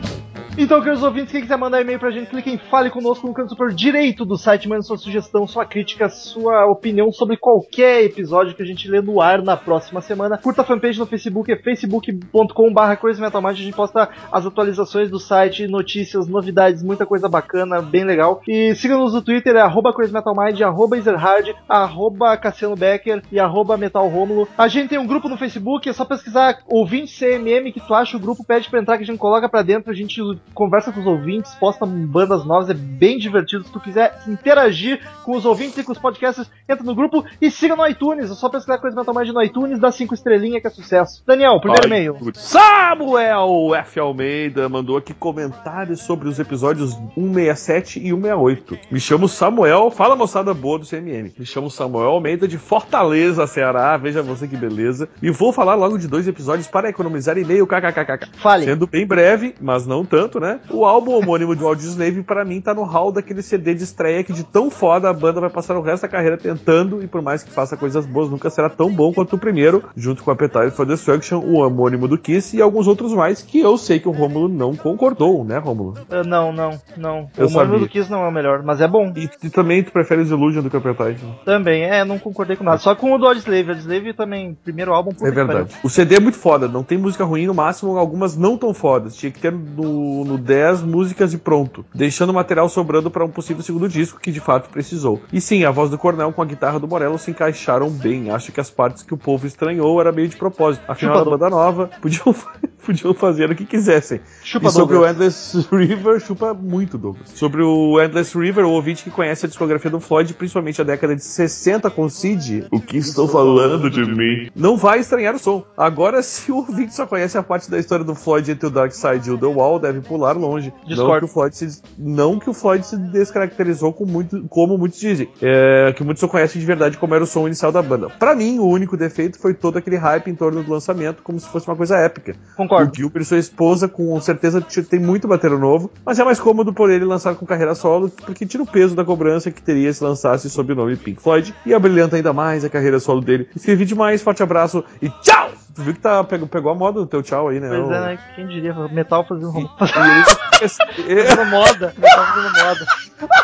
Então, 0.57 0.81
queridos 0.81 1.01
ouvintes, 1.01 1.31
quem 1.31 1.41
quiser 1.41 1.57
mandar 1.57 1.79
e-mail 1.79 1.97
pra 1.97 2.11
gente, 2.11 2.29
clique 2.29 2.49
em 2.49 2.57
Fale 2.57 2.89
Conosco 2.89 3.25
no 3.25 3.33
canto 3.33 3.49
superior 3.49 3.73
direito 3.73 4.25
do 4.25 4.37
site, 4.37 4.67
mande 4.67 4.85
sua 4.85 4.97
sugestão, 4.97 5.47
sua 5.47 5.65
crítica, 5.65 6.09
sua 6.09 6.65
opinião 6.65 7.09
sobre 7.11 7.37
qualquer 7.37 8.03
episódio 8.03 8.53
que 8.53 8.61
a 8.61 8.65
gente 8.65 8.87
lê 8.89 9.01
no 9.01 9.21
ar 9.21 9.41
na 9.41 9.55
próxima 9.55 10.01
semana. 10.01 10.37
Curta 10.37 10.61
a 10.61 10.65
fanpage 10.65 10.99
no 10.99 11.05
Facebook, 11.05 11.49
é 11.51 11.55
facebook.com.br 11.55 12.95
crazymetalmind, 12.99 13.53
a 13.53 13.63
gente 13.63 13.75
posta 13.75 14.09
as 14.29 14.45
atualizações 14.45 15.09
do 15.09 15.19
site, 15.19 15.67
notícias, 15.67 16.27
novidades, 16.27 16.83
muita 16.83 17.05
coisa 17.05 17.29
bacana, 17.29 17.81
bem 17.81 18.03
legal. 18.03 18.41
E 18.45 18.75
siga-nos 18.75 19.13
no 19.13 19.21
Twitter, 19.21 19.55
é 19.55 19.61
arroba 19.61 19.93
crazymetalmind, 19.93 20.61
arroba 20.61 20.97
ezerhard, 20.97 21.55
arroba 21.67 22.35
Cassiano 22.35 22.75
Becker 22.75 23.23
e 23.31 23.39
arroba 23.39 23.77
metalromulo. 23.77 24.49
A 24.57 24.67
gente 24.67 24.89
tem 24.89 24.99
um 24.99 25.07
grupo 25.07 25.29
no 25.29 25.37
Facebook, 25.37 25.87
é 25.87 25.93
só 25.93 26.03
pesquisar 26.03 26.59
ouvinte 26.67 27.17
CMM 27.17 27.71
que 27.71 27.79
tu 27.79 27.93
acha 27.93 28.17
o 28.17 28.19
grupo, 28.19 28.43
pede 28.43 28.69
pra 28.69 28.81
entrar 28.81 28.97
que 28.97 29.03
a 29.03 29.07
gente 29.07 29.17
coloca 29.17 29.47
pra 29.47 29.61
dentro, 29.61 29.91
a 29.91 29.95
gente 29.95 30.21
conversa 30.53 30.91
com 30.91 30.99
os 30.99 31.05
ouvintes, 31.05 31.53
posta 31.55 31.85
bandas 31.85 32.45
novas, 32.45 32.69
é 32.69 32.73
bem 32.73 33.17
divertido. 33.17 33.63
Se 33.63 33.71
tu 33.71 33.79
quiser 33.79 34.21
interagir 34.27 35.01
com 35.23 35.35
os 35.35 35.45
ouvintes 35.45 35.77
e 35.77 35.83
com 35.83 35.91
os 35.91 35.97
podcasts, 35.97 36.49
entra 36.67 36.83
no 36.83 36.95
grupo 36.95 37.23
e 37.41 37.49
siga 37.49 37.75
no 37.75 37.87
iTunes. 37.87 38.29
É 38.29 38.33
só 38.33 38.49
pesquisar 38.49 38.77
coisa 38.77 38.95
Metal 38.95 39.13
Mind 39.15 39.29
no 39.29 39.43
iTunes, 39.43 39.79
dá 39.79 39.91
cinco 39.91 40.13
estrelinhas 40.13 40.61
que 40.61 40.67
é 40.67 40.69
sucesso. 40.69 41.23
Daniel, 41.25 41.59
primeiro 41.59 41.87
e-mail. 41.87 42.17
Samuel 42.33 43.75
F. 43.75 43.99
Almeida 43.99 44.67
mandou 44.69 44.97
aqui 44.97 45.13
comentários 45.13 46.01
sobre 46.01 46.27
os 46.27 46.39
episódios 46.39 46.93
167 47.15 47.99
e 47.99 48.09
168. 48.09 48.77
Me 48.91 48.99
chamo 48.99 49.27
Samuel, 49.27 49.91
fala 49.91 50.15
moçada 50.15 50.53
boa 50.53 50.79
do 50.79 50.85
CMM. 50.85 51.33
Me 51.37 51.45
chamo 51.45 51.69
Samuel 51.69 52.09
Almeida 52.09 52.47
de 52.47 52.57
Fortaleza, 52.57 53.47
Ceará. 53.47 53.95
Veja 53.97 54.21
você 54.21 54.47
que 54.47 54.57
beleza. 54.57 55.09
E 55.21 55.29
vou 55.29 55.53
falar 55.53 55.75
logo 55.75 55.97
de 55.97 56.07
dois 56.07 56.27
episódios 56.27 56.67
para 56.67 56.89
economizar 56.89 57.37
e-mail 57.37 57.65
kkkk. 57.65 58.29
Fale. 58.37 58.65
Sendo 58.65 58.87
bem 58.87 59.05
breve, 59.05 59.55
mas 59.61 59.85
não 59.85 60.05
tanto, 60.05 60.30
né? 60.39 60.59
O 60.69 60.85
álbum 60.85 61.13
homônimo 61.13 61.55
de 61.55 61.63
Audioslave, 61.63 62.23
pra 62.23 62.45
mim, 62.45 62.61
tá 62.61 62.73
no 62.73 62.83
hall 62.83 63.11
daquele 63.11 63.41
CD 63.41 63.73
de 63.73 63.83
estreia 63.83 64.23
que 64.23 64.33
de 64.33 64.43
tão 64.43 64.69
foda 64.69 65.09
a 65.09 65.13
banda 65.13 65.41
vai 65.41 65.49
passar 65.49 65.75
o 65.77 65.81
resto 65.81 66.03
da 66.03 66.07
carreira 66.07 66.37
tentando, 66.37 67.03
e 67.03 67.07
por 67.07 67.21
mais 67.21 67.43
que 67.43 67.51
faça 67.51 67.77
coisas 67.77 68.05
boas, 68.05 68.29
nunca 68.29 68.49
será 68.49 68.69
tão 68.69 68.91
bom 68.91 69.13
quanto 69.13 69.35
o 69.35 69.39
primeiro, 69.39 69.83
junto 69.95 70.23
com 70.23 70.31
Appetite 70.31 70.71
for 70.71 70.85
Destruction, 70.85 71.39
o 71.39 71.55
homônimo 71.59 72.07
do 72.07 72.17
Kiss 72.17 72.55
e 72.55 72.61
alguns 72.61 72.87
outros 72.87 73.13
mais 73.13 73.41
que 73.41 73.59
eu 73.59 73.77
sei 73.77 73.99
que 73.99 74.07
o 74.07 74.11
Rômulo 74.11 74.47
não 74.47 74.75
concordou, 74.75 75.43
né, 75.43 75.57
Rômulo? 75.57 75.95
Ah, 76.09 76.23
não, 76.23 76.51
não, 76.51 76.79
não. 76.97 77.29
Eu 77.37 77.47
o 77.47 77.49
sabia. 77.49 77.79
do 77.79 77.87
Kiss 77.87 78.09
não 78.09 78.23
é 78.23 78.27
o 78.27 78.31
melhor, 78.31 78.63
mas 78.63 78.81
é 78.81 78.87
bom. 78.87 79.11
E, 79.15 79.29
e 79.43 79.49
também 79.49 79.83
tu 79.83 79.91
prefere 79.91 80.21
os 80.21 80.31
Illusion 80.31 80.61
do 80.61 80.69
que 80.69 80.75
o 80.75 80.79
Appetite. 80.79 81.23
né? 81.25 81.33
Também, 81.45 81.83
é, 81.83 82.03
não 82.05 82.17
concordei 82.19 82.55
com 82.55 82.63
nada. 82.63 82.77
Só 82.77 82.95
com 82.95 83.13
o 83.13 83.17
do 83.17 83.25
Audioslave. 83.27 83.69
Audioslave 83.69 84.13
também, 84.13 84.57
primeiro 84.63 84.93
álbum, 84.93 85.11
É 85.21 85.31
verdade. 85.31 85.75
O 85.83 85.89
CD 85.89 86.15
é 86.15 86.19
muito 86.19 86.37
foda, 86.37 86.67
não 86.67 86.83
tem 86.83 86.97
música 86.97 87.23
ruim, 87.23 87.45
no 87.45 87.53
máximo 87.53 87.97
algumas 87.97 88.37
não 88.37 88.57
tão 88.57 88.73
fodas. 88.73 89.15
Tinha 89.15 89.31
que 89.31 89.39
ter 89.39 89.51
no 89.51 90.20
no 90.25 90.37
10 90.37 90.83
músicas 90.83 91.33
e 91.33 91.37
pronto, 91.37 91.85
deixando 91.93 92.29
o 92.29 92.33
material 92.33 92.69
sobrando 92.69 93.09
para 93.09 93.25
um 93.25 93.29
possível 93.29 93.63
segundo 93.63 93.87
disco 93.87 94.19
que 94.19 94.31
de 94.31 94.39
fato 94.39 94.69
precisou. 94.69 95.21
E 95.31 95.39
sim, 95.41 95.63
a 95.63 95.71
voz 95.71 95.89
do 95.89 95.97
Cornel 95.97 96.31
com 96.33 96.41
a 96.41 96.45
guitarra 96.45 96.79
do 96.79 96.87
Morello 96.87 97.17
se 97.17 97.31
encaixaram 97.31 97.89
bem. 97.89 98.29
Acho 98.29 98.51
que 98.51 98.59
as 98.59 98.69
partes 98.69 99.03
que 99.03 99.13
o 99.13 99.17
povo 99.17 99.45
estranhou 99.47 99.99
era 99.99 100.11
meio 100.11 100.27
de 100.27 100.35
propósito. 100.35 100.83
Afinal, 100.87 101.17
Chupa 101.17 101.27
a 101.27 101.31
banda 101.31 101.49
nova 101.49 101.89
podiam, 102.01 102.35
podiam 102.85 103.13
fazer 103.13 103.49
o 103.49 103.55
que 103.55 103.65
quisessem. 103.65 104.21
Chupa 104.43 104.67
e 104.67 104.71
sobre 104.71 104.95
Douglas. 104.95 105.11
o 105.11 105.59
Endless 105.59 105.67
River, 105.71 106.19
chupa 106.19 106.53
muito, 106.53 106.97
Douglas. 106.97 107.29
Sobre 107.35 107.61
o 107.61 108.01
Endless 108.01 108.37
River, 108.37 108.65
o 108.65 108.71
ouvinte 108.71 109.03
que 109.03 109.09
conhece 109.11 109.45
a 109.45 109.49
discografia 109.49 109.89
do 109.91 109.99
Floyd, 109.99 110.33
principalmente 110.33 110.81
a 110.81 110.83
década 110.83 111.15
de 111.15 111.23
60 111.23 111.89
com 111.89 112.09
Sid, 112.09 112.67
O 112.71 112.79
que 112.81 112.97
estou 112.97 113.27
falando 113.27 113.89
de 113.89 114.03
mim? 114.05 114.49
não 114.55 114.77
vai 114.77 114.99
estranhar 114.99 115.35
o 115.35 115.39
som. 115.39 115.63
Agora, 115.77 116.21
se 116.23 116.51
o 116.51 116.57
ouvinte 116.57 116.93
só 116.93 117.05
conhece 117.05 117.37
a 117.37 117.43
parte 117.43 117.69
da 117.69 117.77
história 117.79 118.03
do 118.03 118.15
Floyd 118.15 118.51
entre 118.51 118.67
o 118.67 118.69
Dark 118.69 118.91
Side 118.91 119.29
e 119.29 119.31
o 119.31 119.37
The 119.37 119.45
Wall, 119.45 119.79
deve 119.79 120.01
pular 120.01 120.37
longe. 120.37 120.73
Não 120.81 120.87
Discordo. 120.89 121.19
que, 121.19 121.25
o 121.25 121.27
Floyd 121.27 121.55
se, 121.55 121.81
não 121.97 122.39
que 122.39 122.49
o 122.49 122.53
Floyd 122.53 122.85
se 122.85 122.97
descaracterizou 122.97 123.93
com 123.93 124.05
muito, 124.05 124.43
como 124.49 124.77
muitos 124.77 124.99
dizem. 124.99 125.29
É, 125.41 125.93
que 125.95 126.03
muitos 126.03 126.21
só 126.21 126.27
conhecem 126.27 126.59
de 126.59 126.65
verdade 126.65 126.97
como 126.97 127.13
era 127.15 127.23
o 127.23 127.27
som 127.27 127.45
inicial 127.47 127.71
da 127.71 127.81
banda. 127.81 128.09
Pra 128.09 128.35
mim, 128.35 128.59
o 128.59 128.65
único 128.67 128.97
defeito 128.97 129.39
foi 129.39 129.53
todo 129.53 129.77
aquele 129.77 129.97
hype 129.97 130.29
em 130.29 130.35
torno 130.35 130.63
do 130.63 130.71
lançamento, 130.71 131.21
como 131.23 131.39
se 131.39 131.47
fosse 131.47 131.67
uma 131.67 131.75
coisa 131.75 131.97
épica. 131.97 132.35
Concordo. 132.55 132.70
O 132.77 132.95
Gilbert 132.95 133.21
e 133.21 133.25
sua 133.25 133.37
esposa, 133.37 133.87
com 133.87 134.19
certeza, 134.19 134.61
tem 134.61 134.99
muito 134.99 135.27
bateiro 135.27 135.59
novo, 135.59 135.91
mas 136.05 136.19
é 136.19 136.23
mais 136.23 136.39
cômodo 136.39 136.73
por 136.73 136.89
ele 136.89 137.05
lançar 137.05 137.35
com 137.35 137.45
carreira 137.45 137.75
solo, 137.75 138.09
porque 138.09 138.45
tira 138.45 138.63
o 138.63 138.67
peso 138.67 138.95
da 138.95 139.03
cobrança 139.03 139.51
que 139.51 139.61
teria 139.61 139.91
se 139.91 140.03
lançasse 140.03 140.49
sob 140.49 140.73
o 140.73 140.75
nome 140.75 140.95
Pink 140.95 141.21
Floyd, 141.21 141.53
e 141.65 141.73
abrilhanta 141.73 142.15
ainda 142.15 142.33
mais 142.33 142.63
a 142.63 142.69
carreira 142.69 142.99
solo 142.99 143.21
dele. 143.21 143.49
Escrevi 143.55 143.85
demais, 143.85 144.21
forte 144.21 144.43
abraço 144.43 144.83
e 145.01 145.09
tchau! 145.21 145.51
Tu 145.73 145.83
viu 145.83 145.93
que 145.93 146.01
tá, 146.01 146.21
pegou, 146.23 146.47
pegou 146.47 146.71
a 146.71 146.75
moda 146.75 146.99
do 146.99 147.05
teu 147.05 147.23
tchau 147.23 147.47
aí, 147.47 147.59
né? 147.59 147.69
Pois 147.69 147.89
é, 147.89 148.01
né? 148.01 148.19
Quem 148.35 148.47
diria? 148.47 148.73
Metal 148.89 149.25
fazendo, 149.25 149.57
E 149.57 149.67
fazendo 151.23 151.45
moda. 151.49 151.93
Metal 151.97 152.25
fazendo 152.25 152.65
moda. 152.65 152.85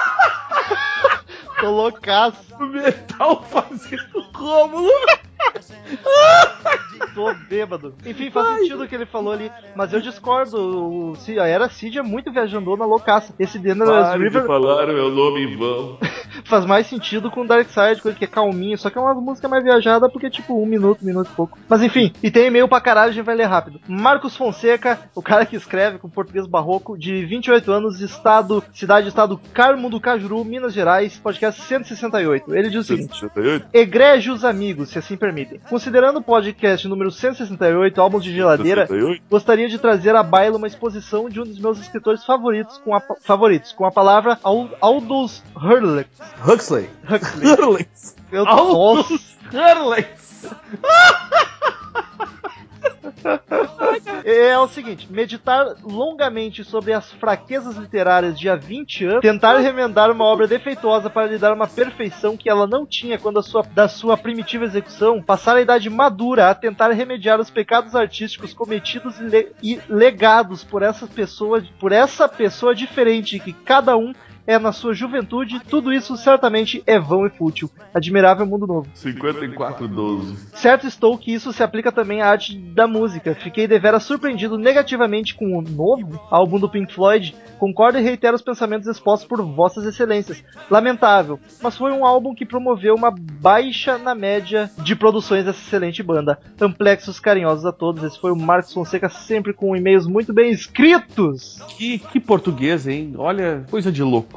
Tô 1.59 1.71
loucaço. 1.71 2.37
metal 2.71 3.43
fazendo 3.49 4.21
Rômulo. 4.33 4.91
Tô 7.13 7.33
bêbado. 7.49 7.95
Enfim, 8.05 8.29
faz 8.29 8.59
sentido 8.59 8.83
o 8.83 8.87
que 8.87 8.93
ele 8.95 9.05
falou 9.05 9.33
ali, 9.33 9.51
mas 9.75 9.91
eu 9.93 9.99
discordo. 10.01 10.57
O, 11.11 11.15
Cid- 11.15 11.39
a 11.39 11.47
era 11.47 11.69
Cid 11.69 11.97
é 11.97 12.03
muito 12.03 12.31
viajandona, 12.31 12.85
loucaça. 12.85 13.33
Esse 13.39 13.59
The 13.59 13.69
Endless 13.71 13.91
Pare 13.91 14.17
de 14.19 14.23
River 14.23 14.45
falar 14.45 14.85
o 14.89 14.93
meu 14.93 15.09
nome 15.09 15.41
em 15.43 15.57
vão. 15.57 15.97
faz 16.45 16.65
mais 16.65 16.87
sentido 16.87 17.29
com 17.31 17.45
Dark 17.45 17.67
Side, 17.69 18.01
coisa 18.01 18.17
que 18.17 18.23
é 18.23 18.27
calminho, 18.27 18.77
só 18.77 18.89
que 18.89 18.97
é 18.97 19.01
uma 19.01 19.13
música 19.15 19.47
mais 19.47 19.63
viajada 19.63 20.09
porque 20.09 20.27
é 20.27 20.29
tipo 20.29 20.61
um 20.61 20.65
minuto, 20.65 21.01
um 21.01 21.05
minuto 21.05 21.29
e 21.31 21.35
pouco. 21.35 21.57
Mas 21.67 21.81
enfim, 21.81 22.13
e 22.21 22.29
tem 22.31 22.47
e-mail 22.47 22.67
pra 22.67 22.79
caralho, 22.81 23.09
a 23.09 23.13
gente 23.13 23.25
vai 23.25 23.35
ler 23.35 23.45
rápido. 23.45 23.79
Marcos 23.87 24.35
Fonseca, 24.35 24.99
o 25.15 25.21
cara 25.21 25.45
que 25.45 25.55
escreve 25.55 25.97
com 25.97 26.09
português 26.09 26.45
barroco, 26.47 26.97
de 26.97 27.25
28 27.25 27.71
anos, 27.71 27.99
estado, 28.01 28.63
cidade, 28.73 29.07
estado 29.09 29.39
Carmo 29.53 29.89
do 29.89 29.99
Cajuru, 29.99 30.43
Minas 30.45 30.73
Gerais, 30.73 31.17
podcast 31.19 31.61
168. 31.61 32.55
Ele 32.55 32.69
diz 32.69 32.81
o 32.81 32.83
seguinte: 32.83 33.19
68? 33.19 33.67
Egrégios 33.73 34.45
amigos, 34.45 34.89
se 34.89 34.99
assim 34.99 35.17
permitem. 35.27 35.59
Considerando 35.69 36.17
o 36.17 36.23
podcast 36.23 36.87
número 36.87 37.11
168, 37.11 37.99
álbuns 38.01 38.23
de 38.23 38.33
geladeira, 38.33 38.87
68? 38.87 39.23
gostaria 39.29 39.67
de 39.67 39.77
trazer 39.77 40.15
à 40.15 40.23
baila 40.23 40.57
uma 40.57 40.67
exposição 40.67 41.29
de 41.29 41.41
um 41.41 41.43
dos 41.43 41.59
meus 41.59 41.79
escritores 41.79 42.23
favoritos 42.25 42.77
com 42.79 42.95
a, 42.95 43.01
favoritos, 43.23 43.71
com 43.73 43.85
a 43.85 43.91
palavra 43.91 44.39
Al- 44.43 44.69
Aldous 44.79 45.43
Huxley. 45.55 46.05
Huxley. 46.45 46.89
Huxley. 47.09 47.53
Huxley. 47.53 47.87
Eu, 48.31 48.47
Aldous 48.47 49.35
Huxley. 49.47 50.05
é 54.23 54.57
o 54.57 54.67
seguinte, 54.67 55.07
meditar 55.11 55.75
longamente 55.83 56.63
sobre 56.63 56.93
as 56.93 57.11
fraquezas 57.13 57.75
literárias 57.75 58.39
de 58.39 58.49
há 58.49 58.55
20 58.55 59.05
anos, 59.05 59.21
tentar 59.21 59.57
remendar 59.57 60.11
uma 60.11 60.25
obra 60.25 60.47
defeituosa 60.47 61.09
para 61.09 61.27
lhe 61.27 61.37
dar 61.37 61.53
uma 61.53 61.67
perfeição 61.67 62.37
que 62.37 62.49
ela 62.49 62.67
não 62.67 62.85
tinha 62.85 63.17
quando 63.17 63.39
a 63.39 63.43
sua, 63.43 63.63
da 63.63 63.87
sua 63.87 64.17
primitiva 64.17 64.65
execução, 64.65 65.21
passar 65.21 65.55
a 65.55 65.61
idade 65.61 65.89
madura 65.89 66.49
a 66.49 66.55
tentar 66.55 66.91
remediar 66.91 67.39
os 67.39 67.49
pecados 67.49 67.95
artísticos 67.95 68.53
cometidos 68.53 69.19
e, 69.19 69.23
le- 69.23 69.51
e 69.61 69.79
legados 69.89 70.63
por 70.63 70.81
essa 70.83 71.07
pessoa, 71.07 71.63
por 71.79 71.91
essa 71.91 72.27
pessoa 72.27 72.75
diferente 72.75 73.39
que 73.39 73.53
cada 73.53 73.95
um 73.97 74.13
é 74.47 74.57
na 74.57 74.71
sua 74.71 74.93
juventude, 74.93 75.59
tudo 75.69 75.91
isso 75.91 76.15
certamente 76.15 76.81
é 76.87 76.97
vão 76.97 77.27
e 77.27 77.29
fútil. 77.29 77.69
Admirável 77.93 78.45
mundo 78.45 78.65
novo. 78.65 78.87
5412. 78.93 80.37
Certo 80.53 80.87
estou 80.87 81.17
que 81.17 81.33
isso 81.33 81.51
se 81.51 81.61
aplica 81.61 81.91
também 81.91 82.21
à 82.21 82.29
arte 82.29 82.57
da 82.57 82.87
música. 82.87 83.35
Fiquei 83.35 83.67
devera 83.67 83.99
surpreendido 83.99 84.57
negativamente 84.57 85.35
com 85.35 85.57
o 85.57 85.61
novo 85.61 86.19
álbum 86.31 86.57
do 86.57 86.69
Pink 86.69 86.93
Floyd. 86.93 87.35
Concordo 87.59 87.97
e 87.97 88.01
reitero 88.01 88.35
os 88.35 88.41
pensamentos 88.41 88.87
expostos 88.87 89.27
por 89.27 89.41
vossas 89.43 89.83
excelências. 89.83 90.43
Lamentável, 90.69 91.39
mas 91.61 91.75
foi 91.75 91.91
um 91.91 92.05
álbum 92.05 92.33
que 92.33 92.45
promoveu 92.45 92.95
uma 92.95 93.11
baixa 93.11 93.97
na 93.97 94.15
média 94.15 94.71
de 94.77 94.95
produções 94.95 95.43
dessa 95.43 95.59
excelente 95.59 96.01
banda. 96.01 96.39
Amplexos 96.61 97.19
carinhosos 97.19 97.65
a 97.65 97.71
todos. 97.71 98.03
Esse 98.03 98.19
foi 98.19 98.31
o 98.31 98.35
Marcos 98.35 98.73
Fonseca, 98.73 99.09
sempre 99.09 99.53
com 99.53 99.75
e-mails 99.75 100.07
muito 100.07 100.33
bem 100.33 100.51
escritos. 100.51 101.59
Que, 101.69 101.99
que 101.99 102.19
português, 102.19 102.87
hein? 102.87 103.15
Olha, 103.17 103.65
coisa 103.69 103.91
de 103.91 104.03
louco. 104.03 104.36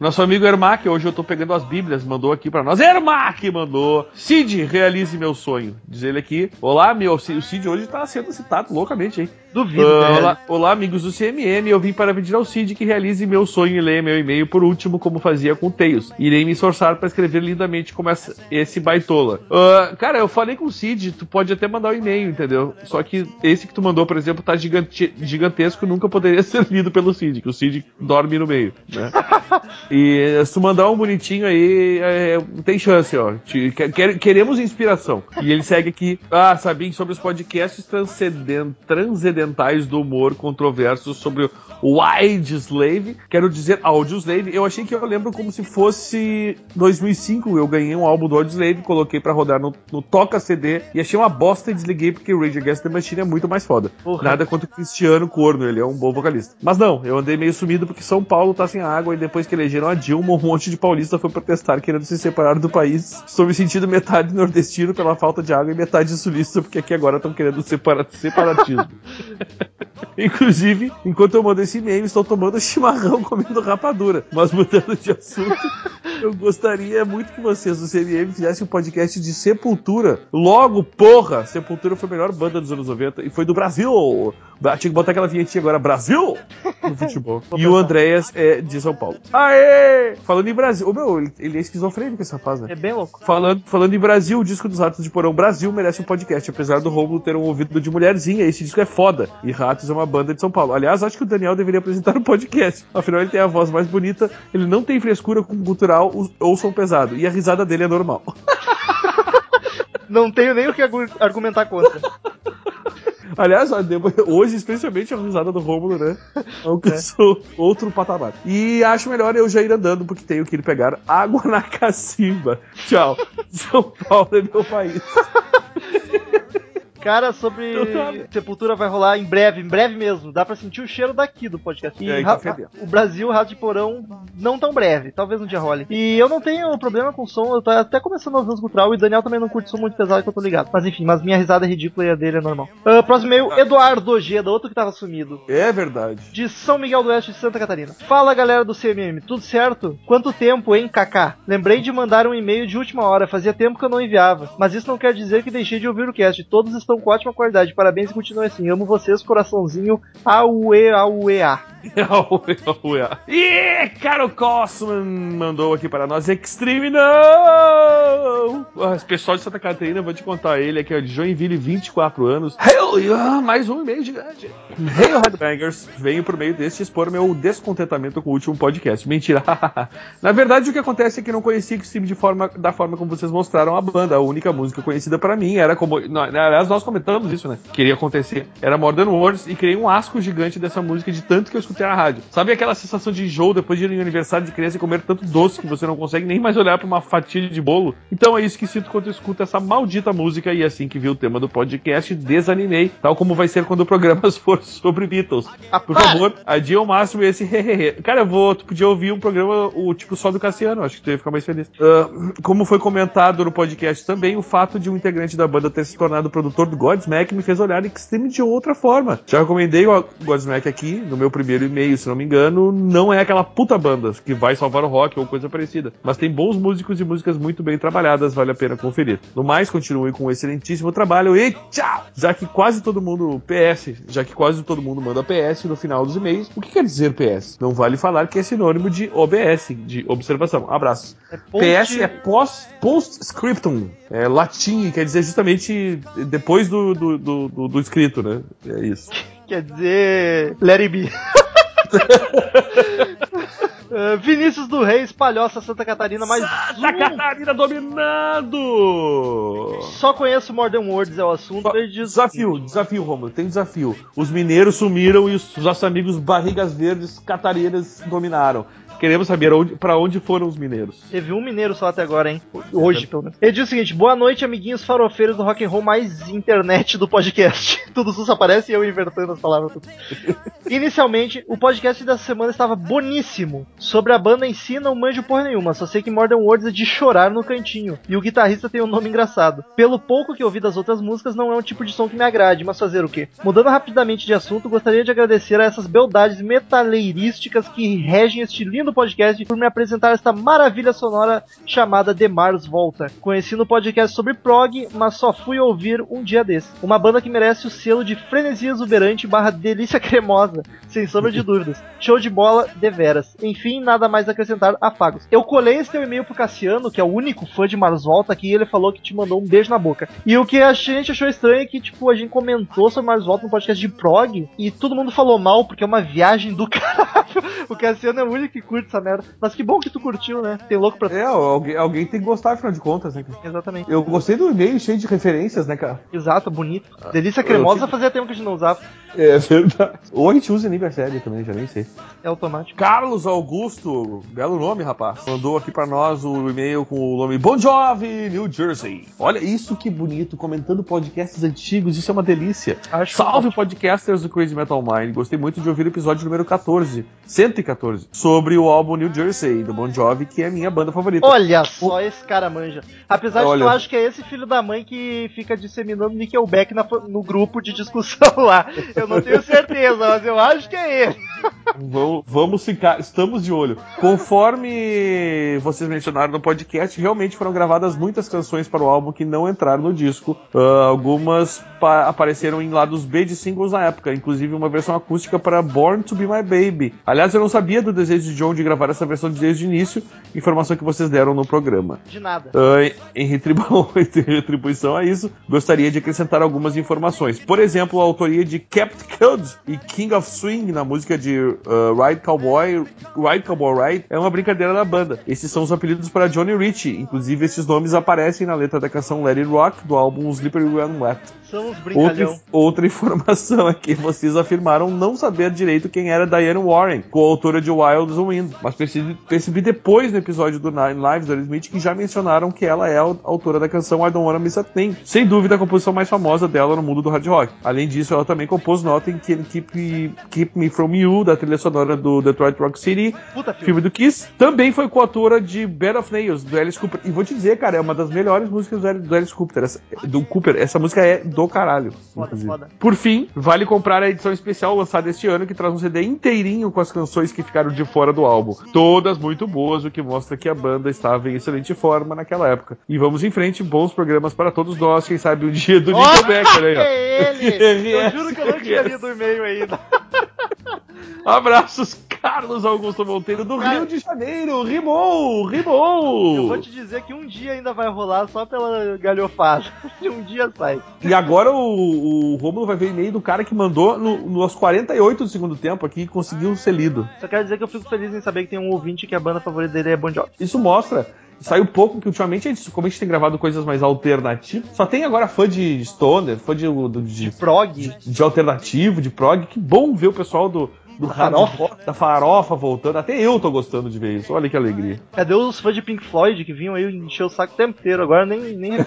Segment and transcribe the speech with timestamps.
[0.00, 2.80] Nosso amigo Ermac, hoje eu tô pegando as bíblias, mandou aqui pra nós.
[2.80, 4.08] Ermac mandou.
[4.14, 5.76] Cid, realize meu sonho.
[5.86, 6.50] Diz ele aqui.
[6.58, 7.12] Olá, meu.
[7.12, 9.28] O Cid hoje tá sendo citado loucamente, hein?
[9.52, 10.10] Duvido, né?
[10.20, 11.68] olá, olá, amigos do CMM.
[11.68, 14.62] Eu vim para pedir ao Cid que realize meu sonho e leia meu e-mail por
[14.64, 16.10] último, como fazia com o Tails.
[16.18, 19.40] Irei me esforçar para escrever lindamente como essa- esse baitola.
[19.50, 22.74] Ah, cara, eu falei com o Cid, tu pode até mandar o e-mail, entendeu?
[22.84, 26.90] Só que esse que tu mandou, por exemplo, tá gigante- gigantesco nunca poderia ser lido
[26.90, 29.10] pelo Cid, que o Cid dorme no meio, né?
[29.90, 33.34] E se tu mandar um bonitinho aí, é, tem chance, ó.
[33.44, 35.22] Te- que- quer- queremos inspiração.
[35.42, 36.18] E ele segue aqui.
[36.30, 41.50] Ah, sabem sobre os podcasts transcenden- transcendentais do humor controverso sobre
[41.82, 43.16] o Wide Slave.
[43.28, 44.54] Quero dizer Audio Slave.
[44.54, 47.56] Eu achei que eu lembro como se fosse 2005.
[47.58, 51.00] Eu ganhei um álbum do Audio Slave, coloquei pra rodar no, no Toca CD e
[51.00, 53.90] achei uma bosta e desliguei porque Rage Against the Machine é muito mais foda.
[54.04, 54.22] Porra.
[54.22, 56.54] Nada quanto o Cristiano Corno, ele é um bom vocalista.
[56.62, 59.54] Mas não, eu andei meio sumido porque São Paulo tá sem água e depois que
[59.54, 63.22] elegeram a Dilma, um monte de paulista foi protestar querendo se separar do país.
[63.26, 67.16] Estou me sentindo metade nordestino pela falta de água e metade sulista porque aqui agora
[67.16, 68.88] estão querendo separa separatismo.
[70.18, 74.24] Inclusive, enquanto eu mando esse e-mail, estou tomando chimarrão comendo rapadura.
[74.32, 75.56] Mas mudando de assunto,
[76.20, 80.20] eu gostaria muito que vocês do CMM fizessem um podcast de Sepultura.
[80.32, 81.46] Logo, porra!
[81.46, 84.34] Sepultura foi a melhor banda dos anos 90 e foi do Brasil!
[84.60, 86.36] Tinha que botar aquela vinhetinha agora, Brasil!
[86.82, 87.42] No futebol.
[87.56, 89.16] e o Andréas é de São Paulo.
[89.32, 90.16] Aê!
[90.24, 90.86] Falando em Brasil.
[90.88, 92.68] Ô, meu, ele, ele é esquizofrênico esse rapaz, né?
[92.70, 93.20] É bem louco.
[93.24, 96.80] Falando, falando em Brasil, o disco dos Ratos de Porão Brasil merece um podcast, apesar
[96.80, 98.44] do Romulo ter um ouvido de mulherzinha.
[98.44, 99.28] Esse disco é foda.
[99.42, 100.74] E Ratos é uma banda de São Paulo.
[100.74, 102.84] Aliás, acho que o Daniel deveria apresentar um podcast.
[102.92, 106.70] Afinal, ele tem a voz mais bonita, ele não tem frescura com gutural ou som
[106.70, 107.16] pesado.
[107.16, 108.22] E a risada dele é normal.
[110.08, 112.00] Não tenho nem o que argu- argumentar contra.
[113.36, 113.70] Aliás,
[114.26, 116.16] hoje, especialmente, a risada do Rômulo, né?
[116.64, 118.32] Alcançou outro patamar.
[118.44, 122.60] E acho melhor eu já ir andando, porque tenho que ir pegar água na cacimba.
[122.74, 123.16] Tchau.
[123.50, 125.00] São Paulo é meu país.
[127.00, 130.30] Cara, sobre Eu Sepultura vai rolar em breve, em breve mesmo.
[130.30, 132.02] Dá pra sentir o cheiro daqui do podcast.
[132.04, 132.68] E É, tá fedendo.
[132.78, 134.04] o Brasil, Rato de Porão,
[134.40, 135.12] não tão breve.
[135.12, 135.86] Talvez um dia role.
[135.90, 138.92] E eu não tenho problema com som, eu tô até começando a ouvir os cultural
[138.92, 140.70] e o Daniel também não curte som muito pesado que eu tô ligado.
[140.72, 142.68] Mas enfim, mas minha risada é ridícula e a dele é normal.
[142.84, 145.40] Ah, próximo e-mail, Eduardo Ojeda, outro que tava sumido.
[145.48, 146.30] É verdade.
[146.32, 147.92] De São Miguel do Oeste, Santa Catarina.
[148.08, 149.98] Fala galera do CMM, tudo certo?
[150.06, 151.36] Quanto tempo, hein, Kaká?
[151.46, 154.50] Lembrei de mandar um e-mail de última hora, fazia tempo que eu não enviava.
[154.58, 156.42] Mas isso não quer dizer que deixei de ouvir o cast.
[156.44, 157.74] Todos estão com ótima qualidade.
[157.74, 158.68] Parabéns e continue assim.
[158.70, 160.00] Amo vocês, coraçãozinho.
[160.24, 161.58] Auê, auêa.
[163.28, 165.04] e Caro Cosman
[165.36, 167.00] mandou aqui para nós Extreme não!
[168.78, 172.26] Ah, Esse pessoal de Santa Catarina, vou te contar ele aqui, ó, de Joinville, 24
[172.26, 172.56] anos.
[172.58, 173.40] Hell yeah!
[173.40, 174.46] Mais um e-mail gigante.
[174.46, 179.08] Hey, Headbangers, venho por meio deste expor meu descontentamento com o último podcast.
[179.08, 179.42] Mentira.
[180.20, 183.10] Na verdade, o que acontece é que não conheci Extreme de forma, da forma como
[183.10, 184.16] vocês mostraram a banda.
[184.16, 185.96] A única música conhecida para mim era como.
[185.96, 187.58] Aliás, nós comentamos isso, né?
[187.72, 188.46] Queria acontecer.
[188.60, 191.86] Era Modern Words e criei um asco gigante dessa música de tanto que eu escutei
[191.86, 192.22] na rádio.
[192.30, 195.24] Sabe aquela sensação de enjoo depois de ir no aniversário de criança e comer tanto
[195.24, 197.94] doce que você não consegue nem mais olhar para uma fatia de bolo?
[198.10, 201.08] Então é isso que sinto quando eu escuto essa maldita música e assim que vi
[201.08, 205.46] o tema do podcast, desanimei, tal como vai ser quando o programa for sobre Beatles.
[205.86, 207.92] Por favor, adie ao máximo esse hehehe.
[208.02, 211.02] Cara, eu vou, tu podia ouvir um programa, o tipo só do Cassiano, acho que
[211.02, 211.70] tu ia ficar mais feliz.
[211.80, 212.08] Ah,
[212.42, 215.96] como foi comentado no podcast também, o fato de um integrante da banda ter se
[215.96, 219.20] tornado produtor do Godsmack me fez olhar Extreme de outra forma.
[219.26, 223.20] Já recomendei o Godsmack aqui, no meu primeiro e-mail, se não me engano, não é
[223.20, 227.00] aquela puta banda que vai salvar o rock ou coisa parecida, mas tem bons músicos
[227.00, 229.18] e músicas muito bem trabalhadas, vale a pena conferir.
[229.34, 232.06] No mais, continue com um excelentíssimo trabalho e tchau!
[232.14, 236.04] Já que quase todo mundo, PS, já que quase todo mundo manda PS no final
[236.04, 237.58] dos e-mails, o que quer dizer PS?
[237.60, 240.66] Não vale falar que é sinônimo de OBS, de observação.
[240.70, 241.16] Abraços.
[241.52, 247.68] PS é pós, post-scriptum, é latim, e quer dizer justamente depois do, do, do, do-
[247.68, 248.40] do escrito, né?
[248.66, 249.10] É isso.
[249.50, 250.56] Quer dizer.
[250.60, 251.10] Let it be.
[253.92, 256.98] Ah, Vinícius do Reis, Palhoça, Santa Catarina, mais Santa um.
[256.98, 258.58] Catarina dominando!
[259.82, 261.74] Só conheço Modern Words, é o assunto.
[261.76, 263.96] Ele diz- Desafio, desafio, Romulo, tem desafio.
[264.16, 268.66] Os mineiros sumiram e os nossos amigos barrigas verdes catarinas dominaram.
[269.00, 271.00] Queremos saber onde, para onde foram os mineiros.
[271.10, 272.42] Teve um mineiro só até agora, hein?
[272.70, 273.38] Hoje, pelo menos.
[273.40, 277.08] Ele diz o seguinte: boa noite, amiguinhos farofeiros do rock and roll mais internet do
[277.08, 277.80] podcast.
[277.94, 279.72] Tudo sus aparece e eu invertendo as palavras.
[280.68, 283.66] Inicialmente, o podcast dessa semana estava boníssimo.
[283.78, 286.70] Sobre a banda em si, não manjo porra nenhuma, só sei que Modern Words é
[286.70, 287.98] de chorar no cantinho.
[288.06, 289.64] E o guitarrista tem um nome engraçado.
[289.74, 292.22] Pelo pouco que ouvi das outras músicas, não é um tipo de som que me
[292.22, 293.28] agrade, mas fazer o quê?
[293.42, 298.89] Mudando rapidamente de assunto, gostaria de agradecer a essas beldades metaleirísticas que regem este lindo
[298.92, 303.06] podcast por me apresentar esta maravilha sonora chamada The Mars Volta.
[303.20, 306.70] Conheci no podcast sobre prog, mas só fui ouvir um dia desse.
[306.82, 311.42] Uma banda que merece o selo de frenesia exuberante barra delícia cremosa, sem sombra de
[311.44, 311.82] dúvidas.
[311.98, 313.36] Show de bola, deveras.
[313.42, 315.26] Enfim, nada mais a acrescentar, afagos.
[315.30, 318.32] Eu colei esse teu e-mail pro Cassiano, que é o único fã de Mars Volta
[318.32, 320.08] aqui, e ele falou que te mandou um beijo na boca.
[320.24, 323.26] E o que a gente achou estranho é que, tipo, a gente comentou sobre Mars
[323.26, 326.66] Volta no podcast de prog, e todo mundo falou mal, porque é uma viagem do
[326.70, 327.20] caralho.
[327.68, 329.24] O Cassiano é o único que curte essa merda.
[329.40, 330.58] Mas que bom que tu curtiu, né?
[330.68, 333.24] Tem louco pra É, alguém, alguém tem que gostar, afinal de contas, né?
[333.44, 333.90] Exatamente.
[333.90, 336.00] Eu gostei do e-mail cheio de referências, né, cara?
[336.12, 336.90] Exato, bonito.
[337.12, 338.80] Delícia cremosa fazia tempo que a gente não usava.
[339.16, 339.98] É verdade.
[340.12, 341.86] Ou a gente usa aniversário também, já nem sei.
[342.22, 342.78] É automático.
[342.78, 345.20] Carlos Augusto, belo nome, rapaz.
[345.26, 349.06] Mandou aqui pra nós o e-mail com o nome Bon Jovi, New Jersey.
[349.18, 352.78] Olha isso que bonito, comentando podcasts antigos, isso é uma delícia.
[352.92, 355.14] Acho Salve podcasters do Crazy Metal Mind.
[355.14, 359.72] Gostei muito de ouvir o episódio número 14, 114, sobre o álbum New Jersey do
[359.74, 361.26] Bon Jovi, que é a minha banda favorita.
[361.26, 362.82] Olha só, esse cara manja.
[363.08, 363.64] Apesar de que Olha.
[363.64, 367.60] eu acho que é esse filho da mãe que fica disseminando Nickelback na- no grupo
[367.60, 368.66] de discussão lá.
[369.00, 371.16] Eu não tenho certeza, mas eu acho que é ele.
[371.78, 373.76] Vamos, vamos ficar, estamos de olho.
[373.98, 379.48] Conforme vocês mencionaram no podcast, realmente foram gravadas muitas canções para o álbum que não
[379.48, 380.36] entraram no disco.
[380.54, 385.38] Ah, algumas pa- apareceram em lados B de singles na época, inclusive uma versão acústica
[385.38, 386.94] para Born to Be My Baby.
[387.06, 390.02] Aliás, eu não sabia do desejo de John de gravar essa versão desde o início,
[390.34, 392.00] informação que vocês deram no programa.
[392.06, 392.50] De nada.
[392.54, 397.38] Ah, em- retribu- em retribuição a isso, gostaria de acrescentar algumas informações.
[397.38, 401.56] Por exemplo, a autoria de Captain Cud e King of Swing na música de uh,
[402.00, 402.84] Ride Cowboy,
[403.16, 405.20] Ride Cowboy Ride é uma brincadeira da banda.
[405.26, 409.22] Esses são os apelidos para Johnny Ritchie, inclusive esses nomes aparecem na letra da canção
[409.22, 411.20] Let It Rock do álbum Slippery When Wet.
[411.50, 412.40] São uns Outra, brincalhão.
[412.52, 418.12] outra informação aqui, vocês afirmaram não saber direito quem era Diane Warren, coautora de Wild
[418.12, 422.50] Wind, mas percebi, percebi depois no episódio do Nine Lives do Aerosmith que já mencionaram
[422.50, 425.54] que ela é a autora da canção I Don't Wanna Miss a Thing, sem dúvida
[425.56, 427.52] a composição mais famosa dela no mundo do hard rock.
[427.64, 431.96] Além disso, ela também compôs Nothing Can Keep, Keep Me From You, da trilha sonora
[431.96, 433.64] do Detroit Rock City, Puta filme.
[433.64, 434.28] filme do Kiss.
[434.38, 437.00] Também foi coautora de Bed of Nails, do Alice Cooper.
[437.04, 439.64] E vou te dizer, cara, é uma das melhores músicas do Alice- do Alice Cooper.
[439.64, 440.56] Essa, do Cooper.
[440.56, 441.92] Essa música é do caralho.
[442.14, 442.68] Foda, foda.
[442.78, 446.70] Por fim, vale comprar a edição especial lançada este ano, que traz um CD inteirinho
[446.70, 448.54] com as canções que ficaram de fora do álbum.
[448.72, 452.78] Todas muito boas, o que mostra que a banda estava em excelente forma naquela época.
[452.88, 455.06] E vamos em frente, bons programas para todos nós.
[455.06, 456.80] Quem sabe o dia do Nickelback, aí, ó.
[456.80, 457.90] É ele!
[458.00, 459.80] Eu juro que eu não tinha lido o e-mail ainda.
[461.24, 464.62] Abraços, Carlos Augusto Monteiro, do Cara, Rio de Janeiro.
[464.62, 465.44] Rimou!
[465.46, 466.36] Rimou!
[466.36, 469.64] Eu vou te dizer que um dia ainda vai rolar só pela galhofada.
[470.02, 470.80] um dia sai.
[471.02, 475.24] E agora o, o Romulo vai ver e-mail do cara que mandou no, nos 48
[475.24, 477.08] do segundo tempo aqui e conseguiu ser lido.
[477.20, 479.20] Só quero dizer que eu fico feliz em saber que tem um ouvinte que a
[479.20, 480.30] banda favorita dele é Bon Jovi.
[480.38, 481.06] Isso mostra.
[481.40, 484.84] Saiu pouco, que ultimamente, a gente, como a gente tem gravado coisas mais alternativas, só
[484.84, 487.72] tem agora fã de Stoner, fã de, de, de, Prog.
[487.72, 489.46] de alternativo, de prog.
[489.46, 490.70] Que bom ver o pessoal do,
[491.00, 491.56] do farofa.
[491.56, 492.96] rock, da farofa voltando.
[492.98, 494.32] Até eu tô gostando de ver isso.
[494.32, 495.00] Olha que alegria.
[495.12, 498.02] Cadê os fãs de Pink Floyd que vinham aí encher o saco o tempo inteiro?
[498.02, 498.72] Agora nem, nem.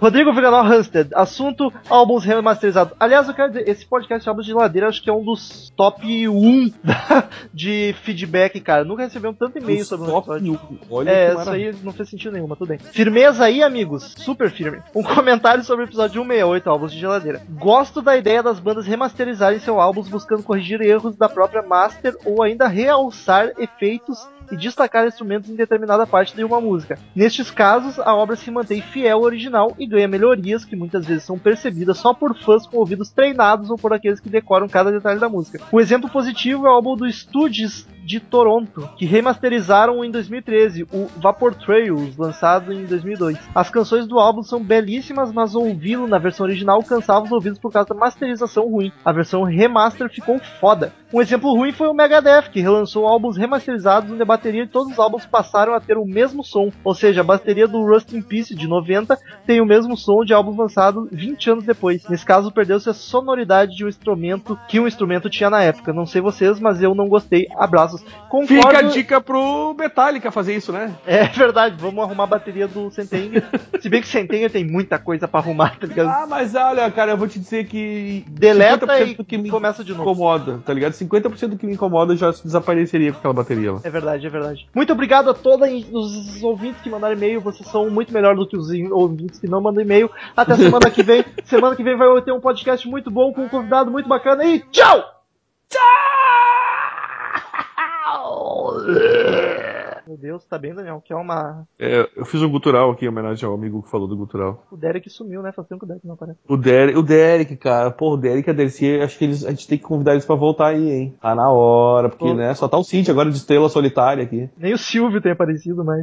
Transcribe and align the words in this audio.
Rodrigo 0.00 0.32
Viganal 0.32 0.64
Hansted, 0.66 1.10
assunto 1.14 1.72
álbuns 1.88 2.24
remasterizados. 2.24 2.92
Aliás, 2.98 3.28
eu 3.28 3.34
quero 3.34 3.52
dizer, 3.52 3.68
esse 3.68 3.86
podcast 3.86 4.24
de 4.24 4.28
álbuns 4.28 4.46
de 4.46 4.52
ladeira 4.52 4.88
acho 4.88 5.00
que 5.00 5.08
é 5.08 5.12
um 5.12 5.22
dos 5.24 5.72
top 5.76 6.26
1 6.28 6.72
da- 6.82 7.28
de 7.54 7.94
feedback, 8.02 8.58
cara. 8.58 8.82
Nunca 8.82 9.04
recebemos 9.04 9.38
tanto 9.38 9.58
e-mail 9.58 9.84
sobre 9.84 10.08
o 10.08 10.10
Top 10.12 10.28
episódio. 10.32 10.58
um. 10.72 10.78
Olha 10.90 11.08
É, 11.08 11.32
isso 11.34 11.48
aí 11.50 11.72
não 11.84 11.92
fez 11.92 12.08
sentido 12.08 12.32
nenhum, 12.32 12.48
mas 12.48 12.58
tudo 12.58 12.66
bem. 12.70 12.78
Firmeza 12.78 13.44
aí, 13.44 13.62
amigos. 13.62 14.12
Super 14.18 14.50
firme. 14.50 14.80
Um 14.92 15.04
comentário 15.14 15.62
sobre 15.62 15.84
o 15.84 15.86
episódio 15.86 16.20
168, 16.20 16.68
álbuns 16.68 16.90
de 16.92 16.98
geladeira. 16.98 17.40
Gosto 17.50 18.02
da 18.02 18.16
ideia 18.16 18.42
das 18.42 18.58
bandas 18.58 18.84
remasterizarem 18.88 19.60
seus 19.60 19.78
álbuns 19.78 20.08
buscando 20.08 20.42
corrigir 20.42 20.71
erros 20.80 21.16
da 21.16 21.28
própria 21.28 21.62
master 21.62 22.16
ou 22.24 22.42
ainda 22.42 22.66
realçar 22.66 23.52
efeitos 23.58 24.26
e 24.50 24.56
destacar 24.56 25.06
instrumentos 25.06 25.50
em 25.50 25.54
determinada 25.54 26.06
parte 26.06 26.34
de 26.34 26.44
uma 26.44 26.60
música. 26.60 26.98
Nestes 27.14 27.50
casos, 27.50 27.98
a 27.98 28.14
obra 28.14 28.36
se 28.36 28.50
mantém 28.50 28.80
fiel 28.80 29.18
ao 29.18 29.24
original 29.24 29.74
e 29.78 29.86
ganha 29.86 30.08
melhorias 30.08 30.64
que 30.64 30.76
muitas 30.76 31.06
vezes 31.06 31.24
são 31.24 31.38
percebidas 31.38 31.98
só 31.98 32.12
por 32.14 32.36
fãs 32.38 32.66
com 32.66 32.78
ouvidos 32.78 33.10
treinados 33.10 33.70
ou 33.70 33.76
por 33.76 33.92
aqueles 33.92 34.20
que 34.20 34.28
decoram 34.28 34.68
cada 34.68 34.90
detalhe 34.90 35.20
da 35.20 35.28
música. 35.28 35.60
O 35.70 35.80
exemplo 35.80 36.10
positivo 36.10 36.66
é 36.66 36.70
o 36.70 36.72
álbum 36.72 36.96
do 36.96 37.10
Stooges 37.10 37.86
de 38.04 38.18
Toronto, 38.18 38.88
que 38.96 39.06
remasterizaram 39.06 40.04
em 40.04 40.10
2013 40.10 40.84
o 40.92 41.06
Vapor 41.20 41.54
Trails, 41.54 42.16
lançado 42.16 42.72
em 42.72 42.84
2002. 42.84 43.38
As 43.54 43.70
canções 43.70 44.06
do 44.06 44.18
álbum 44.18 44.42
são 44.42 44.62
belíssimas, 44.62 45.32
mas 45.32 45.54
ouvi-lo 45.54 46.08
na 46.08 46.18
versão 46.18 46.44
original 46.44 46.82
cansava 46.82 47.24
os 47.24 47.32
ouvidos 47.32 47.58
por 47.58 47.72
causa 47.72 47.88
da 47.90 47.94
masterização 47.94 48.68
ruim. 48.68 48.92
A 49.04 49.12
versão 49.12 49.44
remaster 49.44 50.10
ficou 50.10 50.38
foda. 50.60 50.92
Um 51.12 51.20
exemplo 51.20 51.54
ruim 51.54 51.72
foi 51.72 51.88
o 51.88 51.94
Megadeth, 51.94 52.50
que 52.50 52.60
relançou 52.60 53.06
álbuns 53.06 53.36
remasterizados 53.36 54.10
onde 54.10 54.22
a 54.22 54.26
bateria 54.32 54.64
de 54.64 54.72
todos 54.72 54.92
os 54.92 54.98
álbuns 54.98 55.26
passaram 55.26 55.74
a 55.74 55.80
ter 55.80 55.96
o 55.96 56.04
mesmo 56.04 56.42
som, 56.44 56.70
ou 56.82 56.94
seja, 56.94 57.20
a 57.20 57.24
bateria 57.24 57.68
do 57.68 57.84
Rust 57.84 58.12
in 58.12 58.22
Peace 58.22 58.54
de 58.54 58.66
90 58.66 59.18
tem 59.46 59.60
o 59.60 59.66
mesmo 59.66 59.96
som 59.96 60.24
de 60.24 60.32
álbuns 60.32 60.56
lançados 60.56 61.08
20 61.12 61.50
anos 61.50 61.64
depois. 61.64 62.08
Nesse 62.08 62.24
caso, 62.24 62.50
perdeu-se 62.50 62.88
a 62.88 62.94
sonoridade 62.94 63.76
de 63.76 63.84
um 63.84 63.88
instrumento 63.88 64.58
que 64.68 64.80
o 64.80 64.88
instrumento 64.88 65.28
tinha 65.28 65.50
na 65.50 65.62
época. 65.62 65.92
Não 65.92 66.06
sei 66.06 66.20
vocês, 66.20 66.58
mas 66.58 66.82
eu 66.82 66.94
não 66.94 67.08
gostei. 67.08 67.46
Abraços. 67.56 68.02
Concordo. 68.28 68.46
Fica 68.46 68.78
a 68.78 68.82
dica 68.82 69.20
pro 69.20 69.74
Metallica 69.78 70.30
fazer 70.30 70.54
isso, 70.54 70.72
né? 70.72 70.94
É 71.06 71.24
verdade, 71.24 71.76
vamos 71.78 72.02
arrumar 72.02 72.24
a 72.24 72.28
bateria 72.28 72.66
do 72.66 72.90
Centennial. 72.90 73.42
Se 73.80 73.88
bem 73.88 74.00
que 74.00 74.08
Centennial 74.08 74.50
tem 74.50 74.64
muita 74.64 74.98
coisa 74.98 75.28
pra 75.28 75.40
arrumar, 75.40 75.78
tá 75.78 75.86
ligado? 75.86 76.08
Ah, 76.08 76.26
mas 76.28 76.54
olha, 76.54 76.90
cara, 76.90 77.12
eu 77.12 77.16
vou 77.16 77.28
te 77.28 77.38
dizer 77.38 77.66
que. 77.66 78.24
Deleta 78.28 78.86
50% 78.86 79.10
e 79.10 79.14
do 79.14 79.24
que 79.24 79.38
me 79.38 79.50
começa 79.50 79.84
de 79.84 79.92
novo. 79.92 80.02
incomoda, 80.02 80.60
tá 80.64 80.72
ligado? 80.72 80.92
50% 80.92 81.48
do 81.48 81.58
que 81.58 81.66
me 81.66 81.74
incomoda 81.74 82.16
já 82.16 82.30
desapareceria 82.30 83.12
com 83.12 83.18
aquela 83.18 83.34
bateria 83.34 83.72
lá. 83.72 83.80
É 83.82 83.90
verdade, 83.90 84.21
é 84.26 84.30
verdade. 84.30 84.68
Muito 84.74 84.92
obrigado 84.92 85.30
a 85.30 85.34
todos 85.34 85.68
os 85.92 86.42
ouvintes 86.42 86.80
que 86.82 86.90
mandaram 86.90 87.14
e-mail. 87.14 87.40
Vocês 87.40 87.68
são 87.68 87.90
muito 87.90 88.12
melhor 88.12 88.34
do 88.34 88.46
que 88.46 88.56
os 88.56 88.68
ouvintes 88.90 89.38
que 89.38 89.48
não 89.48 89.60
mandam 89.60 89.82
e-mail. 89.82 90.10
Até 90.36 90.56
semana 90.56 90.90
que 90.90 91.02
vem. 91.02 91.24
semana 91.44 91.76
que 91.76 91.82
vem 91.82 91.96
vai 91.96 92.22
ter 92.22 92.32
um 92.32 92.40
podcast 92.40 92.86
muito 92.88 93.10
bom 93.10 93.32
com 93.32 93.42
um 93.42 93.48
convidado 93.48 93.90
muito 93.90 94.08
bacana. 94.08 94.44
E 94.44 94.60
tchau! 94.70 95.22
Meu 100.06 100.16
Deus, 100.16 100.44
tá 100.44 100.58
bem, 100.58 100.74
Daniel? 100.74 101.00
Que 101.04 101.12
é 101.12 101.16
uma. 101.16 101.66
É, 101.78 102.08
eu 102.16 102.24
fiz 102.24 102.42
um 102.42 102.50
gutural 102.50 102.90
aqui 102.90 103.04
em 103.04 103.08
homenagem 103.08 103.46
ao 103.46 103.54
amigo 103.54 103.82
que 103.82 103.90
falou 103.90 104.08
do 104.08 104.16
gutural. 104.16 104.66
O 104.70 104.76
Derek 104.76 105.08
sumiu, 105.08 105.42
né? 105.42 105.52
Faz 105.52 105.68
tempo 105.68 105.80
que 105.80 105.84
o 105.84 105.88
Derek 105.88 106.06
não 106.06 106.14
aparece. 106.14 106.38
O 106.48 106.56
Derek, 106.56 106.98
o 106.98 107.02
Derek, 107.02 107.56
cara, 107.56 107.90
pô, 107.90 108.14
o 108.14 108.16
Derek 108.16 108.48
e 108.48 108.50
a 108.50 108.54
Dercy, 108.54 109.00
acho 109.00 109.16
que 109.16 109.24
eles, 109.24 109.44
a 109.44 109.50
gente 109.50 109.68
tem 109.68 109.78
que 109.78 109.84
convidar 109.84 110.12
eles 110.12 110.26
pra 110.26 110.34
voltar 110.34 110.68
aí, 110.68 110.90
hein? 110.90 111.14
Tá 111.20 111.34
na 111.34 111.50
hora, 111.50 112.08
porque, 112.08 112.24
Pô. 112.24 112.34
né, 112.34 112.52
só 112.54 112.66
tá 112.66 112.76
o 112.76 112.84
Cinti 112.84 113.10
agora 113.10 113.30
de 113.30 113.36
estrela 113.36 113.68
solitária 113.68 114.24
aqui. 114.24 114.50
Nem 114.56 114.72
o 114.72 114.78
Silvio 114.78 115.20
tem 115.20 115.32
aparecido 115.32 115.84
mais. 115.84 116.00